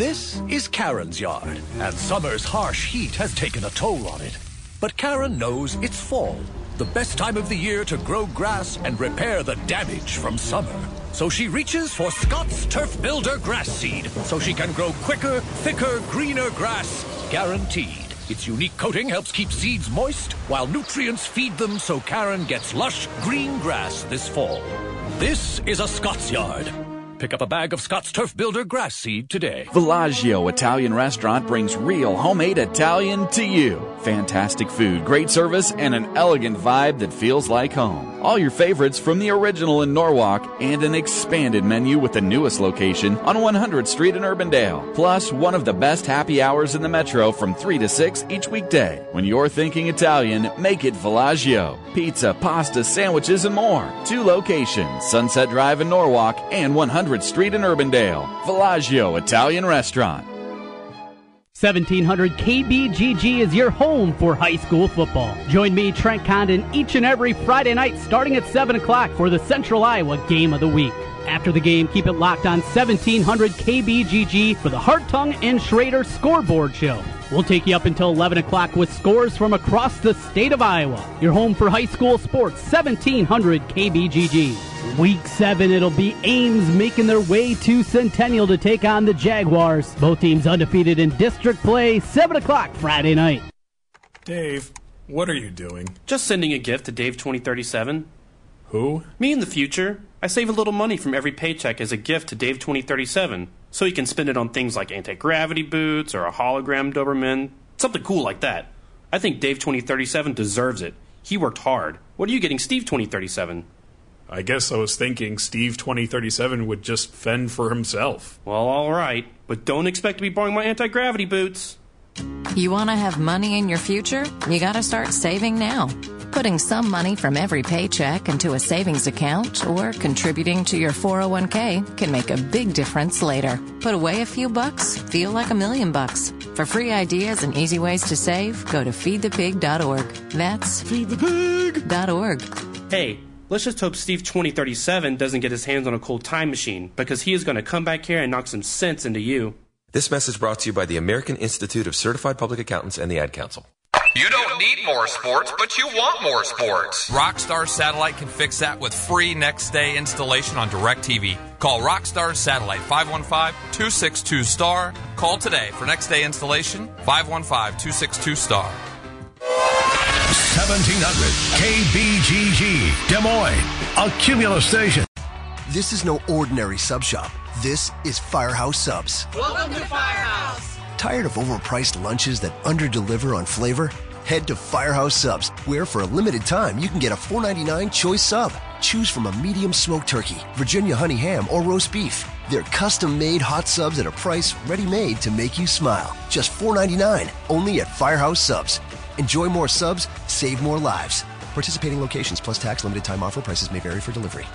This 0.00 0.40
is 0.48 0.66
Karen's 0.66 1.20
yard, 1.20 1.60
and 1.78 1.94
summer's 1.94 2.42
harsh 2.42 2.86
heat 2.86 3.14
has 3.16 3.34
taken 3.34 3.64
a 3.64 3.68
toll 3.68 4.08
on 4.08 4.22
it. 4.22 4.38
But 4.80 4.96
Karen 4.96 5.36
knows 5.36 5.74
it's 5.82 6.00
fall, 6.00 6.40
the 6.78 6.86
best 6.86 7.18
time 7.18 7.36
of 7.36 7.50
the 7.50 7.54
year 7.54 7.84
to 7.84 7.98
grow 7.98 8.24
grass 8.28 8.78
and 8.82 8.98
repair 8.98 9.42
the 9.42 9.56
damage 9.66 10.16
from 10.16 10.38
summer. 10.38 10.74
So 11.12 11.28
she 11.28 11.48
reaches 11.48 11.92
for 11.92 12.10
Scotts 12.10 12.64
Turf 12.64 13.02
Builder 13.02 13.36
grass 13.36 13.68
seed 13.68 14.10
so 14.24 14.38
she 14.38 14.54
can 14.54 14.72
grow 14.72 14.92
quicker, 15.02 15.40
thicker, 15.40 16.00
greener 16.08 16.48
grass, 16.52 17.04
guaranteed. 17.30 18.06
Its 18.30 18.46
unique 18.46 18.78
coating 18.78 19.06
helps 19.06 19.30
keep 19.30 19.52
seeds 19.52 19.90
moist 19.90 20.32
while 20.48 20.66
nutrients 20.66 21.26
feed 21.26 21.58
them 21.58 21.78
so 21.78 22.00
Karen 22.00 22.46
gets 22.46 22.74
lush 22.74 23.06
green 23.20 23.58
grass 23.58 24.04
this 24.04 24.26
fall. 24.26 24.62
This 25.18 25.60
is 25.66 25.80
a 25.80 25.86
Scotts 25.86 26.30
yard. 26.30 26.72
Pick 27.20 27.34
up 27.34 27.42
a 27.42 27.46
bag 27.46 27.74
of 27.74 27.82
Scotts 27.82 28.12
Turf 28.12 28.34
Builder 28.34 28.64
grass 28.64 28.94
seed 28.94 29.28
today. 29.28 29.66
Villaggio 29.72 30.48
Italian 30.48 30.94
Restaurant 30.94 31.46
brings 31.46 31.76
real 31.76 32.16
homemade 32.16 32.56
Italian 32.56 33.28
to 33.32 33.44
you. 33.44 33.78
Fantastic 33.98 34.70
food, 34.70 35.04
great 35.04 35.28
service, 35.28 35.70
and 35.72 35.94
an 35.94 36.16
elegant 36.16 36.56
vibe 36.56 36.98
that 37.00 37.12
feels 37.12 37.50
like 37.50 37.74
home. 37.74 38.09
All 38.22 38.38
your 38.38 38.50
favorites 38.50 38.98
from 38.98 39.18
the 39.18 39.30
original 39.30 39.80
in 39.80 39.94
Norwalk 39.94 40.46
and 40.60 40.82
an 40.82 40.94
expanded 40.94 41.64
menu 41.64 41.98
with 41.98 42.12
the 42.12 42.20
newest 42.20 42.60
location 42.60 43.16
on 43.18 43.36
100th 43.36 43.86
Street 43.86 44.14
in 44.14 44.22
Urbandale. 44.22 44.94
Plus, 44.94 45.32
one 45.32 45.54
of 45.54 45.64
the 45.64 45.72
best 45.72 46.04
happy 46.04 46.42
hours 46.42 46.74
in 46.74 46.82
the 46.82 46.88
metro 46.88 47.32
from 47.32 47.54
3 47.54 47.78
to 47.78 47.88
6 47.88 48.26
each 48.28 48.46
weekday. 48.48 49.02
When 49.12 49.24
you're 49.24 49.48
thinking 49.48 49.88
Italian, 49.88 50.50
make 50.58 50.84
it 50.84 50.92
Villaggio. 50.94 51.78
Pizza, 51.94 52.36
pasta, 52.38 52.84
sandwiches, 52.84 53.46
and 53.46 53.54
more. 53.54 53.90
Two 54.04 54.22
locations 54.22 55.04
Sunset 55.06 55.48
Drive 55.48 55.80
in 55.80 55.88
Norwalk 55.88 56.38
and 56.52 56.74
100th 56.74 57.22
Street 57.22 57.54
in 57.54 57.62
Urbandale. 57.62 58.26
Villaggio 58.42 59.18
Italian 59.18 59.64
Restaurant. 59.64 60.29
1700 61.60 62.38
KBGG 62.38 63.40
is 63.40 63.54
your 63.54 63.68
home 63.68 64.14
for 64.14 64.34
high 64.34 64.56
school 64.56 64.88
football. 64.88 65.36
Join 65.48 65.74
me, 65.74 65.92
Trent 65.92 66.24
Condon, 66.24 66.64
each 66.74 66.94
and 66.94 67.04
every 67.04 67.34
Friday 67.34 67.74
night 67.74 67.98
starting 67.98 68.34
at 68.36 68.46
7 68.46 68.76
o'clock 68.76 69.10
for 69.10 69.28
the 69.28 69.38
Central 69.40 69.84
Iowa 69.84 70.16
Game 70.26 70.54
of 70.54 70.60
the 70.60 70.68
Week. 70.68 70.94
After 71.26 71.52
the 71.52 71.60
game, 71.60 71.86
keep 71.88 72.06
it 72.06 72.14
locked 72.14 72.46
on 72.46 72.62
1700 72.62 73.50
KBGG 73.50 74.56
for 74.56 74.70
the 74.70 74.78
Hartung 74.78 75.36
and 75.42 75.60
Schrader 75.60 76.02
Scoreboard 76.02 76.74
Show. 76.74 77.02
We'll 77.30 77.42
take 77.42 77.66
you 77.66 77.76
up 77.76 77.84
until 77.84 78.10
11 78.10 78.38
o'clock 78.38 78.74
with 78.74 78.90
scores 78.90 79.36
from 79.36 79.52
across 79.52 80.00
the 80.00 80.14
state 80.14 80.52
of 80.52 80.62
Iowa. 80.62 81.04
Your 81.20 81.34
home 81.34 81.54
for 81.54 81.68
high 81.68 81.84
school 81.84 82.16
sports, 82.16 82.62
1700 82.72 83.60
KBGG. 83.68 84.69
Week 84.98 85.26
7, 85.26 85.70
it'll 85.70 85.90
be 85.90 86.14
Ames 86.24 86.68
making 86.74 87.06
their 87.06 87.20
way 87.20 87.54
to 87.54 87.82
Centennial 87.82 88.46
to 88.46 88.58
take 88.58 88.84
on 88.84 89.04
the 89.04 89.14
Jaguars. 89.14 89.94
Both 89.96 90.20
teams 90.20 90.46
undefeated 90.46 90.98
in 90.98 91.10
district 91.16 91.60
play, 91.60 92.00
7 92.00 92.36
o'clock 92.36 92.74
Friday 92.74 93.14
night. 93.14 93.42
Dave, 94.24 94.70
what 95.06 95.28
are 95.28 95.34
you 95.34 95.50
doing? 95.50 95.88
Just 96.06 96.26
sending 96.26 96.52
a 96.52 96.58
gift 96.58 96.86
to 96.86 96.92
Dave 96.92 97.16
2037. 97.16 98.06
Who? 98.68 99.04
Me 99.18 99.32
in 99.32 99.40
the 99.40 99.46
future. 99.46 100.00
I 100.22 100.26
save 100.26 100.48
a 100.48 100.52
little 100.52 100.72
money 100.72 100.96
from 100.96 101.14
every 101.14 101.32
paycheck 101.32 101.80
as 101.80 101.92
a 101.92 101.96
gift 101.96 102.28
to 102.28 102.34
Dave 102.34 102.58
2037, 102.58 103.48
so 103.70 103.84
he 103.86 103.92
can 103.92 104.06
spend 104.06 104.28
it 104.28 104.36
on 104.36 104.50
things 104.50 104.76
like 104.76 104.92
anti 104.92 105.14
gravity 105.14 105.62
boots 105.62 106.14
or 106.14 106.26
a 106.26 106.32
hologram 106.32 106.92
Doberman, 106.92 107.50
something 107.78 108.02
cool 108.02 108.22
like 108.22 108.40
that. 108.40 108.66
I 109.12 109.18
think 109.18 109.40
Dave 109.40 109.58
2037 109.58 110.34
deserves 110.34 110.82
it. 110.82 110.94
He 111.22 111.36
worked 111.36 111.58
hard. 111.58 111.98
What 112.16 112.28
are 112.28 112.32
you 112.32 112.40
getting, 112.40 112.58
Steve 112.58 112.84
2037? 112.84 113.64
I 114.32 114.42
guess 114.42 114.70
I 114.70 114.76
was 114.76 114.94
thinking 114.94 115.38
Steve 115.38 115.76
2037 115.76 116.68
would 116.68 116.82
just 116.82 117.12
fend 117.12 117.50
for 117.50 117.68
himself. 117.68 118.38
Well, 118.44 118.68
alright, 118.68 119.26
but 119.48 119.64
don't 119.64 119.88
expect 119.88 120.18
to 120.18 120.22
be 120.22 120.28
borrowing 120.28 120.54
my 120.54 120.62
anti 120.62 120.86
gravity 120.86 121.24
boots. 121.24 121.78
You 122.54 122.70
want 122.70 122.90
to 122.90 122.96
have 122.96 123.18
money 123.18 123.58
in 123.58 123.68
your 123.68 123.78
future? 123.78 124.24
You 124.48 124.60
got 124.60 124.74
to 124.74 124.82
start 124.82 125.08
saving 125.08 125.58
now. 125.58 125.88
Putting 126.30 126.58
some 126.58 126.88
money 126.88 127.16
from 127.16 127.36
every 127.36 127.62
paycheck 127.62 128.28
into 128.28 128.52
a 128.52 128.58
savings 128.60 129.08
account 129.08 129.66
or 129.66 129.92
contributing 129.92 130.64
to 130.66 130.76
your 130.76 130.92
401k 130.92 131.96
can 131.96 132.12
make 132.12 132.30
a 132.30 132.36
big 132.36 132.72
difference 132.72 133.22
later. 133.22 133.58
Put 133.80 133.94
away 133.94 134.22
a 134.22 134.26
few 134.26 134.48
bucks, 134.48 134.96
feel 134.96 135.32
like 135.32 135.50
a 135.50 135.54
million 135.54 135.90
bucks. 135.90 136.32
For 136.54 136.64
free 136.66 136.92
ideas 136.92 137.42
and 137.42 137.56
easy 137.56 137.80
ways 137.80 138.02
to 138.04 138.16
save, 138.16 138.64
go 138.70 138.84
to 138.84 138.90
feedthepig.org. 138.90 140.06
That's 140.30 140.84
feedthepig.org. 140.84 142.42
Hey, 142.90 143.20
let's 143.50 143.64
just 143.64 143.80
hope 143.80 143.94
Steve 143.94 144.22
2037 144.22 145.16
doesn't 145.16 145.40
get 145.40 145.50
his 145.50 145.66
hands 145.66 145.86
on 145.86 145.92
a 145.92 145.98
cold 145.98 146.24
time 146.24 146.48
machine 146.48 146.90
because 146.96 147.22
he 147.22 147.34
is 147.34 147.44
going 147.44 147.56
to 147.56 147.62
come 147.62 147.84
back 147.84 148.06
here 148.06 148.22
and 148.22 148.30
knock 148.30 148.46
some 148.46 148.62
sense 148.62 149.04
into 149.04 149.20
you. 149.20 149.54
This 149.92 150.10
message 150.10 150.38
brought 150.40 150.60
to 150.60 150.68
you 150.68 150.72
by 150.72 150.86
the 150.86 150.96
American 150.96 151.36
Institute 151.36 151.86
of 151.86 151.94
Certified 151.94 152.38
Public 152.38 152.60
Accountants 152.60 152.96
and 152.96 153.10
the 153.10 153.18
Ad 153.18 153.32
Council. 153.32 153.66
You 154.16 154.28
don't 154.28 154.58
need 154.58 154.84
more 154.84 155.06
sports, 155.06 155.52
but 155.56 155.78
you 155.78 155.86
want 155.86 156.22
more 156.22 156.42
sports. 156.42 157.10
Rockstar 157.10 157.68
Satellite 157.68 158.16
can 158.16 158.26
fix 158.26 158.58
that 158.58 158.80
with 158.80 158.92
free 158.92 159.34
next 159.34 159.70
day 159.70 159.96
installation 159.96 160.56
on 160.58 160.68
DirecTV. 160.68 161.36
Call 161.60 161.80
Rockstar 161.80 162.34
Satellite 162.34 162.80
515 162.80 163.54
262 163.72 164.42
STAR. 164.42 164.94
Call 165.14 165.38
today 165.38 165.70
for 165.72 165.86
next 165.86 166.08
day 166.08 166.24
installation 166.24 166.88
515 167.04 167.78
262 167.78 168.34
STAR. 168.34 168.89
1700 169.40 171.32
KBGG, 171.56 173.08
Des 173.08 173.20
Moines, 173.20 173.56
a 173.96 174.10
Cumulus 174.20 174.66
station. 174.66 175.04
This 175.70 175.92
is 175.92 176.04
no 176.04 176.20
ordinary 176.28 176.76
sub 176.76 177.02
shop. 177.02 177.30
This 177.62 177.90
is 178.04 178.18
Firehouse 178.18 178.78
Subs. 178.78 179.26
Welcome 179.34 179.74
to 179.74 179.80
Firehouse. 179.86 180.76
Tired 180.98 181.24
of 181.24 181.32
overpriced 181.32 182.02
lunches 182.02 182.40
that 182.40 182.52
underdeliver 182.64 183.34
on 183.34 183.46
flavor? 183.46 183.90
Head 184.26 184.46
to 184.48 184.54
Firehouse 184.54 185.14
Subs, 185.14 185.48
where 185.64 185.86
for 185.86 186.02
a 186.02 186.06
limited 186.06 186.44
time 186.44 186.78
you 186.78 186.88
can 186.88 186.98
get 186.98 187.12
a 187.12 187.16
$4.99 187.16 187.90
choice 187.90 188.22
sub. 188.22 188.52
Choose 188.82 189.08
from 189.08 189.26
a 189.26 189.32
medium 189.36 189.72
smoked 189.72 190.06
turkey, 190.06 190.36
Virginia 190.54 190.94
honey 190.94 191.16
ham, 191.16 191.46
or 191.50 191.62
roast 191.62 191.92
beef. 191.92 192.28
They're 192.50 192.62
custom 192.62 193.18
made 193.18 193.40
hot 193.40 193.66
subs 193.66 193.98
at 193.98 194.06
a 194.06 194.10
price 194.10 194.54
ready 194.66 194.84
made 194.84 195.20
to 195.22 195.30
make 195.30 195.58
you 195.58 195.66
smile. 195.66 196.14
Just 196.28 196.50
$4.99, 196.52 197.30
only 197.48 197.80
at 197.80 197.88
Firehouse 197.96 198.40
Subs. 198.40 198.80
Enjoy 199.18 199.46
more 199.46 199.66
subs, 199.66 200.06
save 200.28 200.62
more 200.62 200.78
lives. 200.78 201.24
Participating 201.54 202.00
locations 202.00 202.40
plus 202.40 202.58
tax 202.58 202.84
limited 202.84 203.04
time 203.04 203.22
offer 203.22 203.40
prices 203.40 203.72
may 203.72 203.80
vary 203.80 204.00
for 204.00 204.12
delivery. 204.12 204.46